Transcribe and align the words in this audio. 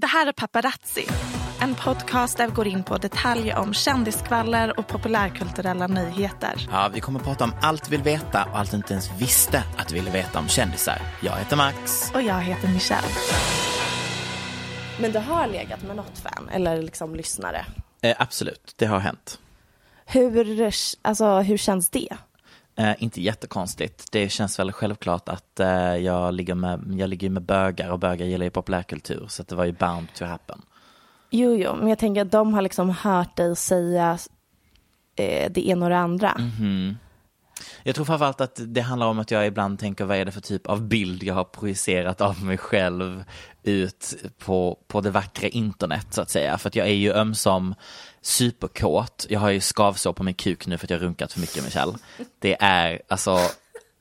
Det 0.00 0.06
här 0.06 0.26
är 0.26 0.32
Paparazzi, 0.32 1.06
en 1.60 1.74
podcast 1.74 2.36
där 2.36 2.46
vi 2.46 2.52
går 2.52 2.66
in 2.66 2.82
på 2.82 2.98
detaljer 2.98 3.58
om 3.58 3.74
kändiskvaller 3.74 4.78
och 4.78 4.86
populärkulturella 4.86 5.86
nyheter. 5.86 6.68
Ja, 6.70 6.90
vi 6.94 7.00
kommer 7.00 7.20
att 7.20 7.26
prata 7.26 7.44
om 7.44 7.52
allt 7.62 7.88
vi 7.88 7.96
vill 7.96 8.04
veta 8.04 8.44
och 8.44 8.58
allt 8.58 8.70
du 8.70 8.76
inte 8.76 8.92
ens 8.92 9.10
visste 9.20 9.64
att 9.76 9.88
du 9.88 9.94
ville 9.94 10.10
veta 10.10 10.38
om 10.38 10.48
kändisar. 10.48 10.98
Jag 11.22 11.36
heter 11.36 11.56
Max. 11.56 12.10
Och 12.14 12.22
jag 12.22 12.40
heter 12.40 12.68
Michelle. 12.68 13.08
Men 15.00 15.12
du 15.12 15.18
har 15.18 15.46
legat 15.46 15.82
med 15.82 15.96
något 15.96 16.18
fan 16.18 16.48
eller 16.52 16.82
liksom 16.82 17.14
lyssnare? 17.14 17.66
Eh, 18.02 18.16
absolut, 18.18 18.74
det 18.76 18.86
har 18.86 18.98
hänt. 18.98 19.38
Hur, 20.06 20.72
alltså, 21.02 21.38
hur 21.38 21.56
känns 21.56 21.90
det? 21.90 22.16
Eh, 22.78 22.94
inte 22.98 23.22
jättekonstigt. 23.22 24.12
Det 24.12 24.28
känns 24.28 24.58
väl 24.58 24.72
självklart 24.72 25.28
att 25.28 25.60
eh, 25.60 25.96
jag, 25.96 26.34
ligger 26.34 26.54
med, 26.54 26.94
jag 26.98 27.10
ligger 27.10 27.30
med 27.30 27.42
bögar 27.42 27.90
och 27.90 27.98
bögar 27.98 28.26
gillar 28.26 28.44
ju 28.44 28.50
populärkultur 28.50 29.26
så 29.28 29.42
det 29.42 29.54
var 29.54 29.64
ju 29.64 29.72
bound 29.72 30.08
to 30.14 30.24
happen. 30.24 30.62
Jo, 31.30 31.54
jo, 31.54 31.76
men 31.76 31.88
jag 31.88 31.98
tänker 31.98 32.22
att 32.22 32.32
de 32.32 32.54
har 32.54 32.62
liksom 32.62 32.90
hört 32.90 33.36
dig 33.36 33.56
säga 33.56 34.18
eh, 35.16 35.52
det 35.52 35.68
ena 35.68 35.86
och 35.86 35.90
det 35.90 35.98
andra. 35.98 36.30
Mm-hmm. 36.38 36.94
Jag 37.82 37.94
tror 37.94 38.04
framförallt 38.04 38.40
att 38.40 38.60
det 38.66 38.80
handlar 38.80 39.06
om 39.06 39.18
att 39.18 39.30
jag 39.30 39.46
ibland 39.46 39.78
tänker 39.78 40.04
vad 40.04 40.16
är 40.16 40.24
det 40.24 40.32
för 40.32 40.40
typ 40.40 40.66
av 40.66 40.82
bild 40.82 41.22
jag 41.22 41.34
har 41.34 41.44
projicerat 41.44 42.20
av 42.20 42.44
mig 42.44 42.58
själv 42.58 43.24
ut 43.62 44.16
på, 44.38 44.78
på 44.86 45.00
det 45.00 45.10
vackra 45.10 45.48
internet 45.48 46.06
så 46.10 46.22
att 46.22 46.30
säga. 46.30 46.58
För 46.58 46.68
att 46.68 46.76
jag 46.76 46.86
är 46.86 46.94
ju 46.94 47.12
ömsom 47.12 47.74
superkåt. 48.28 49.26
Jag 49.28 49.40
har 49.40 49.50
ju 49.50 49.60
skavsår 49.60 50.12
på 50.12 50.22
min 50.22 50.34
kuk 50.34 50.66
nu 50.66 50.78
för 50.78 50.86
att 50.86 50.90
jag 50.90 51.02
runkat 51.02 51.32
för 51.32 51.40
mycket 51.40 51.64
Michelle. 51.64 51.98
Det 52.38 52.56
är 52.60 53.02
alltså, 53.08 53.38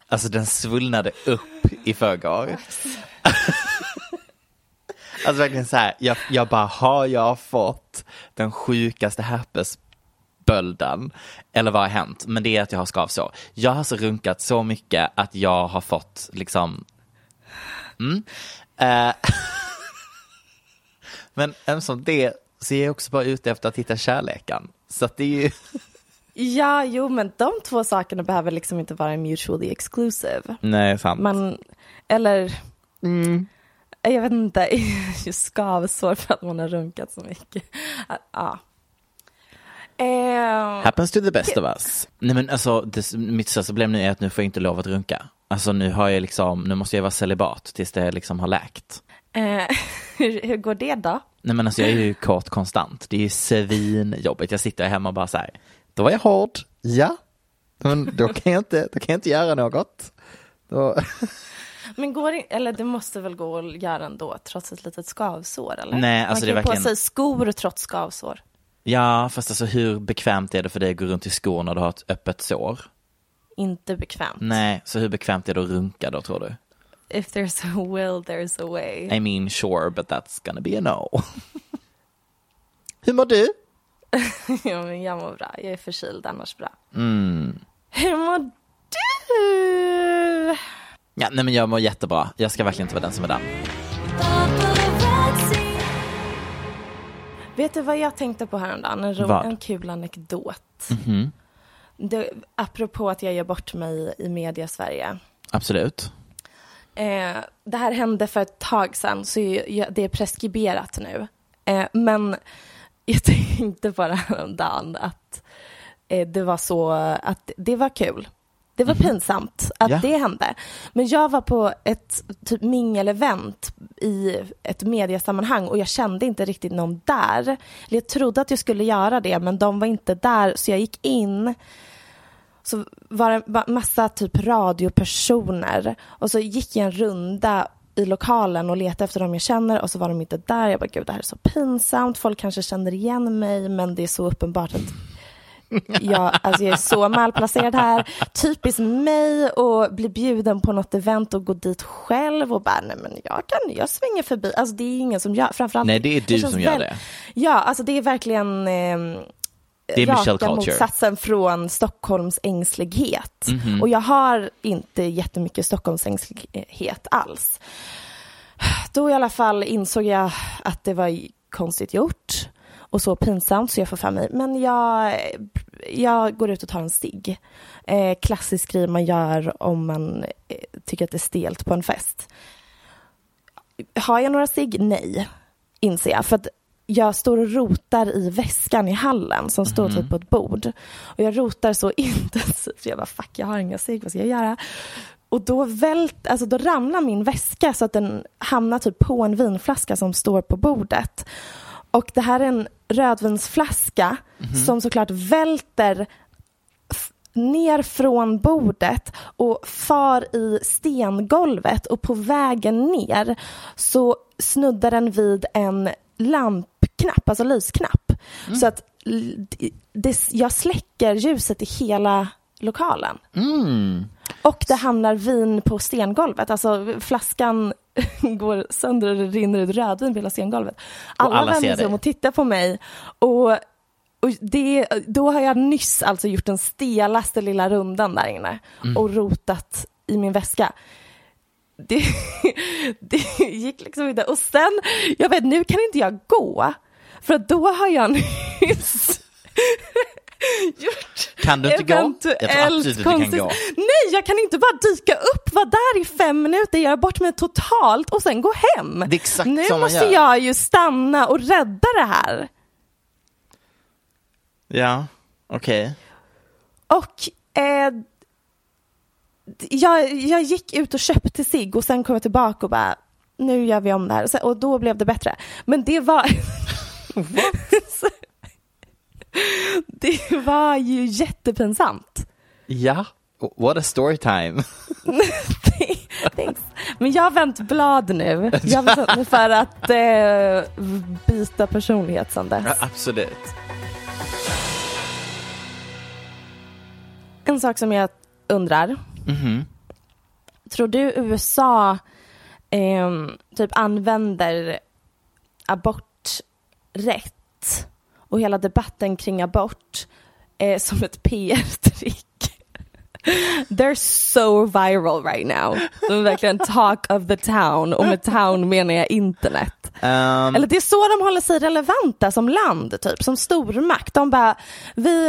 alltså 0.07 0.29
den 0.29 0.45
svullnade 0.45 1.11
upp 1.25 1.65
i 1.83 1.93
förrgår. 1.93 2.57
Alltså 5.25 5.41
verkligen 5.41 5.65
så 5.65 5.77
här, 5.77 5.95
jag, 5.99 6.17
jag 6.29 6.47
bara, 6.47 6.65
har 6.65 7.05
jag 7.05 7.39
fått 7.39 8.05
den 8.33 8.51
sjukaste 8.51 9.21
herpesbölden? 9.21 11.11
Eller 11.51 11.71
vad 11.71 11.81
har 11.81 11.89
hänt? 11.89 12.25
Men 12.27 12.43
det 12.43 12.57
är 12.57 12.61
att 12.61 12.71
jag 12.71 12.79
har 12.79 12.85
skavsår. 12.85 13.31
Jag 13.53 13.71
har 13.71 13.83
så 13.83 13.95
runkat 13.95 14.41
så 14.41 14.63
mycket 14.63 15.11
att 15.15 15.35
jag 15.35 15.67
har 15.67 15.81
fått 15.81 16.29
liksom, 16.33 16.85
mm. 17.99 18.23
Uh, 18.81 19.13
men 21.65 21.81
som 21.81 22.03
det 22.03 22.33
så 22.59 22.73
är 22.73 22.83
jag 22.83 22.91
också 22.91 23.11
bara 23.11 23.23
ute 23.23 23.51
efter 23.51 23.69
att 23.69 23.75
hitta 23.75 23.97
kärleken. 23.97 24.67
Så 24.89 25.05
att 25.05 25.17
det 25.17 25.23
är 25.23 25.41
ju... 25.43 25.51
Ja, 26.39 26.85
jo, 26.85 27.09
men 27.09 27.31
de 27.37 27.51
två 27.63 27.83
sakerna 27.83 28.23
behöver 28.23 28.51
liksom 28.51 28.79
inte 28.79 28.93
vara 28.93 29.17
mutually 29.17 29.71
exclusive. 29.71 30.41
Nej, 30.61 30.99
sant. 30.99 31.21
Man, 31.21 31.57
eller, 32.07 32.53
mm. 33.03 33.47
jag 34.01 34.21
vet 34.21 34.31
inte, 34.31 34.69
just 35.25 35.45
skavsår 35.45 36.15
för 36.15 36.33
att 36.33 36.41
man 36.41 36.59
har 36.59 36.67
runkat 36.67 37.11
så 37.11 37.21
mycket. 37.21 37.63
Ja. 38.31 38.59
Uh, 40.01 40.83
Happens 40.83 41.11
to 41.11 41.21
the 41.21 41.31
best 41.31 41.57
of 41.57 41.63
us. 41.63 42.07
Nej 42.19 42.35
men 42.35 42.49
alltså, 42.49 42.81
det, 42.81 43.13
mitt 43.13 43.49
största 43.49 43.73
problem 43.73 43.91
nu 43.91 44.01
är 44.01 44.11
att 44.11 44.19
nu 44.19 44.29
får 44.29 44.41
jag 44.41 44.47
inte 44.47 44.59
lov 44.59 44.79
att 44.79 44.87
runka. 44.87 45.29
Alltså 45.47 45.71
nu 45.71 45.91
har 45.91 46.09
jag 46.09 46.21
liksom, 46.21 46.63
nu 46.63 46.75
måste 46.75 46.95
jag 46.95 47.03
vara 47.03 47.11
celibat 47.11 47.63
tills 47.63 47.91
det 47.91 48.11
liksom 48.11 48.39
har 48.39 48.47
läkt. 48.47 49.03
Uh, 49.37 49.43
hur, 50.17 50.41
hur 50.47 50.57
går 50.57 50.75
det 50.75 50.95
då? 50.95 51.19
Nej 51.47 51.55
men 51.55 51.67
alltså 51.67 51.81
jag 51.81 51.91
är 51.91 51.95
ju 51.95 52.13
kort 52.21 52.49
konstant. 52.49 53.09
Det 53.09 53.17
är 53.17 53.21
ju 53.21 53.29
svinjobbigt. 53.29 54.51
Jag 54.51 54.59
sitter 54.59 54.87
hemma 54.87 55.09
och 55.09 55.15
bara 55.15 55.27
så 55.27 55.37
här, 55.37 55.49
då 55.93 56.03
var 56.03 56.11
jag 56.11 56.19
hård, 56.19 56.59
ja. 56.81 57.17
Men 57.77 58.15
då 58.15 58.27
kan 58.27 58.53
jag 58.53 58.59
inte, 58.59 58.81
då 58.93 58.99
kan 58.99 59.13
jag 59.13 59.17
inte 59.17 59.29
göra 59.29 59.55
något. 59.55 60.11
Då... 60.69 60.95
Men 61.95 62.13
går 62.13 62.31
det, 62.31 62.39
eller 62.39 62.73
det 62.73 62.83
måste 62.83 63.21
väl 63.21 63.35
gå 63.35 63.57
att 63.57 63.81
göra 63.81 64.05
ändå, 64.05 64.37
trots 64.43 64.71
ett 64.71 64.85
litet 64.85 65.05
skavsår? 65.05 65.79
Eller? 65.79 65.97
Nej, 65.97 66.25
alltså 66.25 66.31
Man 66.31 66.39
kan 66.39 66.45
det 66.45 66.51
är 66.51 66.55
verkligen... 66.55 66.77
på 66.77 66.83
sig 66.83 66.95
skor 66.95 67.51
trots 67.51 67.81
skavsår. 67.81 68.39
Ja, 68.83 69.29
fast 69.29 69.51
alltså 69.51 69.65
hur 69.65 69.99
bekvämt 69.99 70.55
är 70.55 70.63
det 70.63 70.69
för 70.69 70.79
dig 70.79 70.91
att 70.91 70.97
gå 70.97 71.05
runt 71.05 71.25
i 71.25 71.29
skor 71.29 71.63
när 71.63 71.75
du 71.75 71.81
har 71.81 71.89
ett 71.89 72.03
öppet 72.07 72.41
sår? 72.41 72.79
Inte 73.57 73.97
bekvämt. 73.97 74.37
Nej, 74.39 74.81
så 74.85 74.99
hur 74.99 75.09
bekvämt 75.09 75.49
är 75.49 75.53
det 75.53 75.63
att 75.63 75.69
runka 75.69 76.11
då 76.11 76.21
tror 76.21 76.39
du? 76.39 76.55
If 77.09 77.31
there's 77.31 77.63
a 77.65 77.83
will, 77.83 78.23
there's 78.23 78.61
a 78.61 78.65
way. 78.65 79.09
I 79.11 79.19
mean 79.19 79.49
sure, 79.49 79.89
but 79.89 80.07
that's 80.07 80.39
gonna 80.43 80.61
be 80.61 80.77
a 80.77 80.81
no. 80.81 81.09
hur 83.01 83.13
mår 83.13 83.25
du? 83.25 83.47
ja, 84.69 84.81
men 84.83 85.01
jag 85.03 85.17
mår 85.17 85.35
bra. 85.35 85.51
Jag 85.57 85.71
är 85.73 85.77
förkyld, 85.77 86.25
annars 86.25 86.57
bra. 86.57 86.69
Mm. 86.95 87.59
Hur 87.89 88.17
mår 88.17 88.39
du? 88.39 88.51
Ja, 91.13 91.29
nej 91.31 91.45
men 91.45 91.53
jag 91.53 91.69
mår 91.69 91.79
jättebra. 91.79 92.29
Jag 92.37 92.51
ska 92.51 92.63
verkligen 92.63 92.85
inte 92.85 92.95
vara 92.95 93.01
den 93.03 93.11
som 93.13 93.23
är 93.23 93.27
den. 93.27 93.41
Vet 97.55 97.73
du 97.73 97.81
vad 97.81 97.97
jag 97.99 98.15
tänkte 98.15 98.45
på 98.47 98.57
häromdagen? 98.57 99.03
En, 99.03 99.13
ro- 99.15 99.31
en 99.43 99.57
kul 99.57 99.89
anekdot. 99.89 100.61
Mm-hmm. 100.89 101.31
Det, 101.97 102.29
apropå 102.55 103.09
att 103.09 103.23
jag 103.23 103.33
gör 103.33 103.43
bort 103.43 103.73
mig 103.73 104.13
i 104.17 104.29
media 104.29 104.67
Sverige. 104.67 105.17
Absolut. 105.51 106.11
Eh, 106.97 107.37
det 107.63 107.77
här 107.77 107.91
hände 107.91 108.27
för 108.27 108.41
ett 108.41 108.59
tag 108.59 108.95
sedan, 108.95 109.25
så 109.25 109.39
det 109.89 109.97
är 110.03 110.07
preskriberat 110.07 110.99
nu. 111.01 111.27
Eh, 111.65 111.85
men 111.93 112.35
jag 113.05 113.23
tänkte 113.23 113.91
det 113.91 114.15
häromdagen 114.15 114.95
att 114.95 115.43
eh, 116.07 116.27
det 116.27 116.43
var 116.43 116.57
så, 116.57 116.91
att 117.23 117.51
det 117.57 117.75
var 117.75 117.89
kul. 117.89 118.27
Det 118.75 118.83
var 118.83 118.93
mm. 118.93 119.07
pinsamt 119.07 119.71
att 119.79 119.89
ja. 119.89 119.99
det 120.01 120.17
hände. 120.17 120.53
Men 120.93 121.07
jag 121.07 121.31
var 121.31 121.41
på 121.41 121.73
ett 121.83 122.23
typ 122.45 122.61
mingelevent 122.61 123.73
i 123.97 124.35
ett 124.63 124.83
mediasammanhang 124.83 125.67
och 125.67 125.77
jag 125.77 125.87
kände 125.87 126.25
inte 126.25 126.45
riktigt 126.45 126.71
någon 126.71 127.01
där. 127.05 127.57
Jag 127.89 128.07
trodde 128.07 128.41
att 128.41 128.49
jag 128.49 128.59
skulle 128.59 128.83
göra 128.83 129.19
det 129.19 129.39
men 129.39 129.57
de 129.57 129.79
var 129.79 129.87
inte 129.87 130.15
där 130.15 130.53
så 130.55 130.71
jag 130.71 130.79
gick 130.79 131.05
in 131.05 131.53
så 132.67 132.85
var 133.09 133.31
det 133.31 133.71
massa 133.71 134.09
typ 134.09 134.39
radiopersoner 134.39 135.95
och 136.03 136.31
så 136.31 136.39
gick 136.39 136.75
jag 136.75 136.85
en 136.85 136.91
runda 136.91 137.67
i 137.95 138.05
lokalen 138.05 138.69
och 138.69 138.77
letade 138.77 139.03
efter 139.03 139.19
dem 139.19 139.33
jag 139.33 139.41
känner 139.41 139.81
och 139.81 139.91
så 139.91 139.99
var 139.99 140.09
de 140.09 140.21
inte 140.21 140.37
där. 140.37 140.67
Jag 140.69 140.79
bara, 140.79 140.87
gud 140.87 141.05
det 141.05 141.11
här 141.11 141.19
är 141.19 141.23
så 141.23 141.35
pinsamt. 141.37 142.17
Folk 142.17 142.39
kanske 142.39 142.61
känner 142.61 142.93
igen 142.93 143.39
mig 143.39 143.69
men 143.69 143.95
det 143.95 144.03
är 144.03 144.07
så 144.07 144.27
uppenbart 144.27 144.75
att 144.75 144.81
jag, 146.01 146.31
alltså 146.41 146.63
jag 146.63 146.73
är 146.73 146.77
så 146.77 147.09
malplacerad 147.09 147.75
här. 147.75 148.09
Typiskt 148.41 148.79
mig 148.79 149.45
att 149.45 149.91
bli 149.91 150.09
bjuden 150.09 150.61
på 150.61 150.71
något 150.73 150.93
event 150.93 151.33
och 151.33 151.45
gå 151.45 151.53
dit 151.53 151.81
själv 151.81 152.53
och 152.53 152.61
bara, 152.61 152.81
nej 152.87 152.97
men 153.03 153.11
jag 153.23 153.43
kan, 153.47 153.75
jag 153.75 153.89
svänger 153.89 154.23
förbi. 154.23 154.51
Alltså 154.57 154.75
det 154.75 154.83
är 154.83 154.99
ingen 154.99 155.19
som 155.19 155.35
gör, 155.35 155.53
framförallt. 155.53 155.87
Nej, 155.87 155.99
det 155.99 156.17
är 156.17 156.21
du 156.27 156.37
känns 156.39 156.51
som 156.53 156.61
gör 156.61 156.71
väl- 156.71 156.79
det. 156.79 156.95
Ja, 157.33 157.53
alltså 157.53 157.83
det 157.83 157.97
är 157.97 158.01
verkligen 158.01 158.67
eh, 158.67 159.21
Det 159.95 160.01
är 160.01 160.07
raka 160.07 160.23
culture. 160.23 160.55
motsatsen 160.55 161.17
från 161.17 161.69
Stockholms 161.69 162.39
ängslighet. 162.43 163.47
Mhm. 163.47 163.81
Och 163.81 163.89
jag 163.89 163.99
har 163.99 164.49
inte 164.61 165.03
jättemycket 165.03 165.65
Stockholms 165.65 166.07
ängslighet 166.07 167.07
alls. 167.11 167.59
Då 168.93 169.09
i 169.09 169.13
alla 169.13 169.29
fall 169.29 169.63
insåg 169.63 170.03
jag 170.03 170.31
att 170.63 170.83
det 170.83 170.93
var 170.93 171.19
konstigt 171.49 171.93
gjort 171.93 172.49
och 172.89 173.01
så 173.01 173.15
pinsamt 173.15 173.71
så 173.71 173.81
jag 173.81 173.89
får 173.89 173.97
för 173.97 174.11
mig. 174.11 174.27
Men 174.31 174.61
jag, 174.61 175.15
jag 175.93 176.37
går 176.37 176.49
ut 176.49 176.63
och 176.63 176.69
tar 176.69 176.79
en 176.79 176.89
cigg. 176.89 177.39
Eh, 177.87 178.17
klassisk 178.21 178.71
grej 178.71 178.87
man 178.87 179.05
gör 179.05 179.63
om 179.63 179.85
man 179.85 180.23
eh, 180.47 180.57
tycker 180.85 181.05
att 181.05 181.11
det 181.11 181.17
är 181.17 181.19
stelt 181.19 181.65
på 181.65 181.73
en 181.73 181.83
fest. 181.83 182.29
Har 183.99 184.19
jag 184.19 184.31
några 184.31 184.47
cigg? 184.47 184.81
Nej, 184.81 185.27
inser 185.79 186.11
jag. 186.11 186.25
För 186.25 186.35
att 186.35 186.47
jag 186.89 187.15
står 187.15 187.37
och 187.37 187.51
rotar 187.51 188.15
i 188.17 188.29
väskan 188.29 188.87
i 188.87 188.91
hallen 188.91 189.49
som 189.49 189.65
står 189.65 189.89
typ 189.89 190.09
på 190.09 190.15
ett 190.15 190.29
bord. 190.29 190.71
Och 191.01 191.23
jag 191.23 191.37
rotar 191.37 191.73
så 191.73 191.91
intensivt. 191.97 192.85
Jag 192.85 192.97
bara, 192.97 193.05
fuck, 193.05 193.29
jag 193.35 193.47
har 193.47 193.57
inga 193.57 193.77
cigg, 193.77 194.03
vad 194.03 194.11
ska 194.11 194.19
jag 194.19 194.27
göra? 194.27 194.57
Och 195.29 195.41
då, 195.41 195.65
vält, 195.65 196.27
alltså 196.27 196.45
då 196.45 196.57
ramlar 196.57 197.01
min 197.01 197.23
väska 197.23 197.73
så 197.73 197.85
att 197.85 197.93
den 197.93 198.23
hamnar 198.37 198.79
typ 198.79 198.99
på 198.99 199.23
en 199.23 199.35
vinflaska 199.35 199.95
som 199.95 200.13
står 200.13 200.41
på 200.41 200.57
bordet. 200.57 201.25
Och 201.91 202.11
det 202.13 202.21
här 202.21 202.39
är 202.39 202.45
en 202.45 202.67
rödvinsflaska 202.87 204.17
som 204.65 204.81
såklart 204.81 205.11
välter 205.11 206.07
ner 207.33 207.81
från 207.81 208.39
bordet 208.39 209.15
och 209.17 209.67
far 209.67 210.35
i 210.35 210.59
stengolvet 210.63 211.85
och 211.85 212.01
på 212.01 212.13
vägen 212.13 212.85
ner 212.85 213.35
så 213.75 214.15
snuddar 214.39 214.91
den 214.91 215.11
vid 215.11 215.45
en 215.53 215.89
lampknapp, 217.03 217.29
alltså 217.29 217.43
lysknapp. 217.43 218.11
Så 218.59 218.67
att 218.67 218.83
det, 219.93 220.17
jag 220.31 220.51
släcker 220.51 221.15
ljuset 221.15 221.61
i 221.61 221.65
hela 221.65 222.27
lokalen. 222.59 223.17
Och 224.41 224.65
det 224.67 224.75
hamnar 224.75 225.15
vin 225.15 225.61
på 225.61 225.79
stengolvet, 225.79 226.49
alltså 226.49 226.95
flaskan 226.99 227.73
går 228.21 228.67
sönder 228.69 229.07
och 229.07 229.15
det 229.15 229.27
rinner 229.27 229.59
ut 229.59 229.75
rödvin 229.75 230.13
på 230.13 230.19
hela 230.19 230.29
stengolvet. 230.29 230.75
Alla, 231.17 231.35
alla 231.35 231.51
vänder 231.51 231.75
sig 231.75 231.85
om 231.85 231.93
och 231.93 232.01
tittar 232.01 232.31
på 232.31 232.43
mig 232.43 232.79
och, 233.19 233.51
och 234.19 234.31
det, 234.41 234.85
då 235.07 235.31
har 235.31 235.41
jag 235.41 235.57
nyss 235.57 236.03
alltså 236.03 236.27
gjort 236.27 236.45
den 236.45 236.57
stelaste 236.57 237.41
lilla 237.41 237.69
rundan 237.69 238.15
där 238.15 238.27
inne 238.27 238.59
och 238.95 239.13
rotat 239.13 239.85
i 240.07 240.17
min 240.17 240.31
väska. 240.31 240.73
Det, 241.87 242.03
det 242.99 243.43
gick 243.45 243.81
liksom 243.81 244.09
inte. 244.09 244.23
Och 244.23 244.37
sen, 244.37 244.79
jag 245.17 245.29
vet 245.29 245.43
nu 245.43 245.63
kan 245.63 245.79
inte 245.87 245.99
jag 245.99 246.19
gå 246.27 246.73
för 247.21 247.33
att 247.33 247.49
då 247.49 247.67
har 247.67 247.87
jag 247.87 248.11
nyss 248.11 249.21
gjort 250.77 251.35
Kan 251.35 251.61
du 251.61 251.71
inte 251.71 251.83
gå? 251.83 251.93
Jag 251.93 252.21
tror 252.21 252.35
absolut 252.49 252.97
du 252.97 253.03
kan 253.03 253.31
gå. 253.31 253.51
Nej, 253.77 254.11
jag 254.11 254.25
kan 254.25 254.39
inte 254.39 254.57
bara 254.57 254.77
dyka 254.81 255.13
upp, 255.13 255.53
vara 255.53 255.65
där 255.65 256.01
i 256.01 256.05
fem 256.05 256.41
minuter, 256.41 256.77
göra 256.77 256.97
bort 256.97 257.19
mig 257.19 257.33
totalt 257.33 258.09
och 258.09 258.21
sen 258.21 258.41
gå 258.41 258.53
hem. 258.75 258.99
Det 259.07 259.15
är 259.15 259.19
exakt 259.19 259.47
nu 259.49 259.67
man 259.69 259.79
måste 259.79 260.05
gör. 260.05 260.13
jag 260.13 260.39
ju 260.39 260.53
stanna 260.53 261.27
och 261.27 261.39
rädda 261.39 261.87
det 261.95 262.05
här. 262.05 262.47
Ja, 264.67 265.05
okej. 265.47 265.93
Och 266.87 267.29
eh, 267.61 267.91
jag, 269.69 270.13
jag 270.13 270.41
gick 270.43 270.73
ut 270.73 270.93
och 270.93 270.99
köpte 270.99 271.43
cigg 271.43 271.75
och 271.75 271.83
sen 271.83 272.03
kom 272.03 272.15
jag 272.15 272.21
tillbaka 272.21 272.65
och 272.65 272.69
bara, 272.69 272.95
nu 273.37 273.65
gör 273.65 273.81
vi 273.81 273.93
om 273.93 274.07
det 274.07 274.13
här. 274.13 274.45
Och 274.45 274.57
då 274.57 274.79
blev 274.79 274.97
det 274.97 275.05
bättre. 275.05 275.35
Men 275.65 275.83
det 275.83 275.99
var... 275.99 276.25
det 279.87 280.31
var 280.45 280.77
ju 280.77 281.05
jättepinsamt. 281.05 282.27
Ja, 282.65 283.05
what 283.57 283.77
a 283.77 283.81
story 283.81 284.17
time. 284.17 284.63
Thanks. 286.35 286.61
Men 286.99 287.11
jag 287.11 287.23
har 287.23 287.31
vänt 287.31 287.59
blad 287.59 288.15
nu. 288.15 288.51
Jag 288.63 288.77
har 288.77 288.83
bestämt 288.83 289.15
mig 289.15 289.25
för 289.25 289.49
att 289.49 289.89
eh, 289.89 290.61
byta 291.27 291.67
personlighet 291.67 292.31
sen 292.31 292.49
dess. 292.49 292.63
Ja, 292.65 292.75
absolut. 292.79 293.37
En 297.45 297.59
sak 297.59 297.77
som 297.77 297.91
jag 297.91 298.09
undrar. 298.47 298.95
Tror 300.69 300.87
du 300.87 301.13
USA 301.15 301.97
ehm, 302.69 303.31
typ 303.55 303.77
använder 303.77 304.79
aborträtt 306.97 307.87
och 308.29 308.39
hela 308.39 308.57
debatten 308.57 309.15
kring 309.15 309.41
abort 309.41 310.07
eh, 310.57 310.79
som 310.79 311.03
ett 311.03 311.23
PR-trick? 311.23 312.23
They're 313.69 313.95
so 313.95 314.65
viral 314.65 315.23
right 315.23 315.47
now. 315.47 315.77
De 316.07 316.13
är 316.13 316.21
verkligen 316.21 316.59
talk 316.59 317.11
of 317.11 317.27
the 317.27 317.37
town 317.37 317.93
och 317.93 318.05
med 318.05 318.23
town 318.23 318.69
menar 318.69 318.93
jag 318.93 319.11
internet. 319.11 319.91
Ehm, 320.01 320.55
Eller 320.55 320.67
det 320.67 320.75
är 320.75 320.81
så 320.81 321.07
de 321.07 321.23
håller 321.23 321.41
sig 321.41 321.59
relevanta 321.59 322.31
som 322.31 322.49
land, 322.49 323.01
typ 323.01 323.23
som 323.23 323.37
stormakt. 323.37 324.13
De 324.13 324.29
bara, 324.29 324.55
vi 324.95 325.27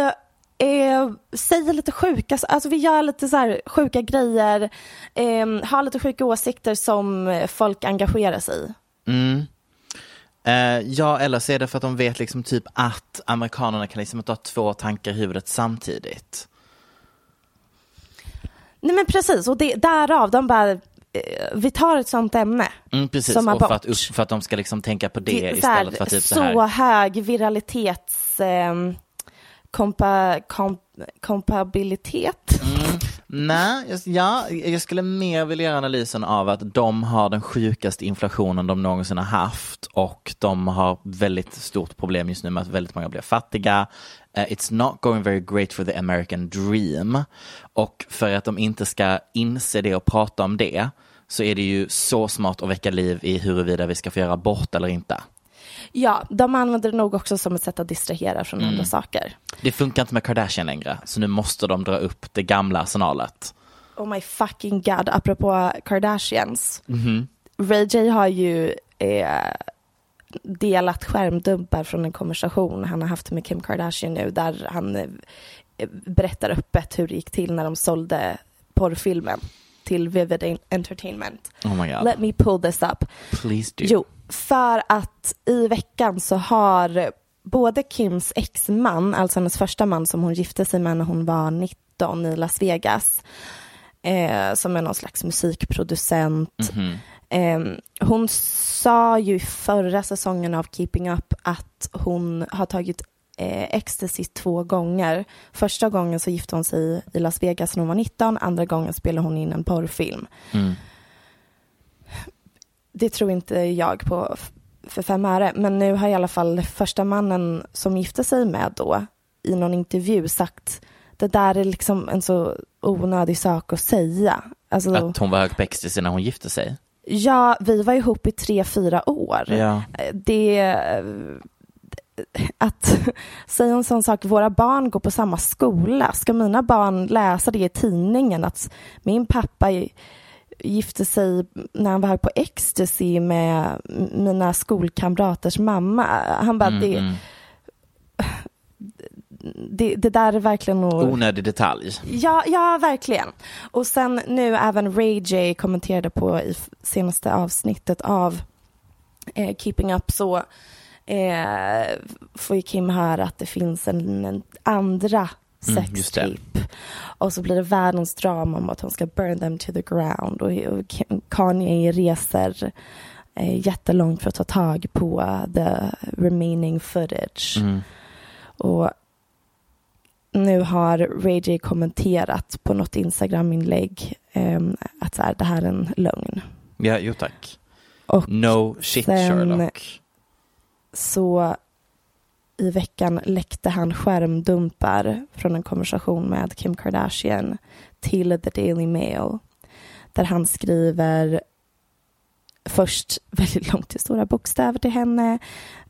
eh, 0.58 1.10
säger 1.36 1.72
lite 1.72 1.92
sjuka, 1.92 2.38
alltså 2.48 2.68
vi 2.68 2.76
gör 2.76 3.02
lite 3.02 3.28
så 3.28 3.36
här 3.36 3.60
sjuka 3.66 4.02
grejer, 4.02 4.70
eh, 5.14 5.64
har 5.64 5.82
lite 5.82 5.98
sjuka 5.98 6.24
åsikter 6.24 6.74
som 6.74 7.40
folk 7.48 7.84
engagerar 7.84 8.38
sig 8.38 8.54
i. 8.64 8.74
Mm. 9.10 9.46
Eh, 10.48 10.80
ja, 10.80 11.18
eller 11.18 11.38
så 11.38 11.52
är 11.52 11.58
det 11.58 11.66
för 11.66 11.78
att 11.78 11.82
de 11.82 11.96
vet 11.96 12.18
liksom 12.18 12.42
typ 12.42 12.64
att 12.74 13.20
amerikanerna 13.26 13.86
kan 13.86 14.00
liksom 14.00 14.18
inte 14.18 14.32
ha 14.32 14.36
två 14.36 14.74
tankar 14.74 15.10
i 15.10 15.14
huvudet 15.14 15.48
samtidigt. 15.48 16.48
Nej 18.80 18.96
men 18.96 19.06
precis, 19.06 19.48
och 19.48 19.56
det, 19.56 19.74
därav, 19.74 20.30
de 20.30 20.46
bara, 20.46 20.70
eh, 20.70 20.78
vi 21.54 21.70
tar 21.70 21.96
ett 21.96 22.08
sånt 22.08 22.34
ämne. 22.34 22.68
Mm, 22.92 23.08
precis, 23.08 23.34
Som 23.34 23.48
och 23.48 23.58
för 23.58 23.66
abort. 23.66 23.84
att, 23.86 23.98
för 23.98 24.22
att 24.22 24.28
de 24.28 24.40
ska 24.40 24.56
liksom 24.56 24.82
tänka 24.82 25.08
på 25.08 25.20
det, 25.20 25.32
Det 25.32 25.60
så 25.60 25.66
här, 25.66 25.80
istället 25.82 25.98
för 25.98 26.06
typ 26.06 26.22
så 26.22 26.34
så 26.34 26.60
här. 26.60 26.66
hög 26.66 27.22
viralitets... 27.22 28.40
Eh, 28.40 28.74
kompa, 29.70 30.40
kom, 30.46 30.78
kompabilitet. 31.20 32.57
Nej, 33.30 33.84
jag- 33.88 34.00
ja, 34.04 34.50
jag 34.50 34.82
skulle 34.82 35.02
mer 35.02 35.44
vilja 35.44 35.64
göra 35.64 35.78
analysen 35.78 36.24
av 36.24 36.48
att 36.48 36.74
de 36.74 37.02
har 37.02 37.30
den 37.30 37.40
sjukaste 37.40 38.06
inflationen 38.06 38.66
de 38.66 38.82
någonsin 38.82 39.18
har 39.18 39.24
haft 39.24 39.86
och 39.92 40.34
de 40.38 40.68
har 40.68 40.98
väldigt 41.04 41.54
stort 41.54 41.96
problem 41.96 42.28
just 42.28 42.44
nu 42.44 42.50
med 42.50 42.60
att 42.60 42.68
väldigt 42.68 42.94
många 42.94 43.08
blir 43.08 43.20
fattiga. 43.20 43.86
Uh, 44.38 44.44
It's 44.44 44.72
not 44.72 45.00
going 45.00 45.22
very 45.22 45.40
great 45.40 45.72
for 45.72 45.84
the 45.84 45.94
American 45.96 46.48
dream. 46.48 47.24
Och 47.72 48.06
för 48.08 48.34
att 48.34 48.44
de 48.44 48.58
inte 48.58 48.86
ska 48.86 49.18
inse 49.34 49.80
det 49.80 49.94
och 49.94 50.04
prata 50.04 50.44
om 50.44 50.56
det 50.56 50.88
så 51.28 51.42
är 51.42 51.54
det 51.54 51.62
ju 51.62 51.88
så 51.88 52.28
smart 52.28 52.62
att 52.62 52.68
väcka 52.68 52.90
liv 52.90 53.18
i 53.22 53.38
huruvida 53.38 53.86
vi 53.86 53.94
ska 53.94 54.10
få 54.10 54.18
göra 54.18 54.32
abort 54.32 54.74
eller 54.74 54.88
inte. 54.88 55.20
Ja, 55.92 56.22
de 56.30 56.54
använder 56.54 56.90
det 56.90 56.96
nog 56.96 57.14
också 57.14 57.38
som 57.38 57.54
ett 57.54 57.62
sätt 57.62 57.80
att 57.80 57.88
distrahera 57.88 58.44
från 58.44 58.60
Mm. 58.60 58.72
andra 58.72 58.84
saker. 58.84 59.36
Det 59.60 59.72
funkar 59.72 60.02
inte 60.02 60.14
med 60.14 60.22
Kardashian 60.22 60.66
längre, 60.66 60.98
så 61.04 61.20
nu 61.20 61.26
måste 61.26 61.66
de 61.66 61.84
dra 61.84 61.96
upp 61.96 62.26
det 62.34 62.42
gamla 62.42 62.80
arsenalet. 62.82 63.54
Oh 63.96 64.08
my 64.08 64.20
fucking 64.20 64.82
god, 64.82 65.08
apropå 65.08 65.72
Kardashians. 65.84 66.82
Mhm. 66.86 67.28
Ray 67.58 67.84
J 67.90 68.08
har 68.08 68.26
ju 68.26 68.74
eh, 68.98 69.28
delat 70.42 71.04
skärmdumpar 71.04 71.84
från 71.84 72.04
en 72.04 72.12
konversation 72.12 72.84
han 72.84 73.02
har 73.02 73.08
haft 73.08 73.30
med 73.30 73.44
Kim 73.46 73.60
Kardashian 73.60 74.14
nu 74.14 74.30
där 74.30 74.68
han 74.70 74.96
eh, 74.96 75.06
berättar 76.06 76.50
öppet 76.50 76.98
hur 76.98 77.08
det 77.08 77.14
gick 77.14 77.30
till 77.30 77.52
när 77.54 77.64
de 77.64 77.76
sålde 77.76 78.38
porrfilmen 78.74 79.40
till 79.84 80.08
Vivid 80.08 80.58
Entertainment. 80.70 81.50
Oh 81.64 81.74
my 81.82 81.92
god. 81.92 82.04
Let 82.04 82.18
me 82.18 82.32
pull 82.32 82.62
this 82.62 82.82
up. 82.82 83.04
Please 83.30 83.72
do. 83.76 83.84
Jo, 83.88 84.04
för 84.28 84.82
att 84.88 85.34
i 85.46 85.68
veckan 85.68 86.20
så 86.20 86.36
har 86.36 87.12
både 87.42 87.82
Kims 87.90 88.32
exman, 88.36 89.14
alltså 89.14 89.40
hennes 89.40 89.58
första 89.58 89.86
man 89.86 90.06
som 90.06 90.22
hon 90.22 90.34
gifte 90.34 90.64
sig 90.64 90.80
med 90.80 90.96
när 90.96 91.04
hon 91.04 91.24
var 91.24 91.50
19 91.50 92.26
i 92.26 92.36
Las 92.36 92.62
Vegas, 92.62 93.22
eh, 94.02 94.54
som 94.54 94.76
är 94.76 94.82
någon 94.82 94.94
slags 94.94 95.24
musikproducent. 95.24 96.70
Eh, 97.30 97.60
hon 98.00 98.28
sa 98.28 99.18
ju 99.18 99.38
förra 99.38 100.02
säsongen 100.02 100.54
av 100.54 100.66
Keeping 100.72 101.10
Up 101.10 101.34
att 101.42 101.88
hon 101.92 102.46
har 102.50 102.66
tagit 102.66 103.02
eh, 103.38 103.62
ecstasy 103.76 104.24
två 104.24 104.64
gånger. 104.64 105.24
Första 105.52 105.88
gången 105.88 106.20
så 106.20 106.30
gifte 106.30 106.56
hon 106.56 106.64
sig 106.64 107.02
i 107.12 107.18
Las 107.18 107.42
Vegas 107.42 107.76
när 107.76 107.80
hon 107.80 107.88
var 107.88 107.94
19, 107.94 108.38
andra 108.38 108.64
gången 108.64 108.92
spelade 108.92 109.26
hon 109.28 109.36
in 109.36 109.52
en 109.52 109.64
porrfilm. 109.64 110.26
Det 112.98 113.10
tror 113.10 113.30
inte 113.30 113.54
jag 113.54 114.00
på 114.00 114.36
för 114.82 115.02
fem 115.02 115.24
öre, 115.24 115.52
men 115.54 115.78
nu 115.78 115.92
har 115.92 116.08
i 116.08 116.14
alla 116.14 116.28
fall 116.28 116.62
första 116.62 117.04
mannen 117.04 117.66
som 117.72 117.96
gifte 117.96 118.24
sig 118.24 118.44
med 118.44 118.72
då 118.76 119.06
i 119.42 119.54
någon 119.54 119.74
intervju 119.74 120.28
sagt 120.28 120.80
det 121.18 121.28
där 121.32 121.56
är 121.56 121.64
liksom 121.64 122.08
en 122.08 122.22
så 122.22 122.56
onödig 122.80 123.38
sak 123.38 123.72
att 123.72 123.80
säga. 123.80 124.42
Alltså, 124.68 124.94
Att 124.94 125.18
hon 125.18 125.30
var 125.30 125.38
hög 125.38 125.56
på 125.56 125.62
ecstasy 125.62 126.00
när 126.00 126.10
hon 126.10 126.22
gifte 126.22 126.50
sig. 126.50 126.76
Ja, 127.06 127.56
vi 127.60 127.82
var 127.82 127.92
ihop 127.94 128.26
i 128.26 128.32
tre, 128.32 128.64
fyra 128.64 129.08
år. 129.10 129.44
Ja. 129.46 129.82
Det... 130.12 130.76
Att 132.58 132.98
säga 133.46 133.74
en 133.74 133.84
sån 133.84 134.02
sak, 134.02 134.24
våra 134.24 134.50
barn 134.50 134.90
går 134.90 135.00
på 135.00 135.10
samma 135.10 135.36
skola. 135.36 136.12
Ska 136.12 136.32
mina 136.32 136.62
barn 136.62 137.06
läsa 137.06 137.50
det 137.50 137.58
i 137.58 137.68
tidningen 137.68 138.44
att 138.44 138.70
min 139.02 139.26
pappa 139.26 139.70
gifte 140.58 141.04
sig 141.04 141.46
när 141.72 141.90
han 141.90 142.00
var 142.00 142.08
hög 142.08 142.22
på 142.22 142.30
ecstasy 142.34 143.20
med 143.20 143.80
mina 144.12 144.52
skolkamraters 144.52 145.58
mamma. 145.58 146.06
Han 146.40 146.58
bara, 146.58 146.68
Mm, 146.68 146.80
det, 146.80 146.96
mm. 146.96 147.14
det, 149.70 149.96
det 149.96 150.10
där 150.10 150.32
är 150.32 150.40
verkligen 150.40 150.80
nog... 150.80 150.94
Onödig 150.94 151.44
detalj. 151.44 151.92
Ja, 152.10 152.44
ja, 152.46 152.78
verkligen. 152.80 153.28
Och 153.70 153.86
sen 153.86 154.20
nu 154.26 154.56
även 154.56 154.94
Ray 154.94 155.20
J 155.20 155.54
kommenterade 155.54 156.10
på 156.10 156.40
i 156.40 156.54
senaste 156.82 157.34
avsnittet 157.34 158.00
av 158.00 158.40
eh, 159.34 159.56
Keeping 159.56 159.94
Up 159.94 160.10
så 160.10 160.36
eh, 161.06 161.86
får 162.34 162.56
ju 162.56 162.62
Kim 162.62 162.90
höra 162.90 163.24
att 163.24 163.38
det 163.38 163.46
finns 163.46 163.88
en, 163.88 164.24
en 164.24 164.42
andra 164.62 165.28
Mm, 165.68 165.84
just 165.94 166.14
det. 166.14 166.20
sextape. 166.20 166.68
och 167.18 167.32
så 167.32 167.42
blir 167.42 167.56
det 167.56 167.62
världens 167.62 168.14
drama 168.14 168.58
om 168.58 168.70
att 168.70 168.80
hon 168.80 168.90
ska 168.90 169.06
burn 169.06 169.38
them 169.38 169.58
to 169.58 169.72
the 169.72 169.82
ground. 169.82 170.42
Och, 170.42 170.94
Kanye 171.28 171.92
reser 171.92 172.72
eh, 173.34 173.66
jättelångt 173.66 174.22
för 174.22 174.28
att 174.28 174.34
ta 174.34 174.44
tag 174.44 174.86
på 174.92 175.38
the 175.54 175.70
remaining 176.00 176.80
footage. 176.80 177.56
Mm. 177.60 177.80
Och 178.40 178.90
nu 180.32 180.60
har 180.60 180.98
Ray 180.98 181.40
J 181.44 181.58
kommenterat 181.58 182.58
på 182.62 182.74
något 182.74 182.96
Instagram-inlägg 182.96 184.14
ehm, 184.32 184.76
att 185.00 185.14
så 185.14 185.22
här, 185.22 185.34
det 185.38 185.44
här 185.44 185.62
är 185.62 185.66
en 185.66 185.92
lögn. 185.96 186.40
Ja, 186.76 186.98
jo 186.98 187.14
tack. 187.14 187.58
Och 188.06 188.28
No 188.28 188.76
shit 188.80 189.06
Sherlock. 189.06 190.00
så 190.92 191.56
i 192.58 192.70
veckan 192.70 193.20
läckte 193.24 193.70
han 193.70 193.94
skärmdumpar 193.94 195.26
från 195.32 195.54
en 195.54 195.62
konversation 195.62 196.24
med 196.24 196.56
Kim 196.56 196.76
Kardashian 196.76 197.58
till 198.00 198.40
The 198.42 198.50
Daily 198.50 198.86
Mail. 198.86 199.38
Där 200.12 200.24
han 200.24 200.46
skriver 200.46 201.40
först 202.68 203.18
väldigt 203.30 203.72
långt 203.72 203.94
i 203.94 203.98
stora 203.98 204.26
bokstäver 204.26 204.78
till 204.78 204.90
henne. 204.90 205.38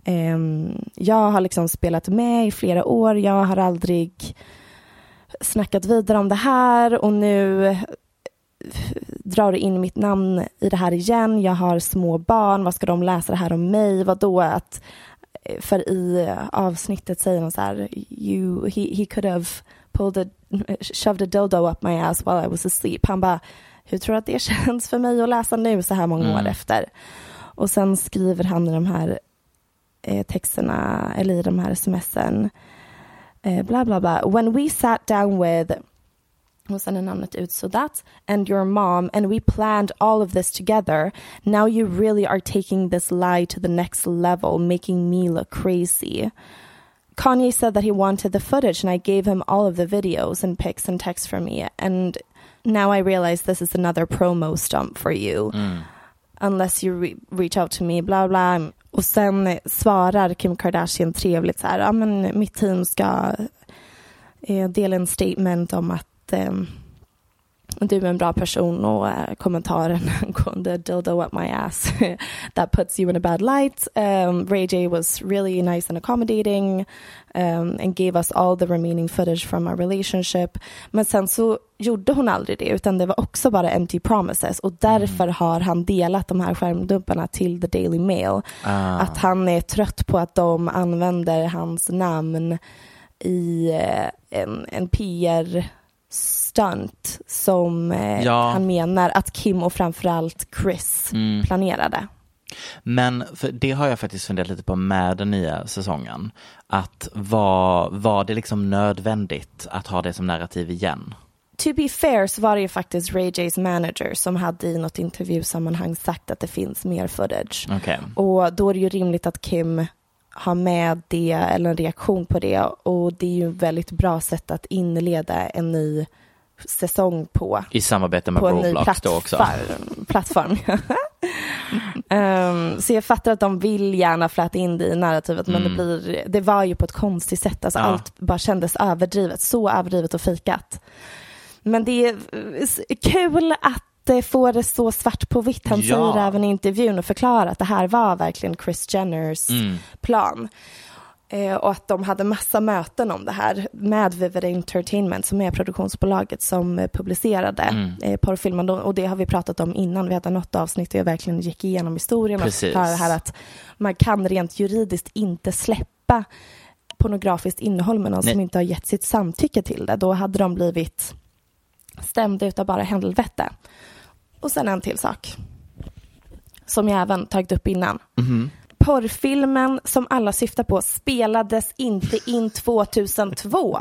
Ehm, 0.04 0.84
jag 0.94 1.30
har 1.30 1.40
liksom 1.40 1.68
spelat 1.68 2.08
med 2.08 2.46
i 2.46 2.50
flera 2.50 2.84
år. 2.84 3.18
Jag 3.18 3.44
har 3.44 3.56
aldrig 3.56 4.36
snackat 5.40 5.84
vidare 5.84 6.18
om 6.18 6.28
det 6.28 6.34
här 6.34 7.04
och 7.04 7.12
nu 7.12 7.76
drar 9.24 9.52
du 9.52 9.58
in 9.58 9.80
mitt 9.80 9.96
namn 9.96 10.42
i 10.60 10.68
det 10.68 10.76
här 10.76 10.92
igen. 10.92 11.42
Jag 11.42 11.52
har 11.52 11.78
små 11.78 12.18
barn. 12.18 12.64
Vad 12.64 12.74
ska 12.74 12.86
de 12.86 13.02
läsa 13.02 13.32
det 13.32 13.38
här 13.38 13.52
om 13.52 13.70
mig? 13.70 14.04
Vad 14.04 14.18
då 14.18 14.40
att 14.40 14.82
för 15.60 15.88
i 15.88 16.34
avsnittet 16.52 17.20
säger 17.20 17.40
han 17.40 17.50
så 17.52 17.60
här 17.60 17.88
you, 18.10 18.68
he, 18.70 18.94
he 18.94 19.04
could 19.06 19.24
have 19.24 19.44
pulled 19.92 20.18
a, 20.18 20.30
shoved 20.94 21.22
a 21.22 21.26
dildo 21.26 21.70
up 21.70 21.82
my 21.82 21.98
ass 21.98 22.26
while 22.26 22.44
I 22.44 22.48
was 22.48 22.66
asleep. 22.66 23.06
Han 23.06 23.20
bara, 23.20 23.40
hur 23.84 23.98
tror 23.98 24.12
du 24.14 24.18
att 24.18 24.26
det 24.26 24.42
känns 24.42 24.88
för 24.88 24.98
mig 24.98 25.22
att 25.22 25.28
läsa 25.28 25.56
nu 25.56 25.82
så 25.82 25.94
här 25.94 26.06
många 26.06 26.28
år 26.34 26.38
Mm. 26.40 26.46
efter? 26.46 26.84
Och 27.54 27.70
sen 27.70 27.96
skriver 27.96 28.44
han 28.44 28.68
i 28.68 28.72
de 28.72 28.86
här 28.86 29.18
eh, 30.02 30.22
texterna, 30.26 31.12
eller 31.16 31.34
i 31.34 31.42
de 31.42 31.58
här 31.58 31.74
smsen, 31.74 32.50
eh, 33.42 33.64
bla 33.66 33.84
bla 33.84 34.00
bla. 34.00 34.22
When 34.26 34.52
we 34.52 34.70
sat 34.70 35.06
down 35.06 35.42
with 35.42 35.72
och 36.68 36.80
sen 36.80 36.96
är 36.96 37.02
namnet 37.02 37.34
ut, 37.34 37.52
so 37.52 37.68
that 37.68 38.04
and 38.26 38.48
your 38.48 38.64
mom 38.64 39.10
and 39.12 39.26
we 39.26 39.40
planned 39.40 39.92
all 39.98 40.22
of 40.22 40.32
this 40.32 40.50
together. 40.50 41.12
Now 41.42 41.68
you 41.68 41.86
really 41.86 42.26
are 42.26 42.40
taking 42.40 42.90
this 42.90 43.10
lie 43.10 43.46
to 43.46 43.60
the 43.60 43.68
next 43.68 44.06
level, 44.06 44.58
making 44.58 45.10
me 45.10 45.30
look 45.30 45.50
crazy. 45.50 46.30
Kanye 47.14 47.52
said 47.52 47.74
that 47.74 47.84
he 47.84 47.90
wanted 47.90 48.32
the 48.32 48.40
footage 48.40 48.84
and 48.84 48.90
I 48.90 48.96
gave 48.98 49.26
him 49.26 49.42
all 49.48 49.66
of 49.66 49.76
the 49.76 49.86
videos 49.86 50.44
and 50.44 50.58
pics 50.58 50.88
and 50.88 51.00
texts 51.00 51.26
from 51.26 51.44
me. 51.44 51.68
And 51.78 52.16
now 52.64 52.92
I 52.92 52.98
realize 52.98 53.42
this 53.42 53.62
is 53.62 53.74
another 53.74 54.06
promo 54.06 54.56
stump 54.56 54.98
for 54.98 55.10
you. 55.12 55.50
Unless 56.40 56.84
you 56.84 56.92
re- 56.94 57.16
reach 57.30 57.56
out 57.56 57.72
to 57.72 57.84
me, 57.84 58.00
bla 58.02 58.28
bla. 58.28 58.72
Och 58.90 59.04
sen 59.04 59.58
svarar 59.64 60.34
Kim 60.34 60.56
Kardashian 60.56 61.12
trevligt 61.12 61.58
så 61.58 61.66
här, 61.66 61.78
ja 61.78 61.92
men 61.92 62.38
mitt 62.38 62.54
team 62.54 62.84
ska 62.84 63.34
eh, 64.40 64.68
dela 64.68 64.96
en 64.96 65.06
statement 65.06 65.72
om 65.72 65.90
att 65.90 66.06
eh, 66.32 66.52
du 67.80 67.96
är 67.96 68.04
en 68.04 68.18
bra 68.18 68.32
person 68.32 68.84
och 68.84 69.08
eh, 69.08 69.34
kommentaren 69.34 70.00
angående 70.22 70.76
dildo 70.76 71.22
up 71.22 71.32
my 71.32 71.48
ass 71.48 71.92
that 72.54 72.72
puts 72.72 73.00
you 73.00 73.10
in 73.10 73.16
a 73.16 73.20
bad 73.20 73.42
light. 73.42 73.88
Um, 73.94 74.46
Ray 74.46 74.66
J 74.66 74.88
was 74.88 75.22
really 75.22 75.62
nice 75.62 75.88
and 75.88 75.98
accommodating 75.98 76.86
um, 77.34 77.78
and 77.80 77.96
gave 77.96 78.18
us 78.18 78.32
all 78.32 78.56
the 78.56 78.66
remaining 78.66 79.08
footage 79.08 79.46
from 79.46 79.66
our 79.66 79.76
relationship. 79.76 80.58
Men 80.90 81.04
sen 81.04 81.28
så 81.28 81.58
gjorde 81.78 82.12
hon 82.12 82.28
aldrig 82.28 82.58
det 82.58 82.68
utan 82.68 82.98
det 82.98 83.06
var 83.06 83.20
också 83.20 83.50
bara 83.50 83.70
empty 83.70 84.00
promises 84.00 84.58
och 84.58 84.72
därför 84.72 85.28
har 85.28 85.60
han 85.60 85.84
delat 85.84 86.28
de 86.28 86.40
här 86.40 86.54
skärmdumparna 86.54 87.26
till 87.26 87.60
The 87.60 87.66
Daily 87.66 87.98
Mail. 87.98 88.40
Ah. 88.64 88.98
Att 88.98 89.18
han 89.18 89.48
är 89.48 89.60
trött 89.60 90.06
på 90.06 90.18
att 90.18 90.34
de 90.34 90.68
använder 90.68 91.46
hans 91.46 91.88
namn 91.88 92.58
i 93.18 93.70
eh, 93.70 94.40
en, 94.40 94.66
en 94.68 94.88
PR-stunt 96.08 97.20
som 97.26 97.92
eh, 97.92 98.22
Ja. 98.24 98.50
han 98.50 98.66
menar 98.66 99.10
att 99.14 99.32
Kim 99.32 99.62
och 99.62 99.72
framförallt 99.72 100.46
Chris 100.62 101.10
Mm. 101.12 101.42
planerade. 101.46 102.06
Men 102.82 103.24
för 103.34 103.52
det 103.52 103.70
har 103.72 103.86
jag 103.88 103.98
faktiskt 103.98 104.26
funderat 104.26 104.48
lite 104.48 104.62
på 104.62 104.76
med 104.76 105.16
den 105.16 105.30
nya 105.30 105.66
säsongen. 105.66 106.30
Att 106.66 107.08
var, 107.12 107.90
var 107.90 108.24
det 108.24 108.34
liksom 108.34 108.70
nödvändigt 108.70 109.66
att 109.70 109.86
ha 109.86 110.02
det 110.02 110.12
som 110.12 110.26
narrativ 110.26 110.70
igen? 110.70 111.14
To 111.56 111.72
be 111.74 111.88
fair 111.88 112.26
så 112.26 112.40
var 112.40 112.56
det 112.56 112.62
ju 112.62 112.68
faktiskt 112.68 113.12
Ray 113.14 113.30
J's 113.30 113.60
manager 113.60 114.14
som 114.14 114.36
hade 114.36 114.66
i 114.66 114.78
något 114.78 114.98
intervjusammanhang 114.98 115.96
sagt 115.96 116.30
att 116.30 116.40
det 116.40 116.46
finns 116.46 116.84
mer 116.84 117.06
footage. 117.06 117.66
Okej. 117.70 117.98
Och 118.14 118.52
då 118.52 118.70
är 118.70 118.74
det 118.74 118.80
ju 118.80 118.88
rimligt 118.88 119.26
att 119.26 119.40
Kim 119.40 119.86
har 120.40 120.54
med 120.54 121.02
det 121.08 121.32
eller 121.32 121.70
en 121.70 121.76
reaktion 121.76 122.26
på 122.26 122.38
det 122.38 122.60
och 122.82 123.12
det 123.12 123.26
är 123.26 123.30
ju 123.34 123.48
ett 123.50 123.62
väldigt 123.62 123.90
bra 123.90 124.20
sätt 124.20 124.50
att 124.50 124.66
inleda 124.66 125.34
en 125.34 125.72
ny 125.72 126.06
säsong 126.68 127.26
på. 127.32 127.64
I 127.70 127.80
samarbete 127.80 128.30
med 128.30 128.40
på 128.40 128.48
en 128.48 128.56
ny 128.56 128.68
Roblox 128.74 129.00
då 129.00 129.16
också. 129.16 129.46
plattform. 130.08 130.56
Ehm, 132.10 132.80
så 132.80 132.92
jag 132.92 133.04
fattar 133.04 133.32
att 133.32 133.40
de 133.40 133.58
vill 133.58 133.94
gärna 133.94 134.28
fläta 134.28 134.58
in 134.58 134.78
det 134.78 134.86
i 134.86 134.96
narrativet 134.96 135.46
men 135.46 135.62
det, 135.64 135.70
blir, 135.70 136.24
det 136.28 136.40
var 136.40 136.64
ju 136.64 136.74
på 136.74 136.84
ett 136.84 136.92
konstigt 136.92 137.40
sätt. 137.40 137.64
Alltså 137.64 137.78
Mm. 137.78 137.88
Ja. 137.90 137.92
Allt 137.94 138.18
bara 138.18 138.38
kändes 138.38 138.76
överdrivet, 138.76 139.40
så 139.40 139.70
överdrivet 139.70 140.14
och 140.14 140.20
fikat. 140.20 140.80
Men 141.62 141.84
det 141.84 142.08
är 142.08 142.16
kul 143.12 143.52
att 143.60 143.82
eh, 144.10 144.22
få 144.22 144.52
det 144.52 144.62
så 144.64 144.92
svart 144.92 145.28
på 145.28 145.40
vitt. 145.40 145.66
Han 145.68 145.80
Ja. 145.80 145.94
säger 146.14 146.26
även 146.28 146.44
i 146.44 146.46
intervjun 146.46 146.98
och 146.98 147.04
förklarar 147.04 147.46
att 147.46 147.58
det 147.58 147.64
här 147.64 147.88
var 147.88 148.16
verkligen 148.16 148.54
Chris 148.64 148.94
Jenners 148.94 149.50
Mm. 149.50 149.76
plan. 150.00 150.48
Eh, 151.30 151.54
och 151.54 151.70
att 151.70 151.88
de 151.88 152.02
hade 152.04 152.24
massa 152.24 152.60
möten 152.60 153.10
om 153.10 153.24
det 153.24 153.32
här 153.32 153.68
med 153.72 154.14
Vivid 154.14 154.44
Entertainment 154.44 155.26
som 155.26 155.40
är 155.40 155.50
produktionsbolaget 155.50 156.42
som 156.42 156.78
eh, 156.78 156.88
publicerade 156.88 157.62
Mm. 157.62 157.90
eh, 158.02 158.16
porrfilmen. 158.16 158.70
Och 158.70 158.94
det 158.94 159.06
har 159.06 159.16
vi 159.16 159.26
pratat 159.26 159.60
om 159.60 159.74
innan. 159.74 160.08
Vi 160.08 160.14
hade 160.14 160.30
något 160.30 160.54
avsnitt 160.54 160.90
där 160.90 160.98
jag 160.98 161.04
verkligen 161.04 161.40
gick 161.40 161.64
igenom 161.64 161.92
historien 161.92 162.40
och 162.40 162.44
Precis. 162.44 162.60
förklarade 162.60 162.90
det 162.92 162.96
här 162.96 163.16
att 163.16 163.32
man 163.76 163.94
kan 163.94 164.28
rent 164.28 164.58
juridiskt 164.60 165.10
inte 165.14 165.52
släppa 165.52 166.24
pornografiskt 166.98 167.60
innehåll 167.60 167.98
med 167.98 168.12
någon 168.12 168.20
Nej. 168.24 168.32
som 168.32 168.40
inte 168.40 168.58
har 168.58 168.62
gett 168.62 168.86
sitt 168.86 169.04
samtycke 169.04 169.62
till 169.62 169.86
det. 169.86 169.96
Då 169.96 170.12
hade 170.12 170.38
de 170.38 170.54
blivit 170.54 171.14
stämda 172.02 172.46
utav 172.46 172.66
bara 172.66 172.82
helvete. 172.82 173.50
Och 174.40 174.50
sen 174.50 174.68
en 174.68 174.80
till 174.80 174.98
sak. 174.98 175.36
Som 176.66 176.88
jag 176.88 177.00
även 177.02 177.26
tagit 177.26 177.52
upp 177.52 177.66
innan. 177.66 177.98
Porrfilmen 178.78 179.80
som 179.84 180.06
alla 180.10 180.32
syftar 180.32 180.64
på 180.64 180.82
spelades 180.82 181.72
inte 181.76 182.30
in 182.30 182.50
2002. 182.50 183.78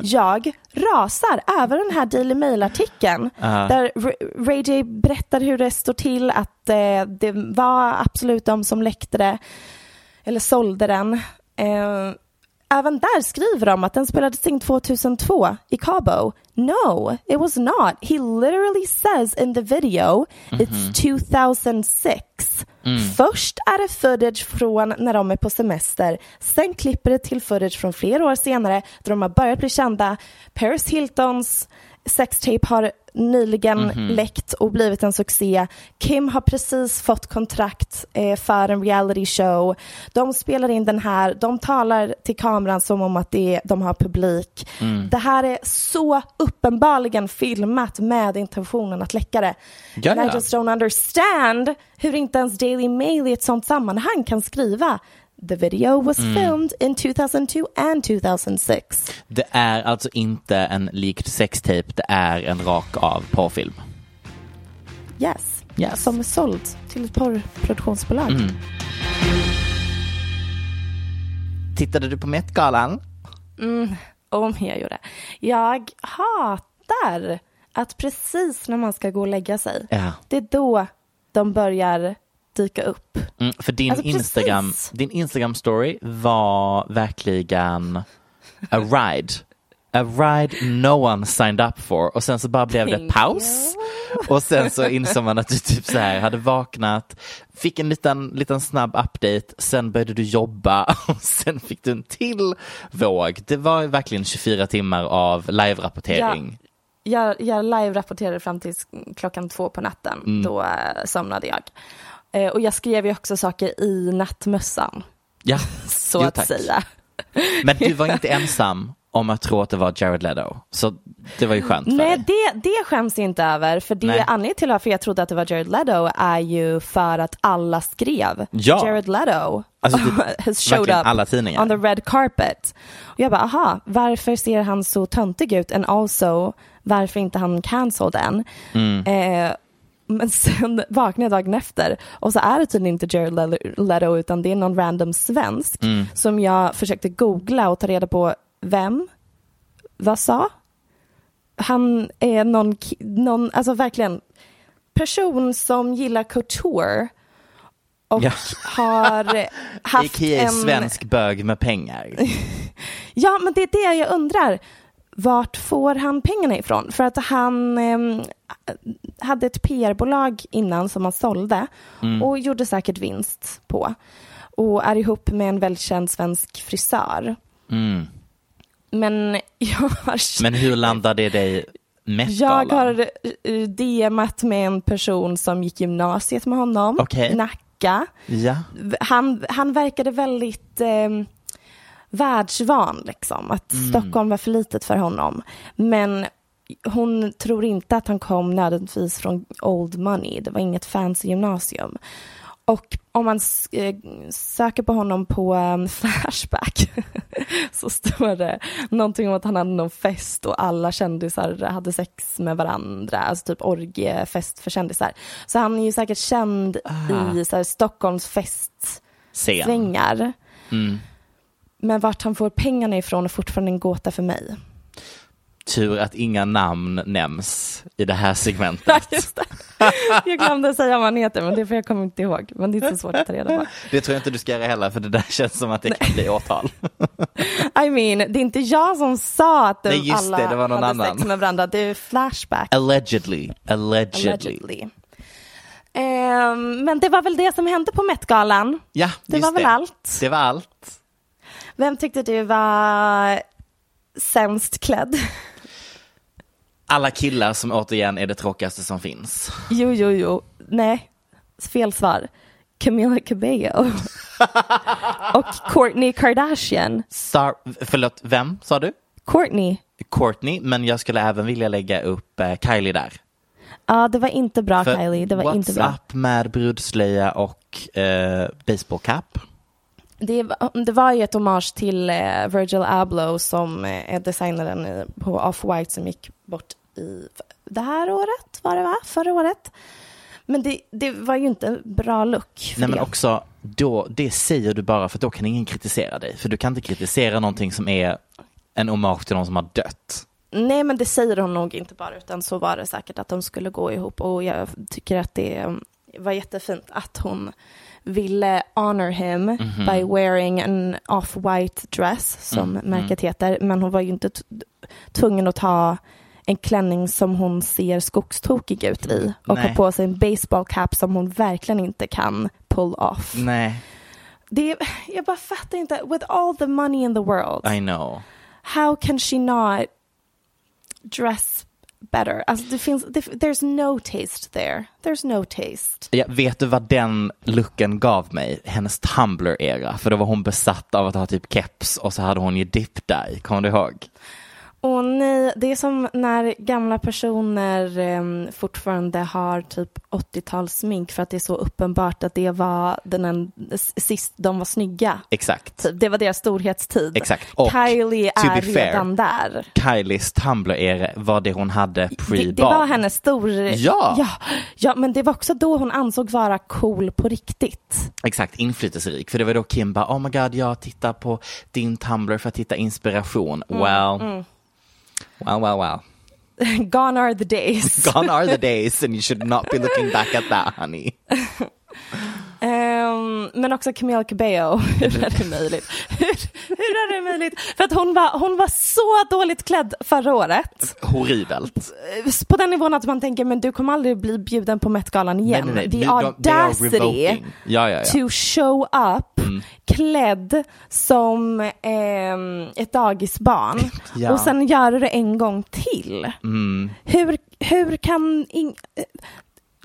Jag 0.00 0.52
rasar 0.74 1.60
över 1.62 1.78
den 1.78 1.90
här 1.94 2.06
Daily 2.06 2.34
Mail-artikeln 2.34 3.30
Ja. 3.38 3.46
där 3.46 3.92
Ray 4.46 4.62
J 4.62 4.82
berättar 4.84 5.40
hur 5.40 5.58
det 5.58 5.70
står 5.70 5.92
till 5.92 6.30
att 6.30 6.68
eh, 6.68 7.02
det 7.20 7.32
var 7.32 7.92
absolut 8.00 8.44
de 8.44 8.64
som 8.64 8.82
läckte 8.82 9.18
det 9.18 9.38
eller 10.24 10.40
sålde 10.40 10.86
den. 10.86 11.14
Eh, 11.56 12.12
även 12.78 12.98
där 12.98 13.22
skriver 13.22 13.66
de 13.66 13.84
att 13.84 13.94
den 13.94 14.06
spelades 14.06 14.46
in 14.46 14.60
2002 14.60 15.56
i 15.70 15.76
Cabo. 15.76 16.32
No, 16.54 17.18
it 17.26 17.38
was 17.38 17.56
not. 17.56 17.94
He 18.00 18.18
literally 18.18 18.86
says 18.86 19.34
in 19.34 19.54
the 19.54 19.60
video 19.60 20.26
it's 20.50 21.02
2006. 21.02 22.66
Först 23.16 23.58
är 23.58 23.82
det 23.82 23.88
footage 23.88 24.46
från 24.46 24.94
när 24.98 25.14
de 25.14 25.30
är 25.30 25.36
på 25.36 25.50
semester, 25.50 26.18
sen 26.40 26.74
klipper 26.74 27.10
det 27.10 27.18
till 27.18 27.42
footage 27.42 27.78
från 27.78 27.92
flera 27.92 28.24
år 28.24 28.34
senare 28.34 28.82
då 29.04 29.10
de 29.10 29.22
har 29.22 29.28
börjat 29.28 29.58
bli 29.58 29.68
kända. 29.68 30.16
Paris 30.54 30.88
Hiltons 30.88 31.68
sextape 32.06 32.66
har 32.66 32.90
nyligen 33.14 33.92
läckt 34.14 34.52
och 34.52 34.72
blivit 34.72 35.02
en 35.02 35.12
succé. 35.12 35.66
Kim 35.98 36.28
har 36.28 36.40
precis 36.40 37.02
fått 37.02 37.26
kontrakt 37.26 38.04
eh, 38.12 38.36
för 38.36 38.68
en 38.68 38.84
reality 38.84 39.26
show. 39.26 39.74
De 40.12 40.32
spelar 40.32 40.68
in 40.68 40.84
den 40.84 40.98
här, 40.98 41.34
de 41.40 41.58
talar 41.58 42.14
till 42.24 42.36
kameran 42.36 42.80
som 42.80 43.02
om 43.02 43.16
att 43.16 43.30
det, 43.30 43.60
de 43.64 43.82
har 43.82 43.94
publik. 43.94 44.68
Det 45.10 45.16
här 45.16 45.44
är 45.44 45.58
så 45.62 46.22
uppenbarligen 46.36 47.28
filmat 47.28 47.98
med 47.98 48.36
intentionen 48.36 49.02
att 49.02 49.14
läcka 49.14 49.40
det. 49.40 49.54
Ja, 49.94 50.12
And 50.12 50.30
I 50.30 50.34
just 50.34 50.54
don't 50.54 50.72
understand 50.72 51.74
hur 51.96 52.14
inte 52.14 52.38
ens 52.38 52.58
Daily 52.58 52.88
Mail 52.88 53.26
i 53.26 53.32
ett 53.32 53.42
sånt 53.42 53.66
sammanhang 53.66 54.24
kan 54.26 54.42
skriva 54.42 54.98
The 55.48 55.56
video 55.56 56.00
was 56.02 56.16
filmed 56.16 56.72
in 56.80 56.94
2002 56.94 57.66
and 57.76 58.04
2006. 58.04 59.10
Det 59.28 59.44
är 59.50 59.82
alltså 59.82 60.08
inte 60.12 60.56
en 60.56 60.90
likt 60.92 61.26
sextape, 61.28 61.92
det 61.94 62.04
är 62.08 62.42
en 62.42 62.64
rak 62.64 62.96
av 62.96 63.24
porrfilm. 63.32 63.72
Yes. 65.18 65.64
Yes. 65.76 66.02
Som 66.02 66.18
är 66.18 66.22
såld 66.22 66.60
till 66.88 67.04
ett 67.04 67.14
porrproduktionsbolag. 67.14 68.30
Mm. 68.30 68.48
Tittade 71.76 72.08
du 72.08 72.16
på 72.18 72.26
Met-galan? 72.26 73.00
Om 74.30 74.54
jag 74.60 74.80
gjorde. 74.80 74.98
Jag 75.40 75.90
hatar 76.00 77.38
att 77.72 77.96
precis 77.96 78.68
när 78.68 78.76
man 78.76 78.92
ska 78.92 79.10
gå 79.10 79.20
och 79.20 79.28
lägga 79.28 79.58
sig, 79.58 79.86
Ja. 79.90 80.12
det 80.28 80.36
är 80.36 80.46
då 80.50 80.86
de 81.32 81.52
börjar 81.52 82.14
dyka 82.54 82.82
upp. 82.82 83.18
Mm, 83.40 83.52
för 83.58 83.72
din 83.72 83.90
Alltså, 83.90 84.02
precis. 84.02 84.20
Instagram, 84.20 84.72
din 84.92 85.10
Instagram 85.10 85.54
story 85.54 85.98
var 86.02 86.86
verkligen 86.92 88.02
a 88.70 88.78
ride. 88.78 89.32
A 89.92 90.02
ride 90.02 90.56
no 90.62 90.88
one 90.88 91.26
signed 91.26 91.60
up 91.60 91.80
for 91.80 92.16
och 92.16 92.24
sen 92.24 92.38
så 92.38 92.48
bara 92.48 92.66
blev 92.66 92.86
det 92.86 93.08
paus. 93.08 93.74
Och 94.28 94.42
sen 94.42 94.70
så 94.70 94.88
insåg 94.88 95.24
man 95.24 95.38
att 95.38 95.48
du 95.48 95.58
typ 95.58 95.84
så 95.84 95.98
här 95.98 96.20
hade 96.20 96.36
vaknat, 96.36 97.16
fick 97.56 97.78
en 97.78 97.88
liten, 97.88 98.28
liten 98.28 98.60
snabb 98.60 98.90
update, 98.96 99.54
sen 99.58 99.92
började 99.92 100.14
du 100.14 100.22
jobba 100.22 100.84
och 101.08 101.22
sen 101.22 101.60
fick 101.60 101.82
du 101.82 101.90
en 101.90 102.02
till 102.02 102.54
våg. 102.90 103.38
Det 103.46 103.56
var 103.56 103.86
verkligen 103.86 104.24
24 104.24 104.66
timmar 104.66 105.04
av 105.04 105.44
live-rapportering. 105.48 106.58
Jag, 107.02 107.40
jag 107.40 107.64
live-rapporterade 107.64 108.38
fram 108.38 108.60
till 108.60 108.74
klockan 109.16 109.48
två 109.48 109.68
på 109.68 109.80
natten. 109.80 110.18
Mm. 110.26 110.42
Då 110.42 110.62
eh, 110.62 111.04
somnade 111.04 111.46
jag. 111.46 111.62
Eh, 112.34 112.48
och 112.48 112.60
jag 112.60 112.74
skrev 112.74 113.06
ju 113.06 113.12
också 113.12 113.36
saker 113.36 113.80
i 113.80 114.10
nattmössan, 114.12 115.02
Ja, 115.42 115.58
så 115.88 116.18
Jo, 116.20 116.26
att 116.26 116.34
tack. 116.34 116.46
säga. 116.46 116.82
Men 117.64 117.76
du 117.78 117.92
var 117.92 118.06
inte 118.12 118.28
ensam 118.28 118.92
om 119.10 119.30
att 119.30 119.42
tro 119.42 119.60
att 119.60 119.70
det 119.70 119.76
var 119.76 119.92
Jared 119.96 120.22
Leto. 120.22 120.56
Så 120.70 120.94
det 121.38 121.46
var 121.46 121.54
ju 121.54 121.62
skönt 121.62 121.84
för 121.88 121.92
Nej, 121.94 122.16
dig. 122.18 122.24
det, 122.26 122.60
det 122.68 122.84
skäms 122.86 123.18
jag 123.18 123.24
inte 123.24 123.44
över. 123.44 123.80
För 123.80 123.94
det 123.94 124.06
Nej. 124.06 124.24
anledningen 124.26 124.54
till 124.56 124.68
varför 124.68 124.90
jag 124.90 125.00
trodde 125.00 125.22
att 125.22 125.28
det 125.28 125.34
var 125.34 125.52
Jared 125.52 125.68
Leto 125.68 126.10
är 126.16 126.38
ju 126.38 126.80
för 126.80 127.18
att 127.18 127.36
alla 127.40 127.80
skrev 127.80 128.46
Ja. 128.50 128.86
Jared 128.86 129.08
Leto 129.08 129.62
Alltså, 129.80 129.98
has 130.44 130.58
showed 130.70 130.88
up 131.00 131.06
alla 131.06 131.26
tidningar. 131.26 131.62
on 131.62 131.68
the 131.68 131.76
red 131.76 132.04
carpet. 132.04 132.74
Och 133.04 133.20
jag 133.20 133.30
bara, 133.30 133.40
aha, 133.42 133.80
varför 133.84 134.36
ser 134.36 134.62
han 134.62 134.84
så 134.84 135.06
töntig 135.06 135.52
ut? 135.52 135.72
And 135.72 135.84
also, 135.88 136.52
varför 136.82 137.20
inte 137.20 137.38
han 137.38 137.62
cancelled 137.62 138.14
än? 138.14 138.44
Mm. 138.72 139.06
Eh, 139.06 139.52
men 140.06 140.30
sen 140.30 140.82
vaknade 140.88 141.24
jag 141.24 141.30
dagen 141.44 141.54
efter 141.54 141.96
och 142.12 142.32
så 142.32 142.38
är 142.38 142.58
det 142.58 142.66
tydligen 142.66 142.94
inte 143.00 143.16
Jared 143.16 143.34
Le- 143.50 143.84
Leto 143.84 144.16
utan 144.16 144.42
det 144.42 144.52
är 144.52 144.56
någon 144.56 144.76
random 144.76 145.12
svensk 145.12 145.82
Mm. 145.84 146.04
som 146.14 146.38
jag 146.38 146.74
försökte 146.74 147.08
googla 147.08 147.68
och 147.68 147.78
ta 147.80 147.86
reda 147.86 148.06
på 148.06 148.34
vem, 148.60 149.08
vad 149.96 150.18
sa? 150.18 150.48
Han 151.56 152.10
är 152.20 152.44
någon, 152.44 152.76
någon 153.00 153.50
alltså 153.52 153.74
verkligen 153.74 154.20
person 154.94 155.54
som 155.54 155.94
gillar 155.94 156.22
couture 156.22 157.08
och 158.08 158.22
Ja. 158.24 158.32
har 158.64 159.24
haft 159.88 160.14
A.k.a. 160.14 160.42
en... 160.42 160.50
svensk 160.52 161.04
bög 161.04 161.44
med 161.44 161.58
pengar. 161.60 162.14
Ja, 163.16 163.38
men 163.42 163.52
det 163.52 163.62
är 163.62 163.68
det 163.72 163.98
jag 163.98 164.10
undrar. 164.12 164.58
Vart 165.16 165.56
får 165.56 165.94
han 165.94 166.22
pengarna 166.22 166.58
ifrån? 166.58 166.92
För 166.92 167.04
att 167.04 167.16
han 167.16 167.78
ehm, 167.78 168.22
hade 169.18 169.46
ett 169.46 169.62
PR-bolag 169.62 170.42
innan 170.50 170.88
som 170.88 171.04
han 171.04 171.12
sålde 171.12 171.66
och 172.22 172.38
gjorde 172.38 172.66
säkert 172.66 172.98
vinst 172.98 173.60
på. 173.66 173.94
Och 174.56 174.84
är 174.84 174.96
ihop 174.96 175.30
med 175.30 175.48
en 175.48 175.60
väldigt 175.60 175.80
känd 175.80 176.10
svensk 176.10 176.62
frisör. 176.62 177.36
Mm. 177.70 178.06
Men 178.90 179.32
jag 179.58 179.78
har, 179.78 180.42
Men 180.42 180.54
hur 180.54 180.76
landar 180.76 181.14
det 181.14 181.28
dig 181.28 181.54
jag 182.04 182.16
Met-galan? 182.16 182.70
har 182.70 183.06
eh, 183.42 183.68
DMat 183.68 184.42
med 184.42 184.66
en 184.66 184.80
person 184.80 185.36
som 185.36 185.62
gick 185.62 185.80
gymnasiet 185.80 186.46
med 186.46 186.58
honom 186.58 187.06
i 187.12 187.34
Nacka. 187.34 188.06
Ja. 188.26 188.56
han, 189.00 189.44
han 189.48 189.72
verkade 189.72 190.10
väldigt 190.10 190.80
eh, 190.80 191.08
världsvan, 192.14 193.02
liksom. 193.04 193.50
Att 193.50 193.72
Mm. 193.72 193.88
Stockholm 193.88 194.28
var 194.28 194.36
för 194.36 194.50
litet 194.50 194.84
för 194.84 194.96
honom. 194.96 195.42
Men 195.76 196.26
hon 196.84 197.32
tror 197.32 197.64
inte 197.64 197.96
att 197.96 198.08
han 198.08 198.18
kom 198.18 198.54
nödvändigtvis 198.54 199.18
från 199.18 199.44
Old 199.62 199.98
Money. 199.98 200.40
Det 200.40 200.50
var 200.50 200.60
inget 200.60 200.84
fancy 200.84 201.28
gymnasium. 201.28 201.96
Och 202.66 202.98
om 203.12 203.24
man 203.24 203.40
eh, 203.72 203.94
söker 204.30 204.82
på 204.82 204.92
honom 204.92 205.26
på 205.26 205.54
um, 205.54 205.88
Flashback 205.88 206.90
så 207.72 207.90
står 207.90 208.36
det 208.36 208.58
någonting 208.90 209.28
om 209.28 209.34
att 209.34 209.44
han 209.44 209.56
hade 209.56 209.70
någon 209.70 209.90
fest 209.90 210.46
och 210.46 210.62
alla 210.64 210.92
kändisar 210.92 211.66
hade 211.70 211.92
sex 211.92 212.38
med 212.38 212.56
varandra, 212.56 213.18
alltså 213.18 213.44
typ 213.44 213.62
orgiefest 213.62 214.58
för 214.60 214.70
kändisar. 214.70 215.12
Så 215.46 215.58
han 215.58 215.78
är 215.78 215.84
ju 215.84 215.92
säkert 215.92 216.18
känd 216.18 216.76
i 217.36 217.44
så 217.44 217.56
här, 217.56 217.64
Stockholms 217.64 218.26
festsvängar. 218.28 220.32
Mm. 220.72 220.98
Men 221.84 222.00
vart 222.00 222.22
han 222.22 222.34
får 222.34 222.50
pengarna 222.50 222.96
ifrån 222.96 223.24
är 223.24 223.28
fortfarande 223.28 223.70
en 223.70 223.78
gåta 223.78 224.10
för 224.10 224.22
mig. 224.22 224.56
Tur 225.74 225.98
att 225.98 226.14
inga 226.14 226.44
namn 226.44 227.00
nämns 227.06 227.84
i 227.96 228.04
det 228.04 228.14
här 228.14 228.34
segmentet. 228.34 229.10
det. 229.34 229.92
Jag 230.24 230.38
glömde 230.38 230.74
säga 230.74 230.96
vad 230.96 231.04
han 231.04 231.16
heter, 231.16 231.42
men 231.42 231.54
det 231.54 231.66
för 231.66 231.74
jag 231.74 231.84
kommer 231.84 232.04
inte 232.04 232.22
ihåg. 232.22 232.52
Men 232.54 232.72
det 232.72 232.78
är 232.78 232.84
inte 232.84 232.96
så 232.96 233.00
svårt 233.00 233.14
att 233.14 233.26
ta 233.26 233.32
reda 233.32 233.58
på. 233.58 233.66
Det 233.90 234.00
tror 234.00 234.12
jag 234.14 234.20
inte 234.20 234.30
du 234.30 234.38
ska 234.38 234.52
göra 234.52 234.66
heller, 234.66 234.90
för 234.90 235.00
det 235.00 235.08
där 235.08 235.24
känns 235.28 235.58
som 235.58 235.70
att 235.70 235.82
det 235.82 235.90
kan 235.90 236.14
bli 236.14 236.28
åtal. 236.28 236.70
I 237.86 237.90
mean, 237.90 238.18
det 238.32 238.38
är 238.38 238.42
inte 238.42 238.60
jag 238.60 238.96
som 238.96 239.18
sa 239.18 239.68
att 239.68 239.84
Nej, 239.84 240.08
just 240.08 240.24
alla 240.24 240.36
det, 240.38 240.46
det 240.48 240.56
var 240.56 240.68
någon 240.68 240.82
hade 240.82 241.02
annan. 241.04 241.16
sex 241.16 241.28
med 241.28 241.38
varandra. 241.38 241.66
Det 241.66 241.78
är 241.78 241.94
Flashback. 241.94 242.74
Allegedly. 242.74 243.50
Allegedly. 243.68 244.30
Allegedly. 244.30 244.88
Ehm, 245.92 246.84
men 246.84 246.98
det 247.00 247.08
var 247.08 247.22
väl 247.22 247.36
det 247.36 247.54
som 247.54 247.66
hände 247.66 247.92
på 247.92 248.02
Met-galan. 248.02 248.80
Ja, 248.92 249.10
Det 249.26 249.38
var 249.38 249.52
väl 249.52 249.64
allt. 249.64 250.16
Det 250.20 250.28
var 250.28 250.38
allt. 250.38 251.00
Vem 251.76 251.96
tyckte 251.96 252.22
du 252.22 252.42
var 252.42 253.40
sämst 254.18 254.78
klädd? 254.80 255.16
Alla 256.86 257.10
killar 257.10 257.52
som 257.52 257.72
återigen 257.72 258.18
är 258.18 258.26
det 258.26 258.34
tråkigaste 258.34 258.82
som 258.82 259.00
finns. 259.00 259.50
Jo, 259.70 259.92
jo, 259.92 260.10
jo. 260.10 260.42
Nej, 260.68 261.10
fel 261.72 261.92
svar. 261.92 262.28
Camila 262.78 263.20
Cabello. 263.20 263.70
och 265.34 265.44
Kourtney 265.70 266.12
Kardashian. 266.12 267.02
Sar 267.08 267.54
förlåt, 267.80 268.20
vem 268.22 268.58
sa 268.62 268.80
du? 268.80 268.92
Kourtney. 269.24 269.76
Courtney, 270.10 270.60
men 270.60 270.84
jag 270.84 271.00
skulle 271.00 271.20
även 271.20 271.46
vilja 271.46 271.68
lägga 271.68 272.00
upp 272.02 272.40
eh, 272.40 272.56
Kylie 272.62 272.92
där. 272.92 273.12
Ja, 273.86 274.08
det 274.08 274.18
var 274.18 274.28
inte 274.28 274.62
bra 274.62 274.84
För 274.84 274.96
Kylie. 274.96 275.26
Det 275.26 275.36
var 275.36 275.44
what's 275.44 275.54
inte 275.54 275.72
bra. 275.72 275.94
up 275.94 276.14
med 276.14 276.50
brudslöja 276.50 277.32
och 277.32 277.96
eh, 277.98 278.48
baseballcap? 278.66 279.38
Det 280.18 280.42
var, 280.42 280.84
det 280.84 280.92
var 280.92 281.12
ju 281.12 281.22
ett 281.22 281.34
hommage 281.34 281.74
till 281.74 282.10
eh, 282.10 282.48
Virgil 282.48 282.82
Abloh 282.86 283.36
som 283.36 283.84
eh, 283.84 284.14
är 284.14 284.20
designaren 284.20 284.86
i- 284.86 285.20
på 285.20 285.38
Off-White 285.40 285.88
som 285.90 286.06
gick 286.06 286.30
bort 286.44 286.72
i 286.96 287.28
det 287.64 287.80
här 287.80 288.10
året, 288.10 288.60
var 288.62 288.76
det 288.76 288.82
va? 288.82 288.94
Förra 289.04 289.32
året. 289.32 289.70
Men 290.46 290.62
det, 290.62 290.80
det 290.90 291.10
var 291.10 291.36
ju 291.36 291.46
inte 291.46 291.66
en 291.66 291.82
bra 291.84 292.24
look 292.24 292.74
Nej 292.78 292.88
men 292.88 292.96
det. 292.96 293.02
också, 293.02 293.44
då, 293.62 294.06
det 294.10 294.30
säger 294.30 294.74
du 294.74 294.82
bara 294.82 295.08
för 295.08 295.18
då 295.18 295.30
kan 295.30 295.46
ingen 295.46 295.64
kritisera 295.64 296.18
dig. 296.18 296.36
För 296.36 296.48
du 296.48 296.56
kan 296.56 296.70
inte 296.72 296.80
kritisera 296.80 297.40
någonting 297.40 297.72
som 297.72 297.88
är 297.88 298.18
en 298.74 298.88
hommage 298.88 299.26
till 299.26 299.36
någon 299.36 299.46
som 299.46 299.56
har 299.56 299.66
dött. 299.72 300.26
Nej, 300.50 300.84
men 300.84 300.96
det 300.96 301.04
säger 301.04 301.36
hon 301.36 301.54
nog 301.54 301.74
inte 301.74 301.94
bara, 301.94 302.16
utan 302.16 302.42
så 302.42 302.58
var 302.58 302.76
det 302.76 302.86
säkert 302.86 303.18
att 303.18 303.28
de 303.28 303.42
skulle 303.42 303.70
gå 303.70 303.92
ihop. 303.92 304.20
Och 304.20 304.42
jag 304.42 304.68
tycker 304.90 305.16
att 305.16 305.34
det 305.34 305.56
eh, 305.56 305.72
var 306.18 306.32
jättefint 306.32 306.84
att 306.88 307.16
hon 307.22 307.52
ville 308.04 308.62
honor 308.74 309.10
him 309.10 309.44
Mhm. 309.46 309.86
by 309.86 310.04
wearing 310.04 310.60
an 310.62 310.96
off-white 311.08 311.86
dress, 311.90 312.48
som 312.50 312.76
Mm, 312.76 312.90
märket 312.90 313.20
heter. 313.20 313.58
Men 313.60 313.82
hon 313.82 313.90
var 313.90 314.00
ju 314.00 314.08
inte 314.08 314.30
tvungen 315.12 315.46
att 315.46 315.56
ta 315.56 315.96
en 316.46 316.56
klänning 316.56 317.08
som 317.08 317.34
hon 317.34 317.62
ser 317.62 318.00
skogstokig 318.00 318.84
ut 318.84 319.06
i 319.06 319.32
och 319.46 319.54
Nej. 319.58 319.68
ha 319.68 319.74
på 319.74 319.92
sig 319.92 320.04
en 320.04 320.18
baseball 320.18 320.64
cap 320.64 320.94
som 320.94 321.14
hon 321.14 321.28
verkligen 321.30 321.80
inte 321.80 322.06
kan 322.06 322.48
pull 322.68 322.94
off. 322.94 323.34
Nej, 323.36 323.74
Det 324.50 324.76
jag 325.08 325.24
bara 325.24 325.36
fattar 325.36 325.78
inte, 325.78 326.00
with 326.06 326.24
all 326.28 326.56
the 326.56 326.66
money 326.66 327.02
in 327.04 327.14
the 327.14 327.20
world, 327.20 327.66
I 327.76 327.78
know. 327.80 328.22
how 328.62 328.96
can 328.96 329.18
she 329.18 329.38
not 329.38 329.86
dress 331.02 331.66
better? 332.12 332.44
Alltså 332.46 332.66
det 332.70 332.78
finns, 332.78 333.04
det, 333.08 333.20
there's 333.20 333.64
no 333.64 333.98
taste 333.98 334.50
there. 334.50 334.84
There's 335.02 335.26
no 335.26 335.44
taste. 335.44 336.08
Ja, 336.10 336.24
vet 336.28 336.58
du 336.58 336.66
vad 336.66 336.88
den 336.88 337.32
looken 337.44 338.00
gav 338.00 338.34
mig? 338.34 338.60
Hennes 338.64 339.00
Tumblr-era. 339.00 339.98
För 339.98 340.10
då 340.10 340.16
var 340.16 340.26
hon 340.26 340.42
besatt 340.42 340.94
av 340.94 341.06
att 341.06 341.14
ha 341.14 341.26
typ 341.26 341.52
keps 341.52 341.96
och 341.96 342.12
så 342.12 342.22
hade 342.22 342.40
hon 342.40 342.56
ju 342.56 342.64
dip 342.64 343.06
dye. 343.06 343.40
Kommer 343.42 343.60
du 343.60 343.68
ihåg? 343.68 344.06
Och 344.84 345.04
nej, 345.04 345.52
det 345.56 345.72
är 345.72 345.76
som 345.76 346.08
när 346.12 346.54
gamla 346.58 346.98
personer 346.98 347.98
em, 347.98 348.48
fortfarande 348.52 349.18
har 349.18 349.62
typ 349.62 349.98
80-talssmink 350.10 351.12
för 351.12 351.22
att 351.22 351.30
det 351.30 351.36
är 351.36 351.38
så 351.38 351.54
uppenbart 351.54 352.24
att 352.24 352.34
det 352.34 352.50
var 352.50 353.00
den 353.04 353.24
en, 353.24 353.52
sist 353.96 354.34
de 354.36 354.58
var 354.58 354.64
snygga. 354.64 355.20
Exakt. 355.30 355.82
Typ, 355.82 356.00
det 356.00 356.08
var 356.08 356.18
deras 356.18 356.36
storhetstid. 356.36 357.16
Exakt. 357.16 357.54
Och 357.54 357.70
Kylie 357.70 358.32
är 358.36 358.60
fair, 358.60 358.86
redan 358.86 359.16
där. 359.16 359.66
Kylies 359.74 360.32
Tumblr-era 360.32 361.10
var 361.16 361.40
det 361.40 361.52
hon 361.52 361.70
hade 361.70 362.00
Det, 362.06 362.16
pre-barn. 362.16 362.54
det 362.54 362.62
var 362.62 362.86
hennes 362.86 363.14
stor... 363.14 363.50
Ja. 363.50 364.14
ja! 364.18 364.28
Ja, 364.76 364.94
men 364.96 365.12
det 365.12 365.22
var 365.22 365.32
också 365.32 365.54
då 365.54 365.76
hon 365.76 365.90
ansåg 365.90 366.30
vara 366.30 366.58
cool 366.58 367.10
på 367.10 367.28
riktigt. 367.28 368.12
Exakt, 368.24 368.58
inflytelserik. 368.58 369.30
För 369.30 369.38
det 369.38 369.44
var 369.44 369.54
då 369.54 369.62
Kim 369.62 369.92
bara, 369.92 370.06
oh 370.06 370.18
my 370.18 370.30
god, 370.30 370.54
jag 370.54 370.80
tittar 370.80 371.12
på 371.12 371.38
din 371.70 371.96
Tumblr 371.96 372.38
för 372.38 372.48
att 372.48 372.58
hitta 372.58 372.76
inspiration. 372.76 373.62
Mm, 373.68 373.82
well, 373.82 374.44
well, 375.44 375.60
well, 375.60 375.78
well. 375.78 376.04
Gone 376.88 377.16
are 377.16 377.34
the 377.34 377.44
days. 377.44 378.04
Gone 378.12 378.30
are 378.30 378.46
the 378.46 378.58
days 378.72 379.02
and 379.02 379.14
you 379.14 379.20
should 379.20 379.46
not 379.46 379.70
be 379.70 379.78
looking 379.78 380.10
back 380.10 380.34
at 380.34 380.48
that, 380.50 380.74
honey. 380.74 381.18
Ehm, 383.24 383.50
men 383.54 383.72
också 383.72 383.92
Camila 383.92 384.24
Cabello, 384.24 384.76
hur 385.00 385.24
är 385.24 385.30
det 385.38 385.44
möjligt? 385.50 385.84
Hur, 386.08 386.26
hur 386.68 386.76
är 386.76 387.12
det 387.16 387.30
möjligt? 387.30 387.60
För 387.76 387.84
att 387.84 387.92
hon 387.92 388.14
var, 388.14 388.38
hon 388.38 388.56
var 388.56 388.68
så 388.68 389.36
dåligt 389.36 389.64
klädd 389.64 389.94
förra 390.00 390.34
året. 390.34 390.96
Horribelt. 391.02 391.76
Eh, 392.26 392.32
På 392.48 392.56
den 392.56 392.70
nivån 392.70 392.94
att 392.94 393.04
man 393.04 393.20
tänker, 393.20 393.44
men 393.44 393.60
du 393.60 393.72
kommer 393.72 393.92
aldrig 393.92 394.16
bli 394.20 394.38
bjuden 394.38 394.78
på 394.78 394.88
Met-galan 394.88 395.40
igen. 395.40 395.64
Nej, 395.66 395.74
nej, 395.74 395.88
nej. 395.88 396.02
The 396.02 396.08
audacity. 396.10 397.42
Ja, 397.66 397.90
ja, 397.90 397.90
ja. 397.90 398.04
to 398.04 398.28
show 398.30 398.82
up 398.82 399.40
klädd 399.86 400.64
som 400.88 401.60
ehm, 401.82 402.66
ett 402.76 402.92
dagisbarn 402.92 403.78
Ja. 404.16 404.32
och 404.32 404.40
sen 404.40 404.66
göra 404.66 404.98
det 404.98 405.08
en 405.08 405.38
gång 405.38 405.62
till. 405.62 406.32
Hur, 407.04 407.36
hur 407.60 407.96
kan... 407.96 408.46
In- 408.48 408.74
eh, 408.96 409.04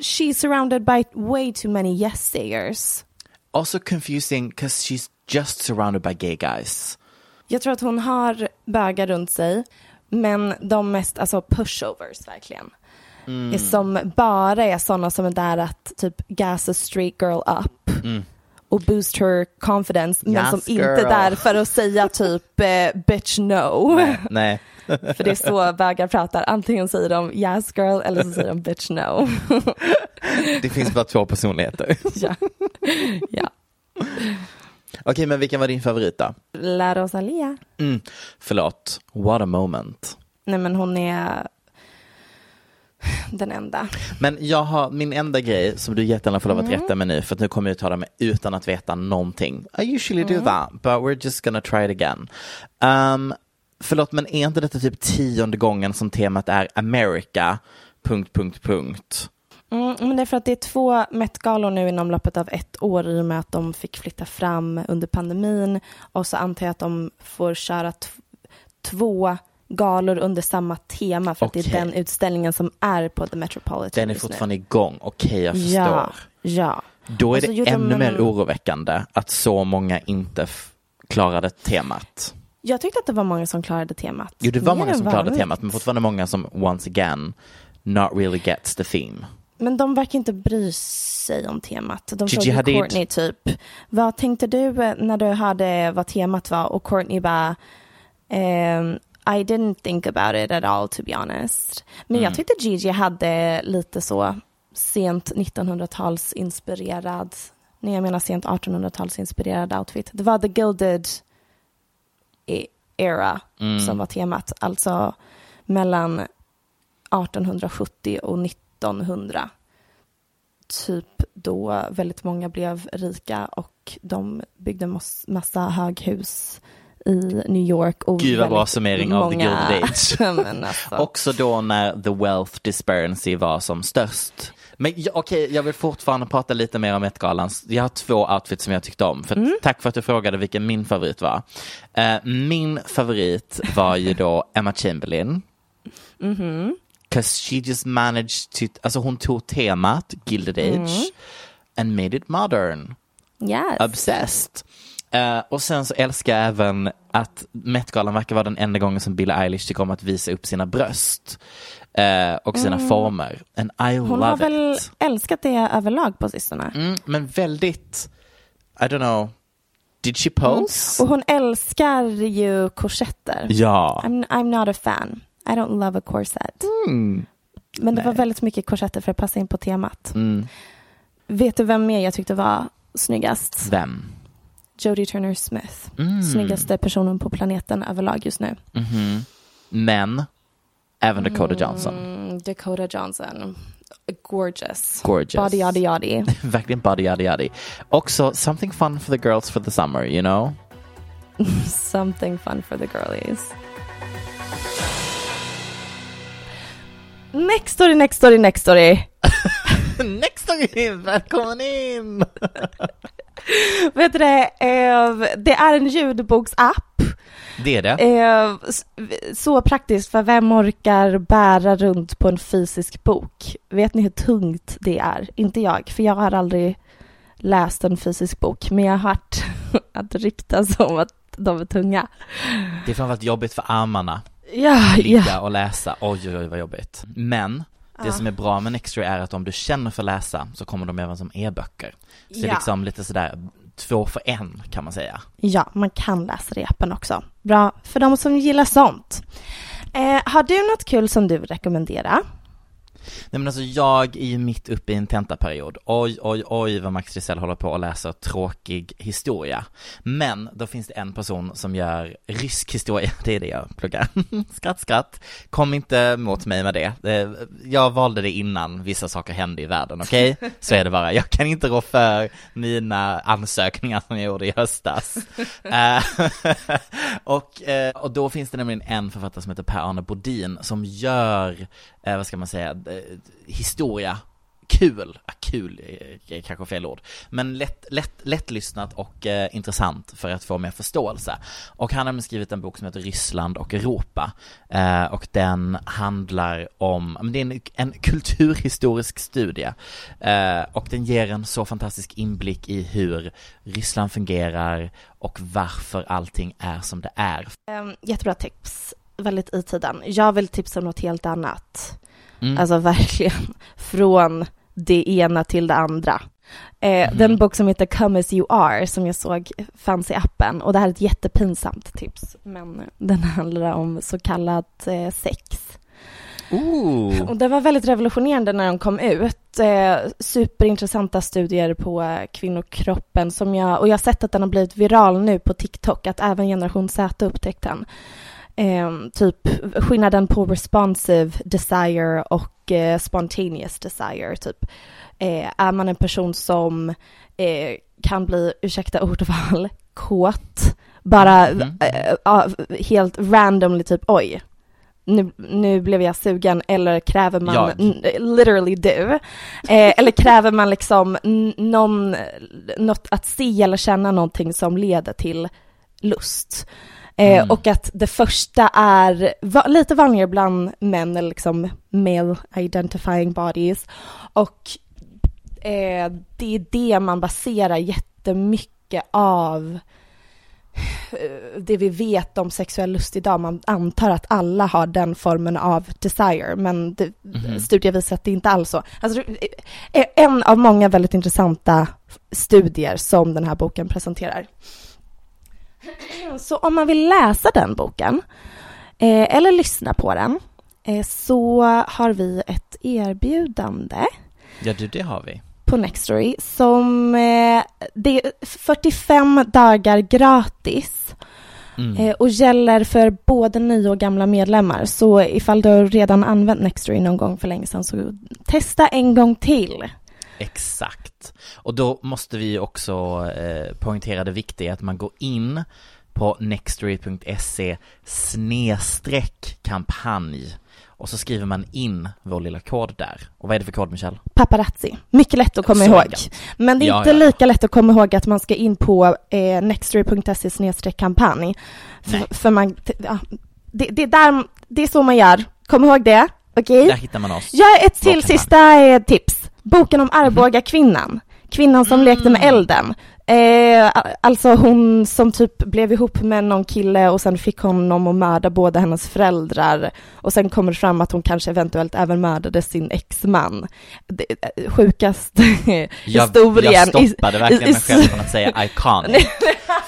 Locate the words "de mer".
77.89-78.17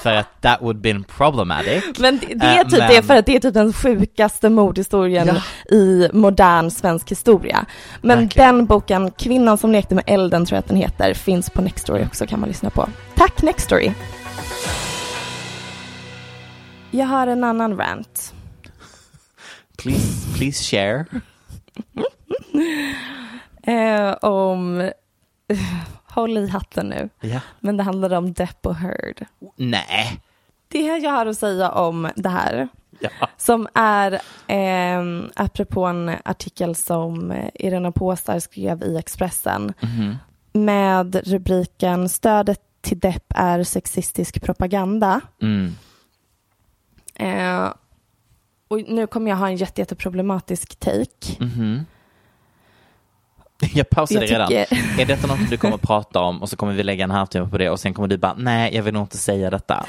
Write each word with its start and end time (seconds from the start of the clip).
för 0.02 0.12
att 0.14 0.40
that 0.40 0.62
would 0.62 0.80
been 0.80 1.04
problematic. 1.04 1.84
Men 1.98 2.18
det, 2.18 2.26
det 2.34 2.46
är 2.46 2.58
Eh, 2.58 2.68
typ 2.68 2.78
men- 2.78 2.90
det 2.90 3.02
för 3.02 3.16
att 3.16 3.26
det 3.26 3.36
är 3.36 3.40
typ 3.40 3.54
den 3.54 3.72
sjukaste 3.72 4.50
mordhistorien 4.50 5.26
Ja. 5.70 5.76
i 5.76 6.08
modern 6.12 6.70
svensk 6.70 7.10
historia. 7.10 7.66
Men 8.02 8.18
Verkligen. 8.18 8.56
den 8.56 8.66
boken, 8.66 9.10
Kvinnan 9.10 9.58
som 9.58 9.72
lekte 9.72 9.94
med 9.94 10.04
elden 10.06 10.46
tror 10.46 10.56
jag 10.56 10.60
att 10.62 10.68
den 10.68 10.76
heter, 10.76 11.14
finns 11.14 11.50
på 11.50 11.62
Nextory 11.62 12.04
också 12.04 12.26
kan 12.26 12.40
man 12.40 12.48
lyssna 12.48 12.70
på. 12.70 12.88
Tack 13.16 13.42
Nextory! 13.42 13.92
Jag 16.90 17.06
har 17.06 17.26
en 17.26 17.44
annan 17.44 17.76
rant. 17.78 18.34
Please, 19.78 20.28
please 20.38 20.64
share. 20.64 21.04
Eh, 23.66 24.12
om, 24.22 24.90
håll 26.14 26.38
i 26.38 26.48
hatten 26.48 26.86
nu, 26.88 27.08
Ja. 27.20 27.40
men 27.60 27.76
det 27.76 27.82
handlar 27.82 28.12
om 28.12 28.32
Depp 28.32 28.66
och 28.66 28.76
Heard. 28.76 29.26
Nej. 29.56 30.20
Det 30.68 30.78
jag 30.98 31.10
har 31.10 31.26
att 31.26 31.38
säga 31.38 31.70
om 31.70 32.08
det 32.16 32.28
här 32.28 32.68
Ja. 33.00 33.10
Som 33.36 33.68
är 33.74 34.12
eh, 34.46 35.24
apropå 35.36 35.84
en 35.84 36.10
artikel 36.24 36.74
som 36.74 37.34
Irena 37.54 37.92
Påsar 37.92 38.38
skrev 38.38 38.82
i 38.82 38.96
Expressen 38.96 39.72
Mhm. 39.80 40.16
med 40.52 41.14
rubriken 41.26 42.08
Stödet 42.08 42.60
till 42.80 42.98
Depp 42.98 43.24
är 43.28 43.62
sexistisk 43.64 44.42
propaganda. 44.42 45.20
Mm. 45.42 45.74
Eh, 47.14 47.72
och 48.68 48.78
nu 48.88 49.06
kommer 49.06 49.30
jag 49.30 49.36
ha 49.38 49.48
en 49.48 49.56
jätte, 49.56 49.80
jätteproblematisk 49.80 50.76
take. 50.80 51.36
Mhm. 51.44 51.84
Jag 53.78 53.90
pausade 53.90 54.26
Jag 54.26 54.30
redan. 54.34 54.48
tycker- 54.48 55.00
Är 55.00 55.06
detta 55.06 55.26
något 55.26 55.50
du 55.50 55.56
kommer 55.56 55.76
prata 55.76 56.20
om 56.20 56.42
och 56.42 56.48
så 56.48 56.56
kommer 56.56 56.72
vi 56.72 56.82
lägga 56.82 57.04
en 57.04 57.10
halvtimme 57.10 57.48
på 57.48 57.58
det 57.58 57.70
och 57.70 57.80
sen 57.80 57.94
kommer 57.94 58.08
du 58.08 58.18
bara, 58.18 58.34
nej 58.38 58.74
jag 58.76 58.82
vill 58.82 58.94
nog 58.94 59.02
inte 59.02 59.18
säga 59.18 59.50
detta. 59.50 59.86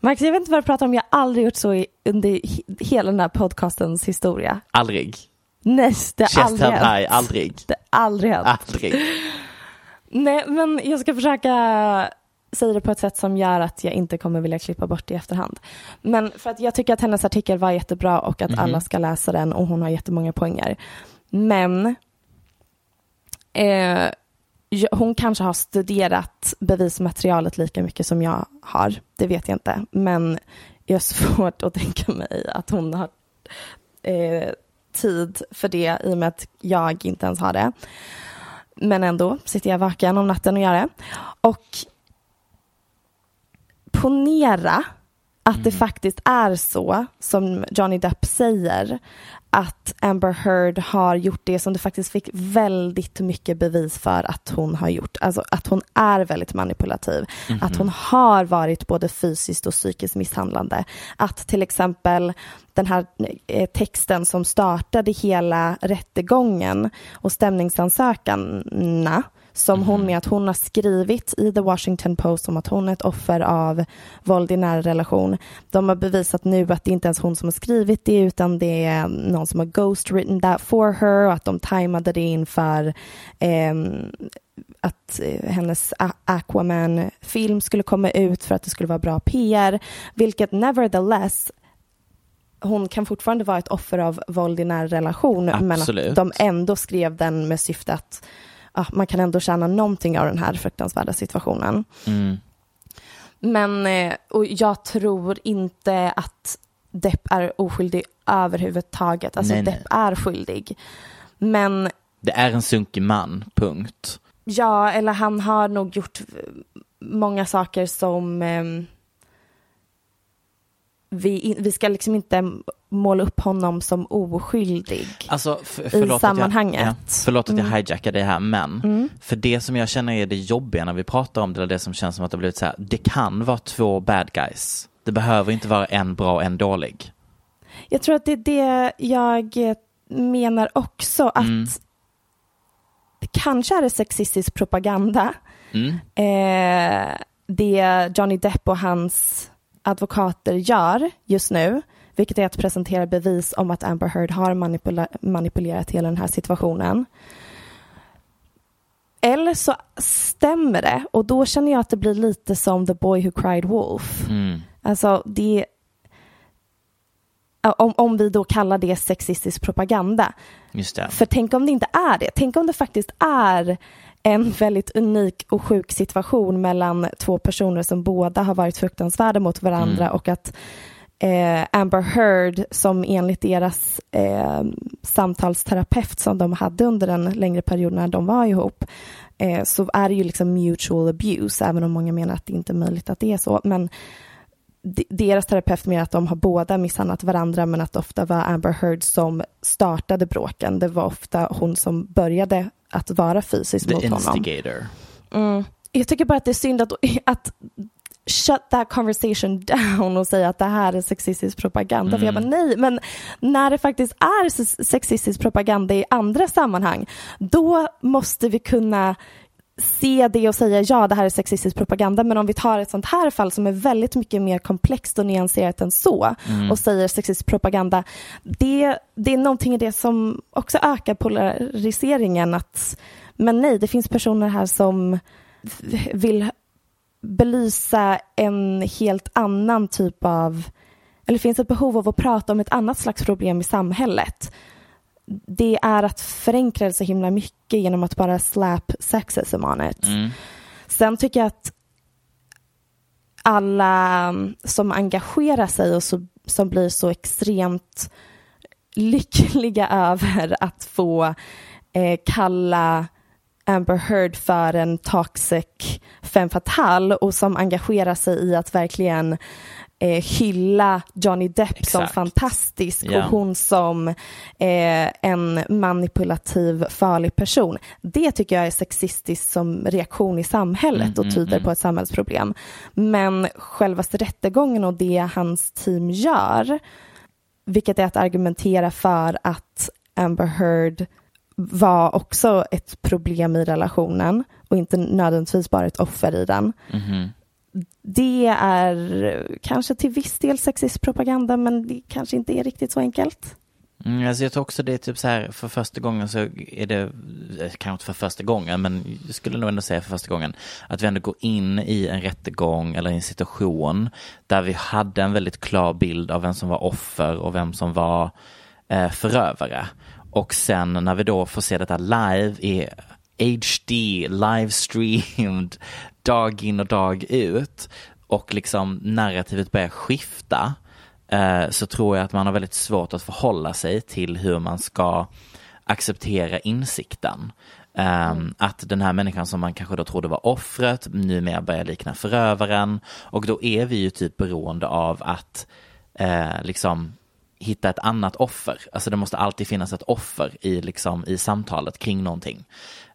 Max, 0.00 0.20
jag 0.22 0.32
vet 0.32 0.40
inte 0.40 0.50
vad 0.50 0.58
du 0.62 0.66
pratar 0.66 0.86
om. 0.86 0.94
Jag 0.94 1.02
har 1.10 1.20
aldrig 1.20 1.44
gjort 1.44 1.56
så 1.56 1.74
i, 1.74 1.86
under 2.04 2.28
he- 2.30 2.76
hela 2.84 3.10
den 3.10 3.20
här 3.20 3.28
podcastens 3.28 4.04
historia. 4.08 4.60
Aldrig. 4.70 5.16
Nej, 5.62 5.94
det 6.16 6.34
har 6.36 6.42
aldrig 6.44 6.70
held 6.70 6.74
high, 6.82 6.90
hänt. 6.92 7.08
aldrig. 7.10 7.54
Det 7.66 7.74
har 7.90 8.04
aldrig 8.04 8.32
hänt. 8.32 8.46
Aldrig. 8.48 8.94
Nej, 10.10 10.44
men 10.46 10.80
jag 10.84 11.00
ska 11.00 11.14
försöka 11.14 11.50
säga 12.52 12.72
det 12.72 12.80
på 12.80 12.90
ett 12.90 12.98
sätt 12.98 13.16
som 13.16 13.36
gör 13.36 13.60
att 13.60 13.84
jag 13.84 13.92
inte 13.92 14.18
kommer 14.18 14.40
vilja 14.40 14.58
klippa 14.58 14.86
bort 14.86 15.06
det 15.06 15.14
i 15.14 15.16
efterhand. 15.16 15.58
Men 16.02 16.32
för 16.36 16.50
att 16.50 16.60
jag 16.60 16.74
tycker 16.74 16.92
att 16.92 17.00
hennes 17.00 17.24
artikel 17.24 17.58
var 17.58 17.70
jättebra 17.70 18.20
och 18.20 18.42
att 18.42 18.50
Mhm. 18.50 18.58
alla 18.58 18.80
ska 18.80 18.98
läsa 18.98 19.32
den 19.32 19.52
och 19.52 19.66
hon 19.66 19.82
har 19.82 19.88
jättemånga 19.88 20.32
poänger. 20.32 20.76
Men 21.30 21.94
eh, 23.58 24.10
hon 24.90 25.14
kanske 25.14 25.44
har 25.44 25.52
studerat 25.52 26.54
bevismaterialet 26.60 27.58
lika 27.58 27.82
mycket 27.82 28.06
som 28.06 28.22
jag 28.22 28.46
har. 28.62 28.94
Det 29.16 29.26
vet 29.26 29.48
jag 29.48 29.54
inte. 29.54 29.84
Men 29.90 30.38
jag 30.86 30.94
har 30.94 31.00
svårt 31.00 31.62
att 31.62 31.74
tänka 31.74 32.12
mig 32.12 32.50
att 32.54 32.70
hon 32.70 32.94
har 32.94 33.08
eh, 34.02 34.48
tid 34.92 35.42
för 35.50 35.68
det 35.68 35.98
i 36.04 36.12
och 36.12 36.18
med 36.18 36.28
att 36.28 36.48
jag 36.60 37.04
inte 37.04 37.26
ens 37.26 37.40
har 37.40 37.52
det. 37.52 37.72
Men 38.76 39.04
ändå 39.04 39.38
sitter 39.44 39.70
jag 39.70 39.78
vaken 39.78 40.18
om 40.18 40.28
natten 40.28 40.56
och 40.56 40.62
gör 40.62 40.72
det. 40.72 40.88
Och 41.40 41.64
ponera 43.90 44.84
att 45.42 45.64
det 45.64 45.72
faktiskt 45.72 46.20
är 46.24 46.54
så 46.54 47.06
som 47.18 47.64
Johnny 47.70 47.98
Depp 47.98 48.24
säger 48.24 48.98
att 49.50 49.94
Amber 50.00 50.32
Heard 50.32 50.78
har 50.78 51.16
gjort 51.16 51.40
det 51.44 51.58
som 51.58 51.72
det 51.72 51.78
faktiskt 51.78 52.12
fick 52.12 52.30
väldigt 52.32 53.20
mycket 53.20 53.58
bevis 53.58 53.98
för 53.98 54.30
att 54.30 54.52
hon 54.56 54.74
har 54.74 54.88
gjort. 54.88 55.16
Alltså 55.20 55.42
att 55.50 55.66
hon 55.66 55.82
är 55.94 56.24
väldigt 56.24 56.54
manipulativ. 56.54 57.24
Att 57.60 57.76
hon 57.76 57.88
har 57.88 58.44
varit 58.44 58.86
både 58.86 59.08
fysiskt 59.08 59.66
och 59.66 59.72
psykiskt 59.72 60.14
misshandlande. 60.14 60.84
Att 61.16 61.36
till 61.46 61.62
exempel 61.62 62.32
den 62.74 62.86
här 62.86 63.06
eh, 63.46 63.66
texten 63.66 64.26
som 64.26 64.44
startade 64.44 65.10
hela 65.10 65.78
rättegången 65.80 66.90
och 67.12 67.32
stämningsansökan 67.32 68.62
som 69.58 69.82
hon 69.82 70.06
med 70.06 70.18
att 70.18 70.24
hon 70.24 70.46
har 70.46 70.54
skrivit 70.54 71.34
i 71.38 71.52
The 71.52 71.60
Washington 71.60 72.16
Post 72.16 72.48
om 72.48 72.56
att 72.56 72.66
hon 72.66 72.88
är 72.88 72.92
ett 72.92 73.02
offer 73.02 73.40
av 73.40 73.84
våld 74.24 74.50
i 74.50 74.56
nära 74.56 74.80
relation. 74.80 75.36
De 75.70 75.88
har 75.88 75.96
bevisat 75.96 76.44
nu 76.44 76.72
att 76.72 76.84
det 76.84 76.90
inte 76.90 77.08
ens 77.08 77.18
hon 77.18 77.36
som 77.36 77.46
har 77.46 77.52
skrivit 77.52 78.04
det 78.04 78.18
utan 78.18 78.58
det 78.58 78.84
är 78.84 79.08
någon 79.08 79.46
som 79.46 79.60
har 79.60 79.66
ghost 79.66 80.10
written 80.10 80.40
that 80.40 80.60
for 80.60 80.92
her 80.92 81.26
och 81.26 81.32
att 81.32 81.44
de 81.44 81.60
tajmade 81.60 82.12
det 82.12 82.20
inför 82.20 82.94
ehm, 83.38 84.12
att 84.80 85.20
eh, 85.22 85.50
hennes 85.50 85.94
A- 85.98 86.12
Aquaman-film 86.24 87.60
skulle 87.60 87.82
komma 87.82 88.10
ut 88.10 88.44
för 88.44 88.54
att 88.54 88.62
det 88.62 88.70
skulle 88.70 88.86
vara 88.86 88.98
bra 88.98 89.20
PR, 89.20 89.78
vilket 90.14 90.52
nevertheless 90.52 91.52
hon 92.60 92.88
kan 92.88 93.06
fortfarande 93.06 93.44
vara 93.44 93.58
ett 93.58 93.68
offer 93.68 93.98
av 93.98 94.20
våld 94.28 94.60
i 94.60 94.64
nära 94.64 94.86
relation 94.86 95.44
men 95.44 95.72
Absolut. 95.72 96.08
att 96.08 96.16
de 96.16 96.32
ändå 96.38 96.76
skrev 96.76 97.16
den 97.16 97.48
med 97.48 97.60
syfte 97.60 97.94
att 97.94 98.24
ja, 98.78 98.86
man 98.92 99.06
kan 99.06 99.20
ändå 99.20 99.40
tjäna 99.40 99.66
någonting 99.66 100.18
av 100.18 100.26
den 100.26 100.38
här 100.38 100.52
fruktansvärda 100.54 101.12
situationen. 101.12 101.84
Mm. 102.06 102.36
Men 103.38 103.86
eh, 103.86 104.14
och 104.30 104.46
jag 104.46 104.84
tror 104.84 105.38
inte 105.44 106.12
att 106.16 106.58
Depp 106.90 107.28
är 107.30 107.60
oskyldig 107.60 108.02
överhuvudtaget. 108.26 109.36
Alltså 109.36 109.54
Nej, 109.54 109.62
nej. 109.62 109.74
Depp 109.74 109.86
är 109.90 110.14
skyldig. 110.14 110.76
Men 111.38 111.90
Det 112.20 112.32
är 112.32 112.50
en 112.52 112.62
sunkig 112.62 113.02
man, 113.02 113.44
punkt. 113.54 114.20
ja, 114.44 114.90
eller 114.90 115.12
han 115.12 115.40
har 115.40 115.68
nog 115.68 115.96
gjort 115.96 116.20
många 117.00 117.46
saker 117.46 117.86
som 117.86 118.42
ehm, 118.42 118.86
vi, 121.10 121.56
vi 121.58 121.72
ska 121.72 121.88
liksom 121.88 122.14
inte 122.14 122.50
måla 122.88 123.22
upp 123.22 123.40
honom 123.40 123.80
som 123.80 124.06
oskyldig. 124.10 125.06
Alltså, 125.28 125.58
f- 125.62 125.80
förlåt 125.90 126.20
sammanhanget. 126.20 126.80
Att 126.80 126.86
jag, 126.86 126.92
ja, 126.92 126.94
förlåt 127.24 127.50
att 127.50 127.56
jag 127.56 127.66
Mm. 127.66 127.72
hijackar 127.72 128.12
det 128.12 128.22
här, 128.22 128.40
men 128.40 128.80
Mm. 128.84 129.08
för 129.20 129.36
det 129.36 129.60
som 129.60 129.76
jag 129.76 129.88
känner 129.88 130.12
är 130.12 130.26
det 130.26 130.36
jobbiga 130.36 130.84
när 130.84 130.92
vi 130.92 131.04
pratar 131.04 131.42
om 131.42 131.52
det, 131.52 131.58
eller 131.60 131.66
det 131.74 131.78
som 131.78 131.94
känns 131.94 132.16
som 132.16 132.24
att 132.24 132.30
det 132.30 132.36
har 132.36 132.38
blivit 132.38 132.56
så 132.56 132.64
här, 132.64 132.74
det 132.78 132.96
kan 132.96 133.44
vara 133.44 133.58
två 133.58 134.00
bad 134.00 134.32
guys. 134.32 134.88
Det 135.04 135.12
behöver 135.12 135.52
inte 135.52 135.68
vara 135.68 135.84
en 135.86 136.14
bra 136.14 136.34
och 136.34 136.42
en 136.44 136.58
dålig. 136.58 137.12
Jag 137.88 138.02
tror 138.02 138.14
att 138.14 138.24
det 138.24 138.32
är 138.32 138.36
det 138.36 138.92
jag 138.98 139.56
eh, 139.56 139.76
menar 140.18 140.68
också, 140.72 141.28
att 141.28 141.44
Mm. 141.44 141.66
det 143.20 143.26
kanske 143.32 143.78
är 143.78 143.82
det 143.82 143.90
sexistisk 143.90 144.54
propaganda. 144.54 145.34
Mm. 145.72 145.88
Eh, 146.14 147.14
det 147.46 148.10
Johnny 148.16 148.36
Depp 148.36 148.68
och 148.68 148.78
hans 148.78 149.50
advokater 149.88 150.54
gör 150.54 151.10
just 151.24 151.50
nu, 151.50 151.82
vilket 152.16 152.38
är 152.38 152.46
att 152.46 152.58
presentera 152.58 153.06
bevis 153.06 153.54
om 153.56 153.70
att 153.70 153.84
Amber 153.84 154.06
Heard 154.06 154.30
har 154.30 154.54
manipula- 154.54 155.16
manipulerat 155.20 155.90
hela 155.90 156.08
den 156.08 156.16
här 156.16 156.26
situationen. 156.26 157.06
Eller 159.20 159.54
så 159.54 159.74
stämmer 159.96 160.82
det 160.82 161.04
och 161.10 161.24
då 161.24 161.46
känner 161.46 161.72
jag 161.72 161.80
att 161.80 161.88
det 161.88 161.96
blir 161.96 162.14
lite 162.14 162.56
som 162.56 162.86
The 162.86 162.94
Boy 162.94 163.24
Who 163.24 163.30
Cried 163.30 163.64
Wolf. 163.64 164.28
Mm. 164.28 164.60
Alltså 164.82 165.22
det 165.26 165.64
om, 167.78 167.94
om 167.96 168.16
vi 168.16 168.30
då 168.30 168.44
kallar 168.44 168.78
det 168.78 168.96
sexistisk 168.96 169.62
propaganda. 169.62 170.32
För 171.10 171.26
tänk 171.26 171.54
om 171.54 171.66
det 171.66 171.72
inte 171.72 171.86
är 171.92 172.18
det. 172.18 172.30
Tänk 172.34 172.56
om 172.56 172.66
det 172.66 172.72
faktiskt 172.72 173.10
är 173.18 173.76
en 174.34 174.50
väldigt 174.50 174.90
unik 174.96 175.46
och 175.50 175.62
sjuk 175.62 175.92
situation 175.92 176.60
mellan 176.60 177.06
två 177.18 177.38
personer 177.38 177.82
som 177.82 178.02
båda 178.02 178.42
har 178.42 178.54
varit 178.54 178.76
fruktansvärda 178.76 179.40
mot 179.40 179.62
varandra 179.62 180.04
Mm. 180.04 180.14
och 180.14 180.28
att 180.28 180.52
eh, 181.18 181.66
Amber 181.72 182.00
Heard 182.00 182.64
som 182.70 183.04
enligt 183.08 183.40
deras 183.40 184.00
eh, 184.10 184.62
samtalsterapeut 185.02 186.20
som 186.20 186.38
de 186.38 186.52
hade 186.52 186.84
under 186.84 187.08
en 187.08 187.24
längre 187.24 187.62
period 187.62 187.92
när 187.92 188.08
de 188.08 188.26
var 188.26 188.44
ihop 188.46 188.84
eh, 189.38 189.64
så 189.64 189.90
är 189.92 190.08
det 190.08 190.14
ju 190.14 190.24
liksom 190.24 190.54
mutual 190.54 191.08
abuse 191.08 191.64
även 191.64 191.82
om 191.84 191.90
många 191.90 192.12
menar 192.12 192.34
att 192.34 192.46
det 192.46 192.52
inte 192.52 192.72
är 192.72 192.74
möjligt 192.74 193.10
att 193.10 193.20
det 193.20 193.32
är 193.32 193.36
så. 193.36 193.60
Men 193.64 193.88
de- 194.82 195.06
deras 195.10 195.46
terapeut 195.46 195.86
menar 195.86 196.02
att 196.02 196.10
de 196.10 196.26
har 196.26 196.36
båda 196.36 196.78
misshandlat 196.78 197.24
varandra 197.24 197.66
men 197.66 197.80
att 197.80 197.92
det 197.92 197.98
ofta 197.98 198.24
var 198.24 198.42
Amber 198.44 198.72
Heard 198.72 199.02
som 199.02 199.42
startade 199.62 200.26
bråken. 200.26 200.78
Det 200.78 200.88
var 200.88 201.04
ofta 201.04 201.48
hon 201.50 201.76
som 201.76 202.06
började 202.06 202.70
att 202.90 203.10
vara 203.10 203.42
fysisk 203.42 203.88
The 203.88 203.94
mot 203.94 204.04
honom. 204.04 204.18
instigator. 204.18 204.86
Mm. 205.30 205.64
Jag 205.92 206.08
tycker 206.08 206.24
bara 206.24 206.38
att 206.38 206.44
det 206.44 206.50
är 206.50 206.54
synd 206.54 206.82
att, 206.82 206.92
att 207.24 207.52
shut 208.26 208.60
that 208.70 208.88
conversation 208.88 209.60
down 209.64 210.16
och 210.16 210.26
säga 210.26 210.48
att 210.48 210.58
det 210.58 210.64
här 210.64 210.92
är 210.92 211.00
sexistisk 211.00 211.58
propaganda. 211.58 212.18
För 212.18 212.24
jag 212.24 212.34
bara 212.34 212.44
nej, 212.44 212.76
men 212.76 213.00
när 213.40 213.70
det 213.70 213.78
faktiskt 213.78 214.12
är 214.12 214.50
sexistisk 214.84 215.40
propaganda 215.40 215.94
i 215.94 216.04
andra 216.10 216.48
sammanhang, 216.48 217.06
då 217.38 217.88
måste 218.00 218.48
vi 218.48 218.58
kunna 218.58 219.16
se 219.78 220.28
det 220.28 220.48
och 220.48 220.54
säga 220.54 220.82
ja, 220.82 221.08
det 221.08 221.14
här 221.14 221.24
är 221.24 221.28
sexistisk 221.28 221.76
propaganda. 221.76 222.24
Men 222.24 222.38
om 222.38 222.46
vi 222.46 222.54
tar 222.54 222.78
ett 222.78 222.90
sånt 222.90 223.06
här 223.06 223.30
fall 223.30 223.52
som 223.52 223.66
är 223.66 223.72
väldigt 223.72 224.16
mycket 224.16 224.42
mer 224.42 224.58
komplext 224.58 225.18
och 225.18 225.26
nyanserat 225.26 225.80
än 225.80 225.90
så 225.90 226.36
och 226.70 226.78
säger 226.78 227.08
sexistisk 227.08 227.46
propaganda, 227.46 228.04
det, 228.42 228.98
det 229.14 229.34
är 229.34 229.38
någonting 229.38 229.74
i 229.74 229.78
det 229.78 229.92
som 229.92 230.42
också 230.50 230.78
ökar 230.82 231.14
polariseringen. 231.14 232.54
Att, 232.54 233.00
men 233.34 233.60
nej, 233.60 233.78
det 233.78 233.86
finns 233.86 234.08
personer 234.08 234.48
här 234.48 234.66
som 234.66 235.18
vill 236.12 236.50
belysa 237.20 238.18
en 238.36 238.82
helt 238.98 239.28
annan 239.32 239.88
typ 239.88 240.24
av, 240.24 240.62
eller 241.26 241.38
finns 241.38 241.58
ett 241.58 241.68
behov 241.68 241.98
av 241.98 242.08
att 242.08 242.16
prata 242.16 242.52
om 242.52 242.60
ett 242.60 242.72
annat 242.72 242.98
slags 242.98 243.24
problem 243.24 243.60
i 243.60 243.64
samhället. 243.64 244.52
Det 245.46 245.78
är 245.82 246.02
att 246.02 246.20
förenkla 246.20 246.86
det 246.86 246.92
så 246.92 247.04
himla 247.04 247.30
mycket 247.30 247.80
genom 247.80 248.02
att 248.02 248.16
bara 248.16 248.38
slap 248.38 248.92
sexism 249.00 249.64
on 249.64 249.82
it. 249.90 250.06
Mm. 250.06 250.30
Sen 250.86 251.16
tycker 251.16 251.40
jag 251.40 251.46
att 251.46 251.72
alla 253.42 254.28
mm, 254.28 254.54
som 254.64 254.92
engagerar 254.92 255.66
sig 255.66 255.96
och 255.96 256.02
så, 256.02 256.26
som 256.46 256.68
blir 256.68 256.88
så 256.88 257.10
extremt 257.10 258.10
lyckliga 258.96 259.88
över 259.92 260.56
att 260.60 260.84
få 260.84 261.34
eh, 261.92 262.18
kalla 262.26 263.06
Amber 263.68 263.96
Heard 263.96 264.36
för 264.36 264.74
en 264.74 264.98
toxic 264.98 266.00
femme 266.22 266.48
fatale 266.48 267.14
och 267.14 267.34
som 267.34 267.56
engagerar 267.56 268.14
sig 268.14 268.38
i 268.38 268.54
att 268.54 268.74
verkligen 268.74 269.38
eh, 269.98 270.22
hylla 270.22 271.02
Johnny 271.14 271.48
Depp 271.48 271.86
som 271.86 272.02
Exakt. 272.02 272.14
fantastisk 272.14 273.06
Ja. 273.10 273.18
och 273.18 273.30
hon 273.30 273.54
som 273.54 274.08
eh, 274.08 275.08
en 275.22 275.60
manipulativ, 275.68 276.84
farlig 276.90 277.36
person. 277.36 277.78
Det 278.02 278.32
tycker 278.32 278.56
jag 278.56 278.66
är 278.66 278.70
sexistiskt 278.70 279.50
som 279.50 279.84
reaktion 279.86 280.38
i 280.38 280.44
samhället 280.44 281.18
och 281.18 281.34
tyder 281.34 281.60
på 281.60 281.70
ett 281.70 281.78
samhällsproblem. 281.78 282.54
Men 282.92 283.48
självaste 283.54 284.16
rättegången 284.16 284.84
och 284.84 284.94
det 284.94 285.28
hans 285.34 285.72
team 285.72 286.10
gör, 286.10 286.78
vilket 287.64 287.98
är 287.98 288.04
att 288.04 288.16
argumentera 288.16 288.90
för 288.90 289.38
att 289.42 289.90
Amber 290.16 290.46
Heard 290.46 291.06
var 291.56 292.14
också 292.16 292.64
ett 292.70 293.02
problem 293.02 293.56
i 293.56 293.64
relationen 293.64 294.44
och 294.68 294.76
inte 294.76 294.96
nödvändigtvis 294.96 295.70
bara 295.70 295.86
ett 295.86 296.00
offer 296.00 296.34
i 296.34 296.44
den. 296.44 296.72
Det 298.10 298.46
är 298.46 299.24
eh, 299.24 299.56
kanske 299.62 299.94
till 299.94 300.10
viss 300.10 300.38
del 300.38 300.58
sexistpropaganda 300.58 301.56
men 301.56 301.86
det 301.86 302.00
kanske 302.08 302.36
inte 302.36 302.58
är 302.58 302.64
riktigt 302.64 302.92
så 302.92 303.00
enkelt. 303.00 303.56
Mm, 304.04 304.28
alltså 304.28 304.42
jag 304.42 304.52
tror 304.52 304.62
också 304.62 304.82
det 304.82 304.92
är 304.94 304.98
typ 304.98 305.18
så 305.18 305.28
här, 305.28 305.50
för 305.50 305.68
första 305.68 306.00
gången 306.00 306.28
så 306.28 306.38
är 306.68 306.86
det, 306.86 307.00
eh, 307.60 307.70
kanske 307.78 307.90
inte 307.90 308.04
för 308.04 308.12
första 308.12 308.42
gången, 308.42 308.82
men 308.82 309.18
jag 309.26 309.34
skulle 309.34 309.58
nog 309.58 309.68
ändå 309.68 309.82
säga 309.82 310.00
för 310.00 310.10
första 310.10 310.28
gången, 310.28 310.56
att 310.88 311.02
vi 311.02 311.06
ändå 311.06 311.20
går 311.20 311.34
in 311.40 311.78
i 311.78 312.06
en 312.06 312.20
rättegång 312.20 312.94
eller 312.94 313.10
i 313.10 313.14
en 313.14 313.22
situation 313.22 314.10
där 314.46 314.62
vi 314.62 314.72
hade 314.72 315.22
en 315.22 315.32
väldigt 315.32 315.60
klar 315.60 315.94
bild 315.94 316.30
av 316.30 316.42
vem 316.42 316.54
som 316.54 316.68
var 316.68 316.84
offer 316.84 317.36
och 317.36 317.54
vem 317.54 317.72
som 317.72 317.92
var 317.92 318.30
eh, 318.88 319.10
förövare. 319.10 319.86
Och 320.30 320.54
sen 320.54 320.92
när 320.92 321.14
vi 321.14 321.24
då 321.24 321.46
får 321.46 321.60
se 321.60 321.78
detta 321.78 321.96
live 321.96 322.54
i 322.60 322.88
HD, 323.38 324.28
livestreamed, 324.28 325.76
dag 326.28 326.62
in 326.62 326.80
och 326.80 326.86
dag 326.86 327.24
ut 327.28 327.88
och 328.26 328.54
liksom 328.54 329.00
narrativet 329.02 329.72
börjar 329.72 329.88
skifta 329.88 330.74
eh, 331.28 331.68
så 331.70 331.86
tror 331.86 332.16
jag 332.16 332.24
att 332.24 332.32
man 332.32 332.46
har 332.46 332.52
väldigt 332.52 332.74
svårt 332.74 333.14
att 333.14 333.22
förhålla 333.22 333.74
sig 333.74 334.00
till 334.00 334.36
hur 334.36 334.58
man 334.58 334.78
ska 334.78 335.26
acceptera 335.84 336.58
insikten. 336.58 337.52
Ehm, 337.94 338.54
Att 338.58 338.88
den 338.88 339.00
här 339.00 339.12
människan 339.12 339.46
som 339.46 339.60
man 339.60 339.74
kanske 339.74 339.96
då 339.96 340.04
trodde 340.04 340.28
var 340.28 340.46
offret 340.46 341.08
numera 341.12 341.60
börjar 341.60 341.84
likna 341.84 342.14
förövaren 342.14 343.00
och 343.20 343.46
då 343.46 343.62
är 343.62 343.86
vi 343.86 343.96
ju 343.96 344.10
typ 344.10 344.36
beroende 344.36 344.86
av 344.86 345.22
att 345.22 345.66
eh, 346.14 346.62
liksom 346.62 347.12
hitta 347.60 347.90
ett 347.90 347.98
annat 347.98 348.36
offer. 348.36 348.78
Alltså 348.92 349.10
det 349.10 349.16
måste 349.16 349.36
alltid 349.36 349.68
finnas 349.68 349.92
ett 349.92 350.02
offer 350.02 350.56
i, 350.60 350.80
liksom, 350.80 351.24
i 351.26 351.38
samtalet 351.38 351.98
kring 351.98 352.22
någonting. 352.22 352.64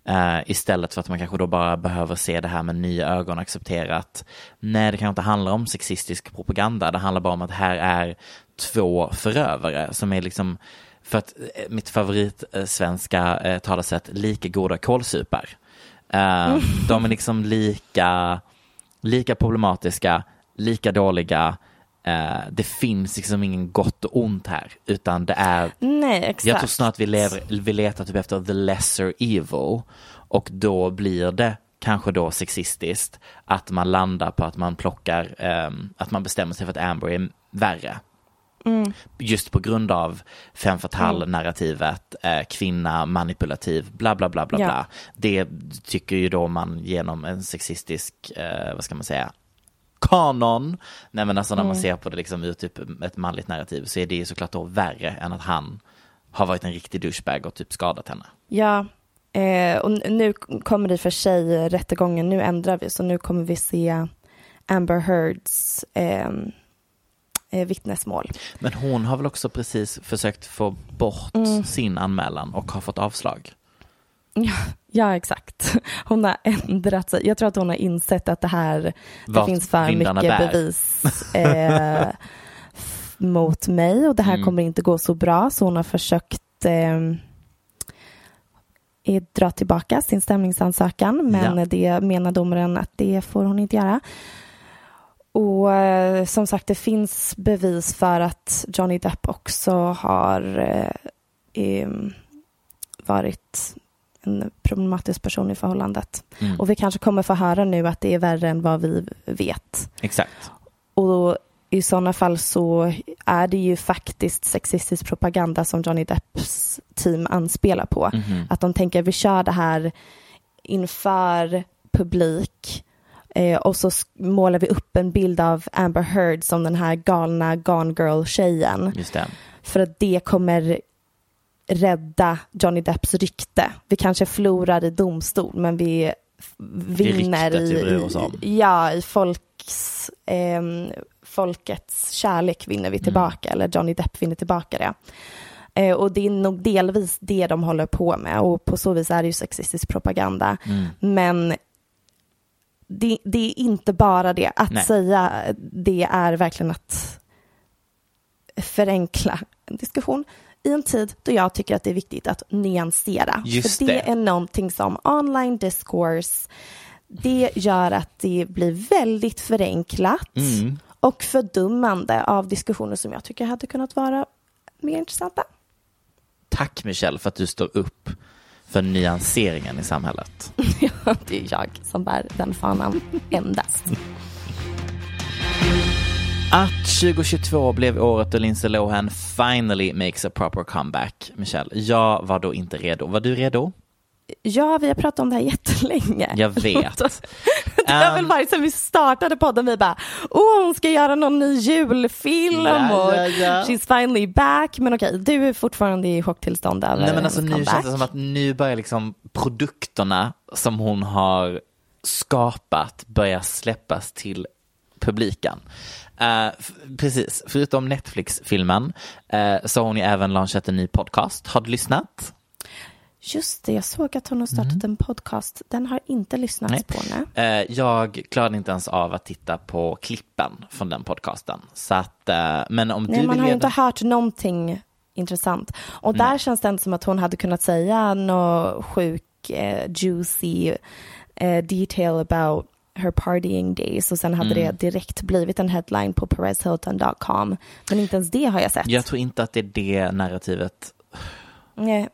Eh, 0.06 0.39
istället 0.45 0.93
för 0.93 1.01
att 1.01 1.10
man 1.10 1.20
kanske 1.20 1.38
då 1.38 1.47
bara 1.47 1.78
behöver 1.78 2.16
se 2.16 2.41
det 2.41 2.47
här 2.47 2.64
med 2.64 2.76
nya 2.76 3.08
ögon 3.08 3.38
och 3.38 3.41
acceptera 3.41 3.97
att 3.97 4.26
nej, 4.60 4.91
det 4.91 4.97
kanske 4.97 5.10
inte 5.10 5.22
handlar 5.22 5.51
om 5.51 5.68
sexistisk 5.68 6.36
propaganda. 6.36 6.91
Det 6.91 6.97
handlar 6.97 7.22
bara 7.22 7.34
om 7.34 7.41
att 7.41 7.51
här 7.51 7.76
är 7.76 8.16
två 8.60 9.10
förövare 9.14 9.93
som 9.93 10.14
är 10.14 10.22
liksom, 10.22 10.58
för 11.04 11.18
att 11.18 11.34
eh, 11.56 11.70
mitt 11.70 11.89
favorit 11.89 12.43
eh, 12.54 12.66
svenska 12.66 13.60
talesätt, 13.64 14.10
lika 14.14 14.49
goda 14.49 14.78
kålsupar. 14.78 15.49
Eh, 16.10 16.58
de 16.88 17.06
är 17.06 17.10
liksom 17.10 17.43
lika, 17.43 18.41
lika 19.01 19.36
problematiska, 19.36 20.24
lika 20.56 20.91
dåliga. 20.91 21.58
Eh, 22.04 22.39
det 22.51 22.64
finns 22.64 23.18
liksom 23.18 23.43
ingen 23.43 23.72
gott 23.72 24.06
och 24.06 24.18
ont 24.18 24.47
här, 24.47 24.72
utan 24.86 25.26
det 25.26 25.34
är 25.38 25.72
Nej, 25.80 26.24
exakt. 26.24 26.45
jag 26.45 26.58
tror 26.60 26.68
snart 26.68 26.99
vi, 26.99 27.06
lever, 27.06 27.43
vi 27.62 27.74
letar 27.74 28.06
typ 28.06 28.16
efter 28.16 28.41
the 28.43 28.54
lesser 28.54 29.14
evil 29.20 29.82
och 30.28 30.49
då 30.51 30.91
blir 30.91 31.32
det 31.32 31.58
kanske 31.80 32.12
då 32.12 32.32
sexistiskt 32.32 33.20
att 33.45 33.72
man 33.72 33.91
landar 33.91 34.32
på 34.32 34.45
att 34.45 34.58
man 34.58 34.76
plockar, 34.76 35.36
ehm, 35.38 35.89
att 35.97 36.12
man 36.12 36.24
bestämmer 36.24 36.54
sig 36.54 36.66
för 36.66 36.72
att 36.72 36.78
Amber 36.78 37.10
är 37.10 37.30
värre. 37.51 37.99
Just 39.20 39.51
på 39.51 39.60
grund 39.60 39.91
av 39.91 40.22
fem 40.54 40.80
fatale-narrativet, 40.80 42.16
eh, 42.24 42.43
kvinna, 42.49 43.06
manipulativ, 43.06 43.91
bla 43.91 44.16
bla 44.16 44.30
bla 44.30 44.45
bla 44.45 44.60
Ja. 44.60 44.66
bla. 44.66 44.88
Det 45.16 45.47
tycker 45.84 46.16
ju 46.16 46.30
då 46.30 46.47
man 46.47 46.80
genom 46.84 47.26
en 47.26 47.43
sexistisk, 47.43 48.14
eh, 48.36 48.76
vad 48.76 48.84
ska 48.84 48.95
man 48.95 49.04
säga, 49.04 49.32
kanon. 50.10 50.78
Nej 51.12 51.26
men 51.26 51.38
alltså 51.38 51.56
när 51.56 51.64
man 51.64 51.76
ser 51.76 51.95
på 51.95 52.10
det 52.10 52.16
liksom 52.16 52.43
ur 52.43 52.54
typ 52.54 53.01
ett 53.04 53.18
manligt 53.18 53.47
narrativ 53.47 53.86
så 53.86 53.99
är 53.99 54.06
det 54.06 54.16
ju 54.16 54.26
såklart 54.26 54.51
då 54.51 54.64
värre 54.64 55.10
än 55.10 55.34
att 55.34 55.41
han 55.41 55.80
har 56.32 56.45
varit 56.45 56.64
en 56.64 56.72
riktig 56.72 57.01
douchebag 57.01 57.45
och 57.45 57.54
typ 57.54 57.74
skadat 57.74 58.10
henne. 58.10 58.26
Ja, 58.47 58.86
eh, 59.34 59.78
och 59.78 59.91
nu 59.91 60.34
kommer 60.64 60.89
det 60.89 60.97
för 60.97 61.10
sig 61.10 61.70
rättegången, 61.70 62.30
nu 62.30 62.41
ändrar 62.41 62.78
vi, 62.78 62.89
så 62.89 63.04
nu 63.04 63.18
kommer 63.18 63.43
vi 63.43 63.56
se 63.56 64.08
Amber 64.66 64.99
Heards 64.99 65.86
eh, 65.93 66.30
eh, 67.49 67.68
vittnesmål. 67.68 68.32
Men 68.60 68.74
hon 68.74 69.06
har 69.06 69.18
väl 69.18 69.26
också 69.26 69.49
precis 69.49 69.99
försökt 70.04 70.45
få 70.45 70.76
bort 70.97 71.34
sin 71.66 71.97
anmälan 71.97 72.54
och 72.54 72.72
har 72.72 72.82
fått 72.82 72.97
avslag. 72.97 73.54
Ja, 74.34 74.54
ja, 74.92 75.16
exakt. 75.16 75.76
Hon 76.06 76.24
har 76.24 76.38
ändrat 76.44 77.10
sig. 77.10 77.28
Jag 77.28 77.38
tror 77.38 77.48
att 77.48 77.56
hon 77.56 77.70
har 77.70 77.76
insett 77.76 78.30
att 78.30 78.42
det 78.42 78.48
här, 78.48 78.80
det 78.82 78.94
Vart 79.28 79.46
finns 79.46 79.70
för 79.70 79.92
mycket 79.92 80.16
bär. 80.16 80.38
bevis 80.52 81.04
eh, 81.36 82.08
mot 83.18 83.68
mig 83.68 84.08
och 84.08 84.16
det 84.16 84.24
här 84.24 84.34
Mm. 84.34 84.46
kommer 84.46 84.64
inte 84.64 84.82
gå 84.82 84.98
så 84.98 85.14
bra, 85.16 85.50
så 85.50 85.66
hon 85.66 85.76
har 85.76 85.84
försökt 85.84 86.66
eh, 86.66 87.00
dra 89.36 89.52
tillbaka 89.52 90.02
sin 90.02 90.22
stämningsansökan, 90.22 91.32
men 91.32 91.58
Ja. 91.58 91.66
det 91.66 92.00
menar 92.02 92.32
domaren 92.32 92.78
att 92.78 92.92
det 92.96 93.22
får 93.26 93.44
hon 93.44 93.60
inte 93.60 93.76
göra. 93.76 94.00
Och 95.32 95.74
eh, 95.74 96.26
som 96.26 96.48
sagt, 96.48 96.68
det 96.68 96.76
finns 96.76 97.34
bevis 97.38 97.94
för 97.96 98.20
att 98.20 98.66
Johnny 98.68 98.98
Depp 98.98 99.30
också 99.30 99.72
har 99.76 100.58
eh, 101.54 101.90
varit 103.06 103.76
en 104.28 104.51
problematisk 104.63 105.21
person 105.21 105.51
i 105.51 105.55
förhållandet. 105.55 106.24
Mm. 106.39 106.59
Och 106.59 106.69
vi 106.69 106.76
kanske 106.76 106.99
kommer 106.99 107.24
få 107.24 107.34
höra 107.34 107.65
nu 107.65 107.88
att 107.88 108.01
det 108.01 108.13
är 108.13 108.19
värre 108.19 108.49
än 108.49 108.61
vad 108.61 108.82
vi 108.82 109.07
vet. 109.26 109.89
Exakt. 110.01 110.51
Och 110.93 111.38
i 111.69 111.82
sådana 111.82 112.13
fall 112.13 112.38
så 112.38 112.93
är 113.26 113.47
det 113.47 113.57
ju 113.57 113.76
faktiskt 113.76 114.45
sexistisk 114.45 115.05
propaganda 115.05 115.65
som 115.65 115.82
Johnny 115.82 116.03
Depps 116.03 116.80
team 116.95 117.28
anspelar 117.30 117.86
på. 117.86 118.09
Mhm. 118.13 118.47
Att 118.49 118.61
de 118.61 118.74
tänker 118.74 119.01
vi 119.01 119.11
kör 119.11 119.43
det 119.43 119.51
här 119.51 119.91
inför 120.63 121.63
publik 121.93 122.84
eh, 123.36 123.57
och 123.57 123.76
så 123.76 123.89
målar 124.19 124.59
vi 124.59 124.67
upp 124.67 124.97
en 124.97 125.11
bild 125.11 125.39
av 125.39 125.63
Amber 125.71 126.01
Heard 126.01 126.43
som 126.43 126.63
den 126.63 126.76
här 126.76 126.95
galna 126.95 127.55
Gone 127.55 127.93
Girl-tjejen. 127.97 128.93
Just 128.95 129.13
det. 129.13 129.28
För 129.63 129.80
att 129.80 129.99
det 129.99 130.19
kommer 130.24 130.82
rädda 131.74 132.39
Johnny 132.51 132.82
Depps 132.82 133.13
rykte. 133.13 133.71
Vi 133.88 133.95
kanske 133.95 134.26
förlorar 134.26 134.84
i 134.84 134.89
domstol 134.89 135.55
men 135.55 135.78
vi 135.78 136.13
vinner 136.57 137.55
i, 137.55 137.99
i, 138.41 138.57
ja, 138.57 138.93
i 138.93 139.01
folks, 139.01 140.11
ehm, 140.26 140.91
folkets 141.24 142.11
kärlek 142.11 142.67
vinner 142.67 142.89
vi 142.89 142.99
tillbaka, 142.99 143.49
eller 143.49 143.69
Johnny 143.74 143.93
Depp 143.93 144.21
vinner 144.21 144.36
tillbaka 144.36 144.78
det. 144.78 144.93
Eh, 145.76 145.95
och 145.95 146.13
det 146.13 146.26
är 146.26 146.30
nog 146.30 146.61
delvis 146.61 147.17
det 147.21 147.47
de 147.47 147.63
håller 147.63 147.86
på 147.86 148.17
med 148.17 148.39
och 148.39 148.65
på 148.65 148.78
så 148.78 148.93
vis 148.93 149.11
är 149.11 149.24
det 149.24 149.28
ju 149.28 149.34
sexistisk 149.34 149.88
propaganda. 149.88 150.57
Men 150.99 151.55
det, 152.88 153.17
det 153.24 153.49
är 153.49 153.59
inte 153.59 153.93
bara 153.93 154.34
det. 154.34 154.51
Att 154.55 154.71
Nej. 154.71 154.84
säga 154.84 155.32
det 155.57 156.07
är 156.11 156.34
verkligen 156.34 156.71
att 156.71 157.19
förenkla 158.57 159.39
en 159.65 159.78
diskussion 159.78 160.24
i 160.64 160.72
en 160.72 160.84
tid 160.84 161.14
då 161.24 161.32
jag 161.32 161.53
tycker 161.53 161.76
att 161.76 161.84
det 161.84 161.89
är 161.89 161.93
viktigt 161.93 162.28
att 162.28 162.43
nyansera. 162.49 163.43
Just 163.45 163.78
För 163.78 163.86
det, 163.86 163.93
det. 163.93 164.09
är 164.09 164.16
någonting 164.16 164.72
som 164.72 164.97
online 165.03 165.57
discourse, 165.57 166.49
det 167.07 167.49
gör 167.55 167.91
att 167.91 168.20
det 168.20 168.45
blir 168.49 168.72
väldigt 168.72 169.39
förenklat 169.39 170.38
Mm. 170.38 170.80
och 170.99 171.24
fördummande 171.24 172.24
av 172.24 172.47
diskussioner 172.47 172.95
som 172.95 173.11
jag 173.14 173.24
tycker 173.24 173.45
hade 173.45 173.68
kunnat 173.68 173.95
vara 173.95 174.26
mer 174.82 174.97
intressanta. 174.97 175.43
Tack 176.49 176.84
Michelle 176.84 177.20
för 177.20 177.30
att 177.30 177.36
du 177.36 177.47
står 177.47 177.70
upp 177.78 178.09
för 178.68 178.82
nyanseringen 178.82 179.80
i 179.80 179.84
samhället. 179.84 180.53
Ja, 181.05 181.16
det 181.28 181.39
är 181.39 181.47
jag 181.51 181.70
som 181.84 182.03
bär 182.03 182.28
den 182.38 182.53
fanan 182.53 183.01
endast. 183.30 183.84
Att 186.54 186.86
2022 187.01 187.74
blev 187.74 188.04
året 188.04 188.32
då 188.32 188.38
Lindsay 188.38 188.70
Lohan 188.70 189.10
finally 189.38 189.93
makes 189.93 190.26
a 190.26 190.30
proper 190.30 190.64
comeback, 190.64 191.32
Michelle. 191.36 191.70
Jag 191.74 192.26
var 192.28 192.39
då 192.39 192.54
inte 192.54 192.78
redo. 192.78 193.08
Var 193.08 193.20
du 193.20 193.36
redo? 193.36 193.72
Ja, 194.41 194.78
vi 194.82 194.88
har 194.88 194.95
pratat 194.95 195.20
om 195.20 195.30
det 195.30 195.36
här 195.36 195.43
jättelänge. 195.43 196.34
Jag 196.36 196.49
vet. 196.49 196.97
Det 197.88 197.93
har 197.93 198.14
väl 198.14 198.24
Um, 198.24 198.30
varit 198.30 198.49
sen 198.49 198.62
vi 198.62 198.72
startade 198.72 199.36
podden, 199.38 199.66
vi 199.66 199.78
bara, 199.78 199.95
åh 200.30 200.66
hon 200.66 200.76
ska 200.76 200.89
göra 200.89 201.16
någon 201.16 201.39
ny 201.39 201.54
julfilm 201.54 202.66
Ja, 202.66 202.95
och 203.06 203.16
ja, 203.16 203.28
ja. 203.28 203.64
she's 203.68 203.99
finally 203.99 204.28
back. 204.28 204.80
Men 204.80 204.93
okej, 204.93 205.20
du 205.20 205.47
är 205.47 205.54
fortfarande 205.54 206.08
i 206.08 206.24
chocktillstånd 206.24 206.84
över 206.84 207.01
Nej 207.01 207.16
men 207.16 207.26
alltså 207.26 207.41
nu 207.41 207.51
comeback. 207.51 207.74
känns 207.74 207.86
det 207.86 207.91
som 207.91 208.01
att 208.01 208.14
nu 208.14 208.54
börjar 208.54 208.76
liksom 208.76 209.14
produkterna 209.34 210.34
som 210.54 210.80
hon 210.80 211.04
har 211.04 211.62
skapat 212.04 213.04
börja 213.08 213.41
släppas 213.41 214.12
till 214.12 214.47
publiken. 214.99 215.60
Eh, 216.18 216.47
precis, 216.97 217.43
förutom 217.47 217.89
Netflix-filmen 217.89 218.93
eh, 219.28 219.55
så 219.66 219.80
har 219.80 219.88
hon 219.88 219.97
ju 219.97 220.03
även 220.03 220.34
lanserat 220.34 220.68
en 220.70 220.76
ny 220.76 220.88
podcast. 220.88 221.47
Har 221.47 221.61
du 221.61 221.72
lyssnat? 221.72 222.34
Just 223.26 223.64
det, 223.64 223.74
jag 223.74 223.84
såg 223.84 224.18
att 224.18 224.28
hon 224.28 224.39
har 224.39 224.47
startat 224.47 224.84
en 224.84 224.95
podcast. 224.97 225.61
Den 225.70 225.86
har 225.88 225.99
inte 226.05 226.38
lyssnats 226.38 226.74
Mm. 226.74 226.84
Nej. 226.89 227.26
på. 227.34 227.41
Nej. 227.41 227.61
Eh, 227.61 227.72
jag 227.78 228.22
klarade 228.32 228.57
inte 228.57 228.72
ens 228.72 228.88
av 228.88 229.14
att 229.14 229.26
titta 229.26 229.57
på 229.57 229.97
klippen 230.01 230.66
från 230.70 230.89
den 230.89 231.03
podcasten. 231.03 231.59
Så 231.74 231.93
att, 231.95 232.30
eh, 232.30 232.61
men 232.70 232.91
om 232.91 233.03
Nej, 233.03 233.22
du 233.22 233.28
man 233.28 233.39
har 233.39 233.47
ju 233.47 233.53
inte 233.53 233.68
hört 233.68 234.01
någonting 234.01 234.82
intressant. 235.14 235.72
Och 235.86 236.14
där 236.18 236.38
känns 236.38 236.61
det 236.61 236.70
inte 236.70 236.84
som 236.84 236.93
att 236.93 237.03
hon 237.03 237.20
hade 237.20 237.38
kunnat 237.38 237.61
säga 237.61 238.14
något 238.14 238.86
sjuk, 238.86 239.49
eh, 239.49 239.91
juicy 239.95 240.74
eh, 241.36 241.64
detail 241.64 242.20
about 242.20 242.66
her 242.96 243.12
partying 243.12 243.74
days 243.76 244.12
och 244.12 244.20
sen 244.20 244.34
hade 244.34 244.52
Mm. 244.52 244.64
det 244.66 244.80
direkt 244.80 245.22
blivit 245.22 245.60
en 245.60 245.70
headline 245.70 246.14
på 246.14 246.28
perezhilton.com. 246.28 247.58
Men 247.89 248.00
inte 248.00 248.16
ens 248.16 248.32
det 248.32 248.46
har 248.46 248.60
jag 248.60 248.72
sett. 248.72 248.88
Jag 248.88 249.06
tror 249.06 249.20
inte 249.20 249.44
att 249.44 249.54
det 249.54 249.60
är 249.60 249.64
det 249.74 250.12
narrativet 250.12 250.94
Nej. 251.76 252.10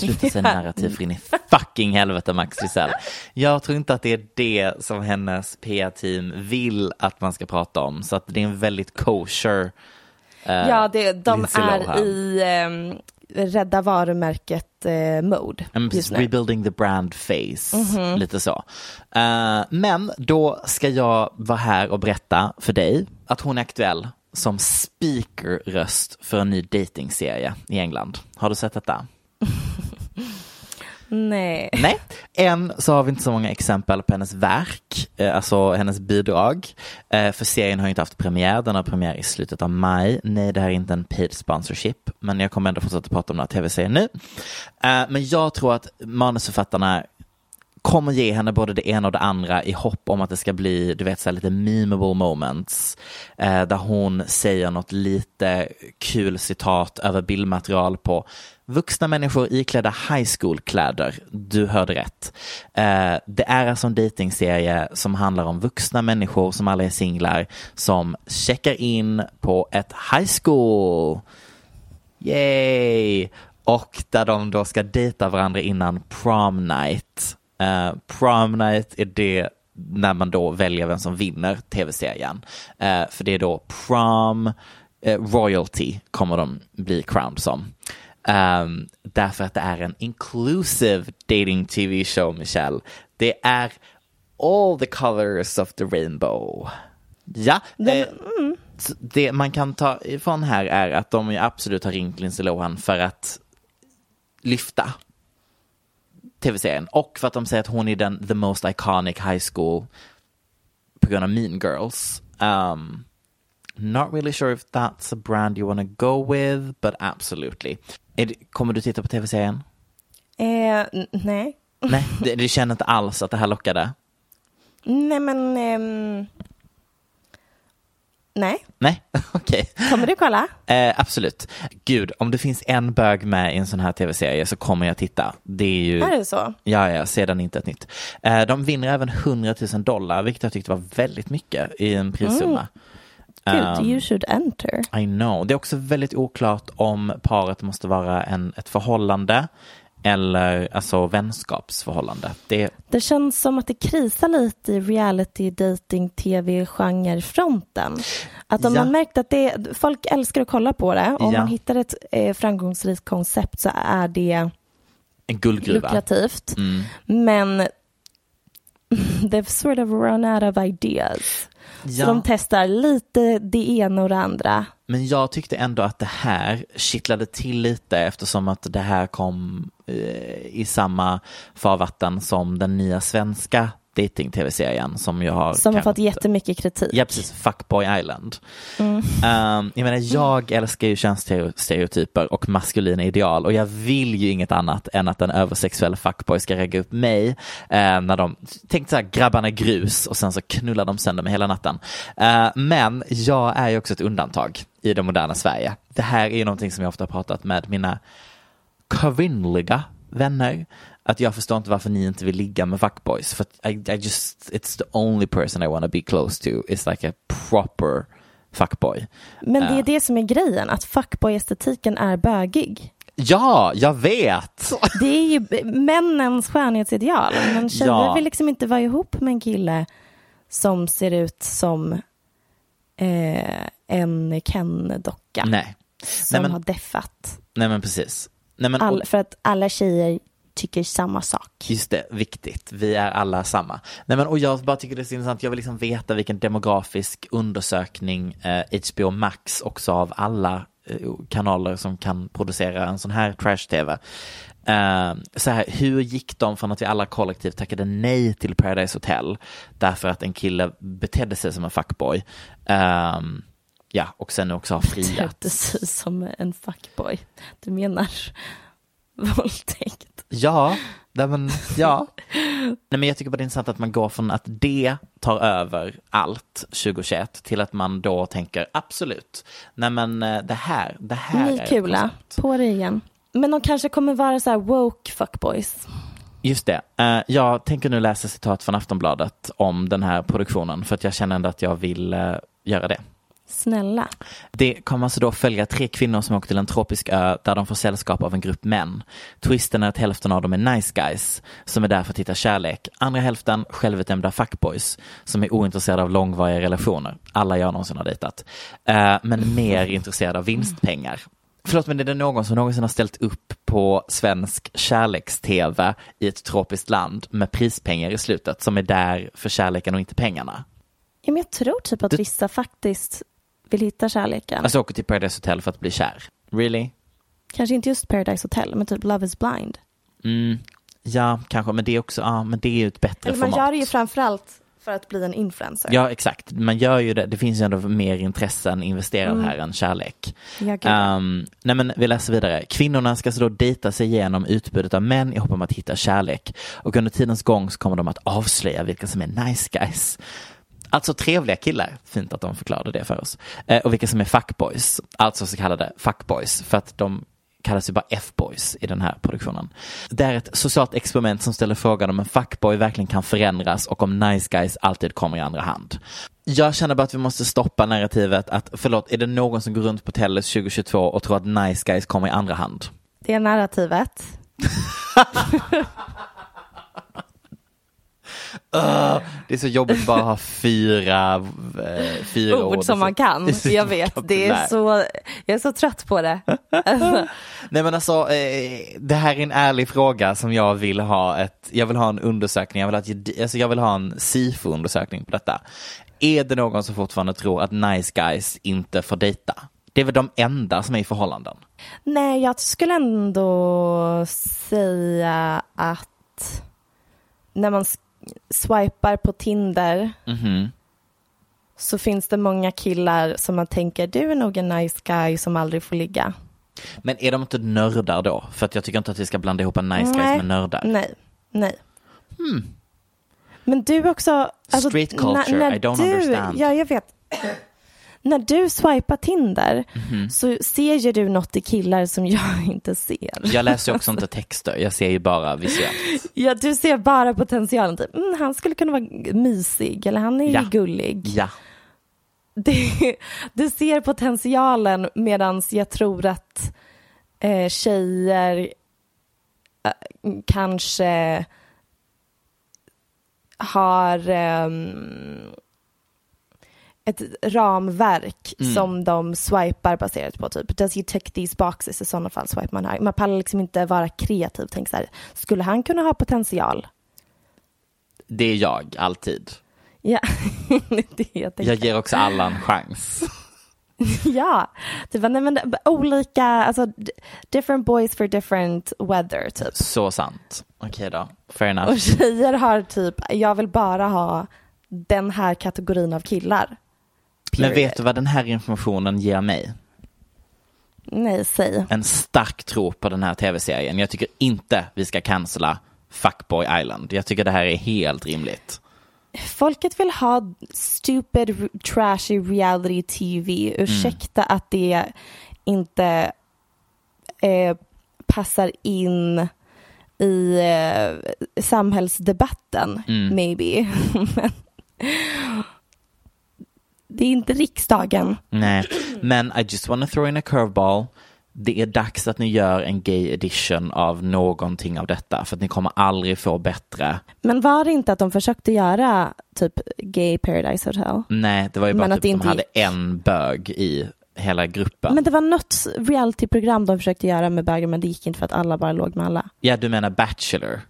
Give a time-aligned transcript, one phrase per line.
[0.00, 1.18] Sluta säga narrativ för in i
[1.50, 2.90] fucking helvete Max Gisell.
[3.34, 7.80] Jag tror inte att det är det som hennes PR-team vill att man ska prata
[7.80, 8.02] om.
[8.02, 9.72] Så att det är en väldigt kosher
[10.44, 12.94] eh, Ja, det, de är i ehm,
[13.34, 15.22] rädda varumärket eh,
[15.90, 17.76] precis, rebuilding the brand face,
[18.16, 18.64] lite så.
[19.14, 24.08] Eh, men då ska jag vara här och berätta för dig att hon är aktuell
[24.32, 28.18] som speakerröst för en ny datingserie i England.
[28.36, 29.06] Har du sett detta?
[31.10, 31.70] Nej.
[31.72, 31.98] Nej,
[32.34, 36.66] än så har vi inte så många exempel på hennes verk, eh, alltså hennes bidrag.
[37.10, 40.20] Eh, för serien har inte haft premiär, den har premiär i slutet av maj.
[40.24, 43.36] Nej, det här är inte en paid sponsorship, men jag kommer ändå fortsätta prata om
[43.36, 44.08] den här tv-serien nu.
[44.82, 47.04] Eh, men jag tror att manusförfattarna
[47.82, 50.52] kommer ge henne både det ena och det andra i hopp om att det ska
[50.52, 52.96] bli, du vet, så här lite memeable moments.
[53.38, 55.68] Eh, där hon säger något lite
[55.98, 58.26] kul citat över bildmaterial på
[58.66, 61.14] vuxna människor iklädda high school-kläder.
[61.30, 62.32] Du hörde rätt.
[62.74, 67.46] Eh, det är alltså en dejtingserie som handlar om vuxna människor som alla är singlar
[67.74, 71.20] som checkar in på ett high school.
[72.18, 73.28] Yay!
[73.64, 77.36] Och där de då ska dejta varandra innan prom night.
[77.60, 82.44] Eh, prom night är det när man då väljer vem som vinner tv-serien.
[82.78, 84.52] Eh, för det är då prom
[85.02, 87.64] eh, royalty kommer de bli crowned som.
[88.28, 92.80] Um, därför att det är en inclusive dating tv show, Michelle.
[93.16, 93.72] Det är
[94.42, 96.68] all the colors of the rainbow.
[97.24, 98.06] Ja, eh,
[98.78, 102.44] så det man kan ta ifrån här är att de ju absolut har ringt Lindsay
[102.44, 103.38] Lohan för att
[104.42, 104.94] lyfta
[106.40, 109.86] tv-serien och för att de säger att hon är den the most iconic high school
[111.00, 112.22] på grund av Mean Girls.
[112.38, 113.04] Um,
[113.76, 117.76] not really sure if that's a brand you want to go with, but absolutely.
[118.14, 119.62] Det, kommer du titta på tv-serien?
[120.38, 121.56] Eh, nej.
[121.80, 123.90] Nej, du, känner inte alls att det här lockade?
[124.84, 125.56] Nej, men...
[125.56, 126.26] ehm,
[128.40, 128.66] nej.
[128.78, 129.70] Nej, okej.
[129.90, 130.48] Kommer du kolla?
[130.66, 131.48] Eh, absolut.
[131.84, 134.96] Gud, om det finns en bög med i en sån här tv-serie så kommer jag
[134.96, 135.34] titta.
[135.42, 136.00] Det är ju...
[136.00, 136.54] Är det så?
[136.64, 137.86] Ja, ja, sedan inte ett nytt.
[138.22, 142.12] Eh, de vinner även 100 000 dollar, vilket jag tyckte var väldigt mycket i en
[142.12, 142.68] prissumma.
[142.70, 142.80] Gud,
[143.46, 144.80] Um, you should enter.
[144.96, 145.46] I know.
[145.46, 149.48] Det är också väldigt oklart om paret måste vara en, ett förhållande
[150.02, 152.30] eller alltså vänskapsförhållande.
[152.46, 157.96] Det, Det känns som att det krisar lite i reality, dating, tv, genre-fronten.
[158.46, 158.84] Att om Ja.
[158.84, 161.38] man märkt att det, folk älskar att kolla på det, om Ja.
[161.40, 164.50] man hittar ett eh, framgångsrikt koncept så är det
[165.26, 165.88] en guldgruva.
[165.88, 166.54] lukrativt.
[166.56, 166.82] Mm.
[167.06, 167.68] Men
[169.22, 171.48] they've sort of run out of ideas.
[171.84, 172.06] Ja.
[172.06, 174.66] Så de testar lite det ena och det andra.
[174.90, 179.70] Men jag tyckte ändå att det här kittlade till lite eftersom att det här kom
[179.86, 181.20] eh, i samma
[181.54, 186.88] farvatten som den nya svenska dating-tv-serien som jag har Som har fått jättemycket kritik.
[186.92, 187.32] Ja, precis.
[187.32, 188.36] Fuckboy Island.
[188.78, 188.96] Mm.
[188.96, 194.52] Um, jag menar, jag älskar ju könsstereotyper och maskulina ideal och jag vill ju inget
[194.52, 197.28] annat än att en översexuell fuckboy ska regga upp mig
[197.70, 198.36] eh, när de,
[198.68, 201.78] tänk så här, grabbarna grus och sen så knullar de sönder mig hela natten.
[202.16, 205.76] Eh, men jag är ju också ett undantag i det moderna Sverige.
[205.88, 207.98] Det här är ju någonting som jag ofta har pratat med mina
[208.88, 210.66] kvinnliga vänner
[211.02, 213.34] att jag förstår inte varför ni inte vill ligga med fuckboys.
[213.34, 216.86] För I, I just, it's the only person I want to be close to is
[216.86, 217.12] like a
[217.50, 218.06] proper
[218.52, 219.06] fuckboy.
[219.40, 222.92] Men det är det som är grejen, att fuckboy-estetiken är bögig.
[223.14, 224.72] Ja, jag vet!
[225.00, 227.34] Det är ju männens skönhetsideal.
[227.54, 228.14] Men tjejer Ja.
[228.14, 229.86] vill liksom inte vara ihop med en kille
[230.48, 231.92] som ser ut som
[232.96, 235.44] eh, en Ken-docka.
[235.46, 235.76] Nej.
[236.02, 237.38] Som Nej, men- har deffat.
[237.56, 238.28] Nej men precis.
[238.58, 240.18] Nej, men, All, för att alla tjejer
[240.54, 241.50] tycker samma sak.
[241.68, 242.72] just det, viktigt.
[242.72, 243.80] Vi är alla samma.
[244.06, 245.42] Nej, men, och jag bara tycker det är så intressant.
[245.42, 248.62] Jag vill liksom veta vilken demografisk undersökning eh,
[248.94, 250.96] HBO Max också av alla eh,
[251.28, 253.98] kanaler som kan producera en sån här trash-tv.
[254.66, 258.96] Eh, så här, hur gick de från att vi alla kollektivt tackade nej till Paradise
[258.96, 259.38] Hotel
[259.78, 262.24] därför att en kille betedde sig som en fuckboy.
[263.92, 265.40] Ja, och sen också har friat.
[265.40, 267.18] Precis som en fuckboy.
[267.60, 268.08] Du menar
[269.36, 270.24] våldtäkt?
[270.28, 270.76] Ja,
[271.12, 272.06] nej men, ja.
[272.64, 275.38] Nej, men jag tycker bara det är intressant att man går från att det tar
[275.40, 281.14] över allt 2021 till att man då tänker absolut, nej men eh, det här, det
[281.14, 283.00] här Ni är kula, på det igen.
[283.32, 285.88] Men de kanske kommer vara så här woke fuckboys.
[286.42, 286.80] Just det.
[286.96, 291.14] Eh, jag tänker nu läsa citat från Aftonbladet om den här produktionen för att jag
[291.14, 292.34] känner ändå att jag vill eh,
[292.64, 292.98] göra det.
[293.50, 294.08] Snälla.
[294.50, 297.66] Det kommer alltså då följa tre kvinnor som åker till en tropisk ö där de
[297.66, 299.02] får sällskap av en grupp män.
[299.40, 302.34] Twisten är att hälften av dem är nice guys som är där för att hitta
[302.34, 302.88] kärlek.
[302.98, 307.16] Andra hälften självutnämnda fuckboys som är ointresserade av långvariga relationer.
[307.32, 308.44] Alla jag någonsin har dejtat.
[308.84, 311.20] Eh, men mer intresserade av vinstpengar.
[311.64, 316.44] Förlåt, men är det någon som någonsin har ställt upp på svensk kärleks-tv i ett
[316.44, 320.64] tropiskt land med prispengar i slutet som är där för kärleken och inte pengarna?
[321.22, 323.22] Ja, men jag tror typ att Det- vissa faktiskt
[323.70, 324.62] vill hitta kärleken.
[324.62, 326.22] Alltså åker till Paradise Hotel för att bli kär.
[326.52, 326.90] Really?
[327.52, 329.78] Kanske inte just Paradise Hotel, men typ Love is blind.
[330.24, 330.58] Mm,
[331.02, 333.50] ja, kanske, men det är också, ja, men det är ju ett bättre Eller man
[333.50, 333.66] format.
[333.66, 335.90] gör det ju framförallt för att bli en influencer.
[335.92, 336.52] Ja, exakt.
[336.52, 337.26] Man gör ju det.
[337.26, 339.44] Det finns ju ändå mer intressen investerade Mm.
[339.44, 340.34] här än kärlek.
[340.58, 341.16] Ja.
[341.16, 342.64] Um, nej men vi läser vidare.
[342.68, 345.96] Kvinnorna ska så då dejta sig igenom utbudet av män i hopp om att hitta
[345.96, 346.56] kärlek.
[346.74, 350.18] Och under tidens gång så kommer de att avslöja vilka som är nice guys.
[350.90, 353.38] Alltså trevliga killar, fint att de förklarade det för oss.
[353.66, 357.24] Eh, och vilka som är fuckboys, alltså så kallade fuckboys, för att de
[357.62, 359.68] kallas ju bara F-boys i den här produktionen.
[360.10, 364.02] Det är ett socialt experiment som ställer frågan om en fuckboy verkligen kan förändras och
[364.02, 365.98] om nice guys alltid kommer i andra hand.
[366.44, 369.82] Jag känner bara att vi måste stoppa narrativet att, förlåt, är det någon som går
[369.82, 372.84] runt på Tellus 2022 och tror att nice guys kommer i andra hand?
[373.24, 374.22] Det är narrativet.
[379.48, 381.34] Det är så jobbigt att bara ha fyra,
[381.84, 383.52] eh, fyra Ord som man kan.
[383.64, 385.04] Jag vet, det är så,
[385.46, 386.40] jag är så trött på det.
[387.70, 391.68] Nej men alltså, eh, det här är en ärlig fråga som jag vill ha ett,
[391.70, 395.24] jag vill ha en undersökning, jag vill ha, ett, alltså jag vill ha en SIFO-undersökning
[395.24, 395.60] på detta.
[396.20, 399.54] Är det någon som fortfarande tror att nice guys inte får dejta?
[399.92, 401.56] Det är väl de enda som är i förhållanden?
[402.04, 406.62] Nej, jag skulle ändå säga att
[407.52, 407.84] när man
[408.50, 410.68] swipar på Tinder Mhm.
[411.78, 415.56] så finns det många killar som man tänker, du är nog en nice guy som
[415.56, 416.32] aldrig får ligga.
[417.02, 418.44] Men är de inte nördar då?
[418.52, 420.36] För att jag tycker inte att vi ska blanda ihop en nice Nej.
[420.36, 420.82] med nördar.
[420.84, 421.14] Nej,
[421.50, 421.76] nej.
[423.64, 424.50] Men du också...
[424.72, 426.58] alltså, Street culture, I don't du, understand.
[426.58, 427.04] Ja, jag vet.
[428.22, 430.30] När du swipar Tinder Mhm.
[430.30, 432.40] så ser ju du något i killar som jag
[432.72, 433.30] inte ser.
[433.44, 435.96] Jag läser ju också inte texter, jag ser ju bara visuellt.
[436.34, 437.96] Ja, du ser bara potentialen.
[437.96, 439.02] Typ, mm, han skulle kunna vara
[439.34, 440.62] mysig eller han är Ja.
[440.70, 441.22] gullig.
[441.26, 441.48] Ja.
[442.54, 443.16] Det,
[443.52, 446.74] du ser potentialen medan jag tror att
[447.40, 448.68] eh, tjejer
[449.84, 451.44] eh, kanske
[453.58, 455.50] har ehm,
[457.10, 458.74] ett ramverk Mm.
[458.74, 460.48] som de swipar baserat på.
[460.48, 462.02] Typ, does he tick these boxes?
[462.02, 463.00] I sådana fall swipar man här.
[463.00, 464.66] Man pallar liksom inte vara kreativ.
[464.70, 466.86] Tänk så här, skulle han kunna ha potential?
[468.26, 469.50] Det är jag, alltid.
[470.02, 470.18] Ja,
[471.16, 471.72] det jag tänker.
[471.72, 473.22] Jag ger också alla en chans.
[474.24, 474.70] Ja,
[475.10, 476.86] typ, nej, men olika, alltså
[477.50, 479.76] different boys for different weather typ.
[479.76, 480.64] Så sant.
[480.78, 481.88] Okej då, fair enough.
[481.88, 484.46] Och tjejer har typ, jag vill bara ha
[484.88, 486.76] den här kategorin av killar.
[487.58, 487.74] Men Period.
[487.88, 489.72] vet du vad den här informationen ger mig?
[491.04, 491.84] Nej, säg.
[491.90, 493.98] En stark tro på den här tv-serien.
[493.98, 495.78] Jag tycker inte vi ska cancella
[496.10, 497.12] Fuckboy Island.
[497.12, 498.80] Jag tycker det här är helt rimligt.
[499.56, 503.74] Folket vill ha stupid, trashy reality TV.
[503.78, 505.04] Ursäkta att det
[505.64, 506.32] inte
[507.42, 507.76] eh,
[508.26, 509.48] passar in
[510.18, 511.32] i eh,
[511.62, 513.34] samhällsdebatten, Mm.
[513.34, 513.86] maybe.
[517.10, 518.36] Det är inte riksdagen.
[518.50, 518.84] Nej,
[519.22, 521.06] men I just wanna throw in a curveball.
[521.52, 525.62] Det är dags att ni gör en gay edition av någonting av detta för att
[525.62, 527.20] ni kommer aldrig få bättre.
[527.42, 531.22] Men var det inte att de försökte göra typ Gay Paradise Hotel?
[531.28, 534.08] Nej, det var ju bara Men att typ det de inte hade en bög i
[534.34, 535.14] hela gruppen.
[535.14, 538.46] Men det var något realityprogram de försökte göra med bögar men det gick inte för
[538.46, 539.50] att alla bara låg med alla.
[539.60, 540.80] Ja, du menar Bachelor?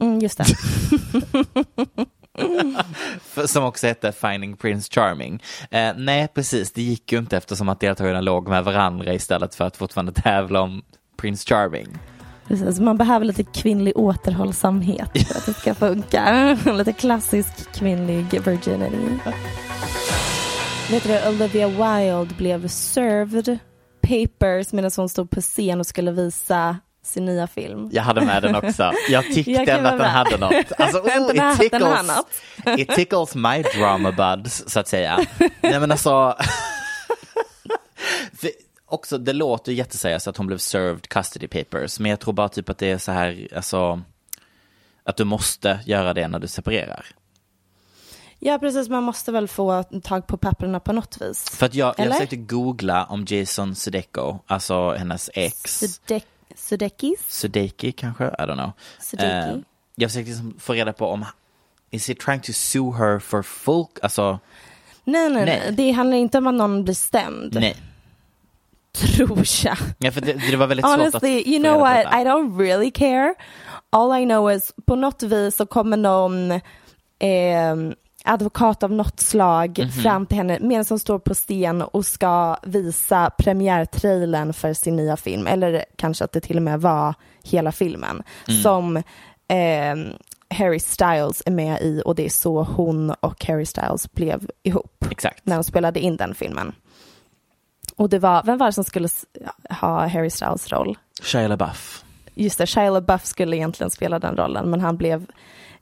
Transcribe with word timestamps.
Mm, 0.00 0.18
just 0.18 0.38
det. 0.38 0.44
Som 3.46 3.64
också 3.64 3.86
hette 3.86 4.12
Finding 4.12 4.56
Prince 4.56 4.92
Charming. 4.92 5.42
Eh, 5.70 5.92
nej, 5.96 6.28
precis, 6.34 6.72
det 6.72 6.82
gick 6.82 7.12
ju 7.12 7.18
inte 7.18 7.36
eftersom 7.36 7.68
att 7.68 7.80
deltagarna 7.80 8.20
låg 8.20 8.48
med 8.48 8.64
varandra 8.64 9.14
istället 9.14 9.54
för 9.54 9.64
att 9.64 9.76
fortfarande 9.76 10.12
tävla 10.12 10.60
om 10.60 10.82
Prince 11.16 11.48
Charming. 11.48 11.88
Precis, 12.48 12.66
alltså 12.66 12.82
man 12.82 12.96
behöver 12.96 13.26
lite 13.26 13.44
kvinnlig 13.44 13.96
återhållsamhet 13.96 15.10
för 15.26 15.38
att 15.38 15.46
det 15.46 15.54
ska 15.54 15.74
funka. 15.74 16.58
lite 16.72 16.92
klassisk 16.92 17.72
kvinnlig 17.72 18.24
virginity. 18.44 19.30
Vet 20.90 21.02
du, 21.02 21.28
Olivia 21.28 21.68
Wilde 21.68 22.34
blev 22.34 22.68
served 22.68 23.58
papers 24.00 24.72
medan 24.72 24.90
hon 24.96 25.08
stod 25.08 25.30
på 25.30 25.40
scen 25.40 25.80
och 25.80 25.86
skulle 25.86 26.12
visa 26.12 26.78
sin 27.06 27.24
nya 27.24 27.46
film. 27.46 27.88
Jag 27.92 28.02
hade 28.02 28.20
med 28.20 28.42
den 28.42 28.54
också. 28.54 28.92
Jag 29.08 29.24
tyckte 29.34 29.50
Jag 29.50 29.68
ändå 29.68 29.88
att 29.88 29.98
den 29.98 30.10
hade 30.10 30.36
något. 30.36 30.72
Alltså, 30.78 30.98
oh, 30.98 31.36
it, 31.52 31.60
tickles, 31.60 32.10
it 32.78 32.88
tickles 32.88 33.34
my 33.34 33.62
drama 33.62 34.12
buds, 34.12 34.64
så 34.66 34.80
att 34.80 34.88
säga. 34.88 35.26
Nej 35.60 35.80
men 35.80 35.90
alltså. 35.90 36.36
För 38.32 38.50
också, 38.86 39.18
det 39.18 39.32
låter 39.32 39.72
jätteseriöst 39.72 40.28
att 40.28 40.36
hon 40.36 40.46
blev 40.46 40.58
served 40.58 41.08
custody 41.08 41.48
papers, 41.48 41.98
men 42.00 42.10
jag 42.10 42.20
tror 42.20 42.32
bara 42.34 42.48
typ 42.48 42.68
att 42.68 42.78
det 42.78 42.90
är 42.90 42.98
så 42.98 43.12
här, 43.12 43.48
alltså, 43.56 44.02
att 45.04 45.16
du 45.16 45.24
måste 45.24 45.80
göra 45.86 46.14
det 46.14 46.28
när 46.28 46.38
du 46.38 46.46
separerar. 46.48 47.06
Ja 48.38 48.58
precis, 48.58 48.88
man 48.88 49.02
måste 49.02 49.32
väl 49.32 49.48
få 49.48 49.82
tag 50.02 50.26
på 50.26 50.36
papperna 50.36 50.80
på 50.80 50.92
något 50.92 51.22
vis. 51.22 51.50
För 51.50 51.66
att 51.66 51.74
jag, 51.74 51.94
jag 51.98 52.00
Eller? 52.00 52.14
försökte 52.14 52.36
googla 52.36 53.04
om 53.04 53.24
Jason 53.28 53.74
Sudeiko, 53.74 54.38
alltså 54.46 54.90
hennes 54.90 55.30
ex. 55.34 55.82
Sudek- 55.82 56.24
Sudekis? 56.54 57.20
Sudeiki 57.28 57.92
kanske, 57.92 58.24
I 58.24 58.28
don't 58.42 58.54
know. 58.54 58.72
Sudeiki. 59.00 59.48
Eh, 59.50 59.56
jag 59.94 60.10
försökte 60.10 60.30
liksom 60.30 60.54
få 60.58 60.72
reda 60.72 60.92
på 60.92 61.06
om, 61.06 61.24
is 61.90 62.08
he 62.08 62.14
trying 62.14 62.40
to 62.40 62.52
sue 62.52 62.92
her 62.92 63.18
for 63.18 63.42
full, 63.42 63.86
alltså, 64.02 64.38
Nej, 65.04 65.30
nej, 65.30 65.44
Nej. 65.44 65.60
nej. 65.64 65.72
Det 65.72 65.90
handlar 65.90 66.16
inte 66.16 66.38
om 66.38 66.46
att 66.46 66.54
någon 66.54 66.84
blir 66.84 66.94
stämd. 66.94 67.54
nej. 67.60 67.76
Tror 68.92 69.38
jag. 69.64 69.76
Ja, 69.98 70.12
för 70.12 70.20
det, 70.20 70.32
det 70.50 70.56
var 70.56 70.66
väldigt 70.66 70.86
svårt 70.86 70.92
att 70.94 71.00
Honestly, 71.22 71.42
you 71.54 71.62
know 71.62 71.80
what? 71.80 71.96
detta. 71.96 72.20
I 72.20 72.24
don't 72.24 72.58
really 72.58 72.90
care. 72.90 73.34
All 73.90 74.22
I 74.22 74.24
know 74.24 74.52
is 74.52 74.72
på 74.86 74.96
något 74.96 75.22
vis 75.22 75.56
så 75.56 75.66
kommer 75.66 75.96
någon 75.96 76.50
eh, 76.52 76.60
advokat 78.24 78.82
av 78.82 78.92
något 78.92 79.20
slag 79.20 79.78
Mhm. 79.78 79.90
fram 79.90 80.26
till 80.26 80.36
henne 80.36 80.58
medan 80.60 80.84
hon 80.88 80.98
står 80.98 81.18
på 81.18 81.34
scen 81.34 81.82
och 81.82 82.06
ska 82.06 82.56
visa 82.62 83.30
premiärtrailern 83.38 84.52
för 84.52 84.72
sin 84.72 84.96
nya 84.96 85.16
film. 85.16 85.46
Eller 85.46 85.84
kanske 85.96 86.24
att 86.24 86.32
det 86.32 86.40
till 86.40 86.56
och 86.56 86.62
med 86.62 86.80
var 86.80 87.14
hela 87.42 87.72
filmen. 87.72 88.22
Mm. 88.48 88.62
Som 88.62 88.96
eh, 89.48 89.96
Harry 90.58 90.80
Styles 90.80 91.42
är 91.46 91.50
med 91.50 91.80
i 91.82 92.02
och 92.04 92.14
det 92.14 92.24
är 92.24 92.30
så 92.30 92.62
hon 92.62 93.10
och 93.10 93.44
Harry 93.46 93.66
Styles 93.66 94.12
blev 94.12 94.50
ihop 94.62 95.06
Exakt. 95.10 95.46
när 95.46 95.54
de 95.54 95.64
spelade 95.64 96.00
in 96.00 96.16
den 96.16 96.34
filmen. 96.34 96.72
Och 97.96 98.08
det 98.08 98.18
var, 98.18 98.42
vem 98.42 98.58
var 98.58 98.66
det 98.66 98.72
som 98.72 98.84
skulle 98.84 99.08
ha 99.80 100.06
Harry 100.06 100.30
Styles 100.30 100.72
roll? 100.72 100.98
Shia 101.22 101.48
LaBeouf. 101.48 102.04
Just 102.34 102.58
det, 102.58 102.66
Shia 102.66 102.90
LaBeouf 102.90 103.24
skulle 103.24 103.56
egentligen 103.56 103.90
spela 103.90 104.18
den 104.18 104.36
rollen, 104.36 104.70
men 104.70 104.80
han 104.80 104.96
blev 104.96 105.26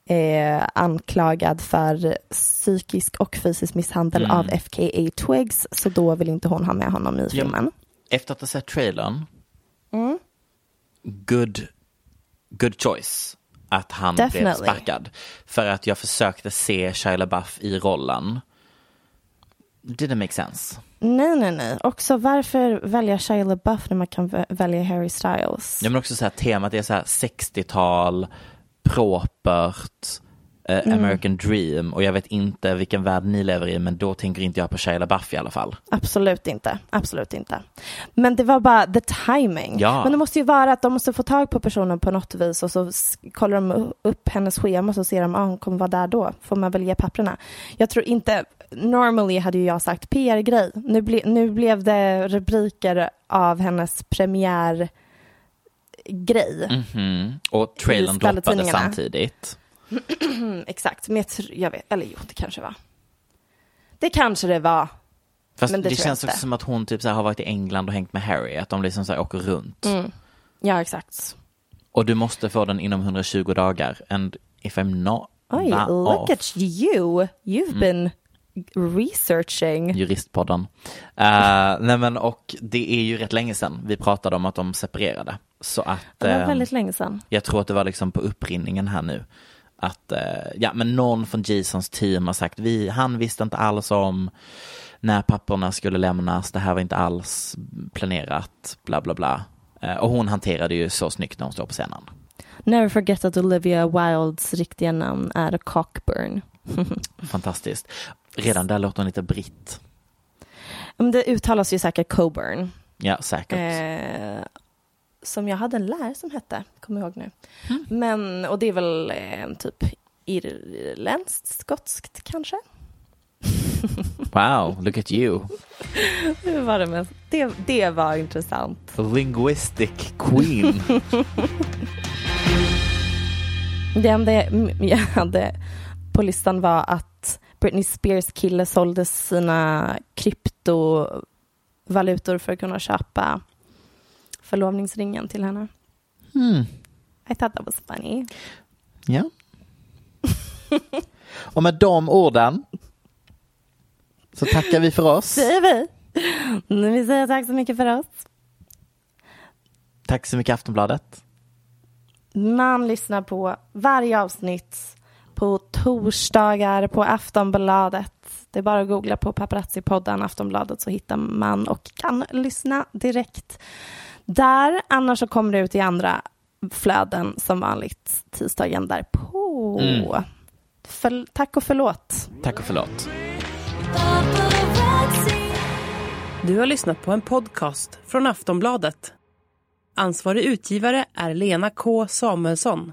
eh, 0.09 0.67
anklagad 0.75 1.61
för 1.61 2.19
psykisk 2.31 3.17
och 3.17 3.37
fysisk 3.37 3.75
misshandel 3.75 4.25
Mm. 4.25 4.37
av 4.37 4.45
FKA 4.61 5.11
Twigs, 5.17 5.67
så 5.73 5.89
då 5.89 6.15
vill 6.15 6.29
inte 6.29 6.49
hon 6.49 6.65
ha 6.65 6.73
med 6.73 6.93
honom 6.93 7.21
i 7.21 7.29
filmen. 7.31 7.71
Efter 8.11 8.33
att 8.35 8.41
ha 8.41 8.47
sett 8.49 8.67
trailern, 8.67 9.27
Mm. 9.93 10.19
good, 11.05 11.67
good 12.51 12.83
choice 12.83 13.37
att 13.69 13.93
han 13.93 14.15
blev 14.15 14.27
Definitely. 14.31 14.65
sparkad. 14.65 15.11
För 15.47 15.67
att 15.67 15.87
jag 15.87 15.99
försökte 15.99 16.51
se 16.51 16.93
Shia 16.93 17.17
LaBeouf 17.17 17.59
i 17.61 17.79
rollen. 17.79 18.41
Didn't 19.83 20.15
make 20.15 20.33
sense. 20.33 20.81
Nej, 20.99 21.37
nej, 21.37 21.53
nej. 21.53 21.79
Också 21.83 22.17
varför 22.17 22.81
välja 22.83 23.19
Shia 23.19 23.45
LaBeouf 23.45 23.91
när 23.91 23.97
man 23.97 24.07
kan 24.07 24.31
vä- 24.31 24.47
välja 24.49 24.83
Harry 24.83 25.09
Styles? 25.09 25.81
Ja, 25.83 25.91
men 25.91 25.99
också 25.99 26.17
så 26.17 26.25
här, 26.25 26.31
temat 26.31 26.75
är 26.75 26.83
så 26.83 26.93
här 26.95 27.03
60-tal, 27.05 28.27
propert, 28.83 30.21
eh, 30.69 30.79
Mm. 30.87 30.99
American 30.99 31.37
dream 31.37 31.95
och 31.95 32.03
jag 32.03 32.13
vet 32.13 32.27
inte 32.27 32.75
vilken 32.75 33.03
värld 33.03 33.25
ni 33.25 33.45
lever 33.45 33.69
i 33.69 33.79
men 33.79 33.97
då 33.97 34.15
tänker 34.15 34.43
inte 34.43 34.61
jag 34.61 34.71
på 34.71 34.79
Shia 34.79 34.99
LaBeouf 34.99 35.35
i 35.35 35.37
alla 35.37 35.51
fall. 35.51 35.77
Absolut 35.91 36.47
inte. 36.47 36.79
Absolut 36.91 37.35
inte. 37.35 37.63
Men 38.15 38.37
det 38.37 38.45
var 38.45 38.61
bara 38.61 38.87
the 38.87 39.01
timing. 39.01 39.79
Ja. 39.79 40.03
Men 40.03 40.13
det 40.13 40.19
måste 40.19 40.39
ju 40.39 40.45
vara 40.45 40.73
att 40.73 40.83
de 40.83 40.93
måste 40.93 41.13
få 41.13 41.23
tag 41.23 41.51
på 41.51 41.61
personen 41.61 41.99
på 42.01 42.11
något 42.11 42.35
vis 42.35 42.63
och 42.63 42.71
så 42.71 42.91
kollar 43.33 43.55
de 43.61 43.93
upp 44.03 44.29
hennes 44.29 44.59
schema 44.59 44.89
och 44.89 44.95
så 44.95 45.05
ser 45.05 45.23
de 45.23 45.35
att 45.35 45.41
ah, 45.41 45.45
hon 45.45 45.59
kommer 45.59 45.79
vara 45.79 45.89
där 45.89 46.07
då. 46.07 46.33
Får 46.41 46.57
man 46.57 46.71
väl 46.71 46.83
ge 46.83 46.95
papperna. 46.95 47.37
Jag 47.77 47.91
tror 47.91 48.05
inte, 48.05 48.45
normally 48.71 49.39
hade 49.39 49.59
ju 49.59 49.65
jag 49.65 49.83
sagt 49.83 50.11
PR-grej. 50.11 50.71
Nu, 50.75 51.03
ble, 51.03 51.21
nu 51.25 51.51
blev 51.51 51.85
det 51.85 52.29
rubriker 52.29 53.11
av 53.29 53.61
hennes 53.61 54.03
premiärgrej. 56.05 56.85
Mhm. 56.95 57.41
Och 57.51 57.77
trailern 57.77 58.19
droppade 58.19 58.65
samtidigt. 58.65 59.59
Mm, 60.21 60.65
exakt, 60.67 61.09
men 61.09 61.17
jag, 61.17 61.47
jag 61.53 61.71
vet, 61.71 61.93
eller 61.93 62.07
jo, 62.07 62.19
det 62.29 62.35
kanske 62.35 62.61
var. 62.61 62.75
Det 63.99 64.11
kanske 64.11 64.47
det 64.47 64.59
var. 64.59 64.89
Fast 65.59 65.73
Men 65.73 65.83
det, 65.83 65.89
det 65.89 65.97
känns 65.97 66.25
också 66.25 66.39
som 66.39 66.53
att 66.53 66.63
hon 66.63 66.87
typ 66.87 67.03
så 67.03 67.09
här 67.09 67.15
har 67.15 67.23
varit 67.23 67.41
i 67.41 67.45
England 67.45 67.89
och 67.89 67.93
hängt 67.93 68.13
med 68.13 68.23
Harry, 68.23 68.57
att 68.57 68.69
de 68.69 68.83
liksom 68.83 69.05
så 69.05 69.13
här 69.13 69.21
åker 69.21 69.39
runt. 69.39 69.87
Mm. 69.87 70.13
Ja, 70.61 70.81
exakt. 70.81 71.37
Och 71.93 72.07
du 72.07 72.15
måste 72.15 72.49
få 72.49 72.65
den 72.65 72.81
inom 72.81 73.01
120 73.01 73.55
dagar. 73.55 74.01
And 74.09 74.37
if 74.63 74.79
I'm 74.79 74.95
not 74.95 75.29
Oj, 75.51 75.71
look 75.89 76.21
off, 76.21 76.31
at 76.31 76.57
you. 76.57 77.29
You've 77.45 77.79
been 77.81 78.11
researching. 78.97 79.91
Juristpodden. 79.95 80.61
Uh, 80.61 81.77
nej 81.81 81.99
men 81.99 82.17
och 82.17 82.55
det 82.61 82.93
är 82.95 83.03
ju 83.03 83.19
rätt 83.19 83.33
länge 83.33 83.55
sedan 83.55 83.81
vi 83.87 83.97
pratade 83.97 84.37
om 84.37 84.47
att 84.47 84.55
de 84.55 84.75
separerade. 84.75 85.39
Så 85.61 85.83
att 85.83 86.01
Det 86.19 86.27
var 86.29 86.41
eh, 86.41 86.47
väldigt 86.47 86.73
länge 86.73 86.93
sedan. 86.93 87.23
jag 87.29 87.45
tror 87.45 87.61
att 87.61 87.67
det 87.67 87.75
var 87.75 87.85
liksom 87.85 88.13
på 88.13 88.21
upprinningen 88.21 88.89
här 88.89 89.03
nu. 89.03 89.25
Att, 89.77 90.13
eh, 90.13 90.19
ja 90.57 90.71
men 90.75 90.97
någon 90.97 91.27
från 91.27 91.43
Jasons 91.43 91.89
team 91.91 92.27
har 92.27 92.35
sagt, 92.35 92.59
vi, 92.59 92.89
han 92.89 93.19
visste 93.19 93.43
inte 93.43 93.57
alls 93.57 93.91
om 93.91 94.31
när 95.01 95.23
papporna 95.23 95.73
skulle 95.73 95.99
lämnas, 95.99 96.53
det 96.53 96.59
här 96.59 96.75
var 96.75 96.81
inte 96.81 96.97
alls 96.97 97.57
planerat, 97.93 98.79
bla 98.85 99.01
bla 99.01 99.15
bla. 99.15 99.45
Och 100.01 100.11
hon 100.11 100.29
hanterade 100.29 100.75
ju 100.75 100.91
så 100.91 101.11
snyggt 101.11 101.39
när 101.39 101.47
hon 101.47 101.53
står 101.53 101.67
på 101.67 101.73
scenen. 101.73 102.03
Never 102.65 102.89
forget 102.89 103.25
att 103.25 103.37
Olivia 103.37 103.87
Wildes 103.87 104.55
riktiga 104.55 104.93
namn 104.93 105.33
är 105.35 105.59
Cockburn. 105.59 106.41
Fantastiskt. 107.23 107.89
Redan 108.37 108.67
där 108.67 108.79
låter 108.79 108.99
hon 108.99 109.07
lite 109.07 109.23
britt. 109.23 109.81
Men 110.97 111.11
det 111.11 111.25
uttalas 111.25 111.73
ju 111.73 111.79
säkert 111.79 112.09
Coburn. 112.09 112.71
Ja, 112.97 113.19
säkert. 113.23 113.59
Eh, 113.59 114.45
som 115.23 115.49
jag 115.49 115.57
hade 115.57 115.77
en 115.77 115.87
lärare 115.87 116.15
som 116.15 116.31
hette, 116.31 116.65
kommer 116.81 117.01
jag 117.01 117.07
ihåg 117.07 117.17
nu. 117.17 117.31
Men, 117.89 118.45
och 118.45 118.59
det 118.59 118.67
är 118.67 118.73
väl 118.73 119.11
eh, 119.11 119.57
typ 119.59 119.85
irländskt, 120.25 121.47
skotskt 121.47 122.23
kanske? 122.23 122.57
Wow, 124.33 124.85
look 124.85 124.99
at 124.99 125.13
you. 125.13 125.41
Det 126.45 126.61
var, 126.61 126.79
det, 126.79 126.87
mest, 126.87 127.11
det, 127.31 127.51
det 127.67 127.91
var 127.91 128.17
intressant. 128.17 128.93
Linguistic 129.15 130.15
queen. 130.19 130.81
Det 133.95 134.09
enda 134.09 134.33
jag 134.81 134.97
hade 134.97 135.55
på 136.13 136.23
listan 136.23 136.61
var 136.61 136.85
att 136.89 137.12
Britney 137.63 137.85
Spears 137.85 138.33
kille 138.33 138.67
sålde 138.67 139.05
sina 139.05 139.99
kryptovalutor 140.15 142.39
för 142.39 142.53
att 142.53 142.61
kunna 142.61 142.79
köpa 142.79 143.41
förlovningsringen 144.43 145.29
till 145.29 145.45
henne. 145.45 145.69
Hmm. 146.33 146.61
I 147.31 147.35
thought 147.35 147.55
that 147.55 147.67
was 147.67 147.83
funny. 147.87 148.27
Ja. 149.07 149.31
Och 151.35 151.63
med 151.63 151.75
de 151.75 152.09
orden 152.09 152.65
så 154.33 154.47
tackar 154.47 154.81
vi 154.81 154.91
för 154.91 155.03
oss. 155.03 155.27
Säger 155.27 155.61
vi. 155.61 155.87
Nu 156.67 156.91
vill 156.91 157.07
säga 157.07 157.27
tack 157.27 157.47
så 157.47 157.53
mycket 157.53 157.77
för 157.77 157.99
oss. 157.99 158.07
Tack 160.07 160.27
så 160.27 160.37
mycket 160.37 160.55
Aftonbladet. 160.55 161.25
Man 162.35 162.89
lyssnar 162.89 163.23
på 163.23 163.57
varje 163.73 164.21
avsnitt 164.21 164.97
på 165.35 165.59
torsdagar 165.59 166.87
på 166.87 167.05
Aftonbladet. 167.05 168.13
Det 168.51 168.59
är 168.59 168.63
bara 168.63 168.81
att 168.81 168.89
googla 168.89 169.17
på 169.17 169.33
paparazzi-podden 169.33 170.25
Aftonbladet 170.25 170.81
så 170.81 170.91
hittar 170.91 171.17
man 171.17 171.69
och 171.69 171.91
kan 171.95 172.25
lyssna 172.31 172.87
direkt 172.93 173.59
där. 174.25 174.81
Annars 174.89 175.19
så 175.19 175.27
kommer 175.27 175.53
det 175.53 175.59
ut 175.59 175.75
i 175.75 175.81
andra 175.81 176.23
flöden 176.71 177.35
som 177.37 177.61
vanligt 177.61 178.25
tisdagen 178.31 178.89
därpå. 178.89 179.81
Mm. 179.81 180.23
För, 180.85 181.27
tack 181.33 181.57
och 181.57 181.63
förlåt. 181.63 182.29
Tack 182.43 182.59
och 182.59 182.65
förlåt. 182.65 183.09
Du 186.47 186.59
har 186.59 186.67
lyssnat 186.67 187.03
på 187.03 187.13
en 187.13 187.21
podcast 187.21 187.99
från 188.07 188.27
Aftonbladet. 188.27 189.13
Ansvarig 189.95 190.45
utgivare 190.45 191.05
är 191.15 191.35
Lena 191.35 191.71
K 191.71 192.07
Samuelsson. 192.09 192.93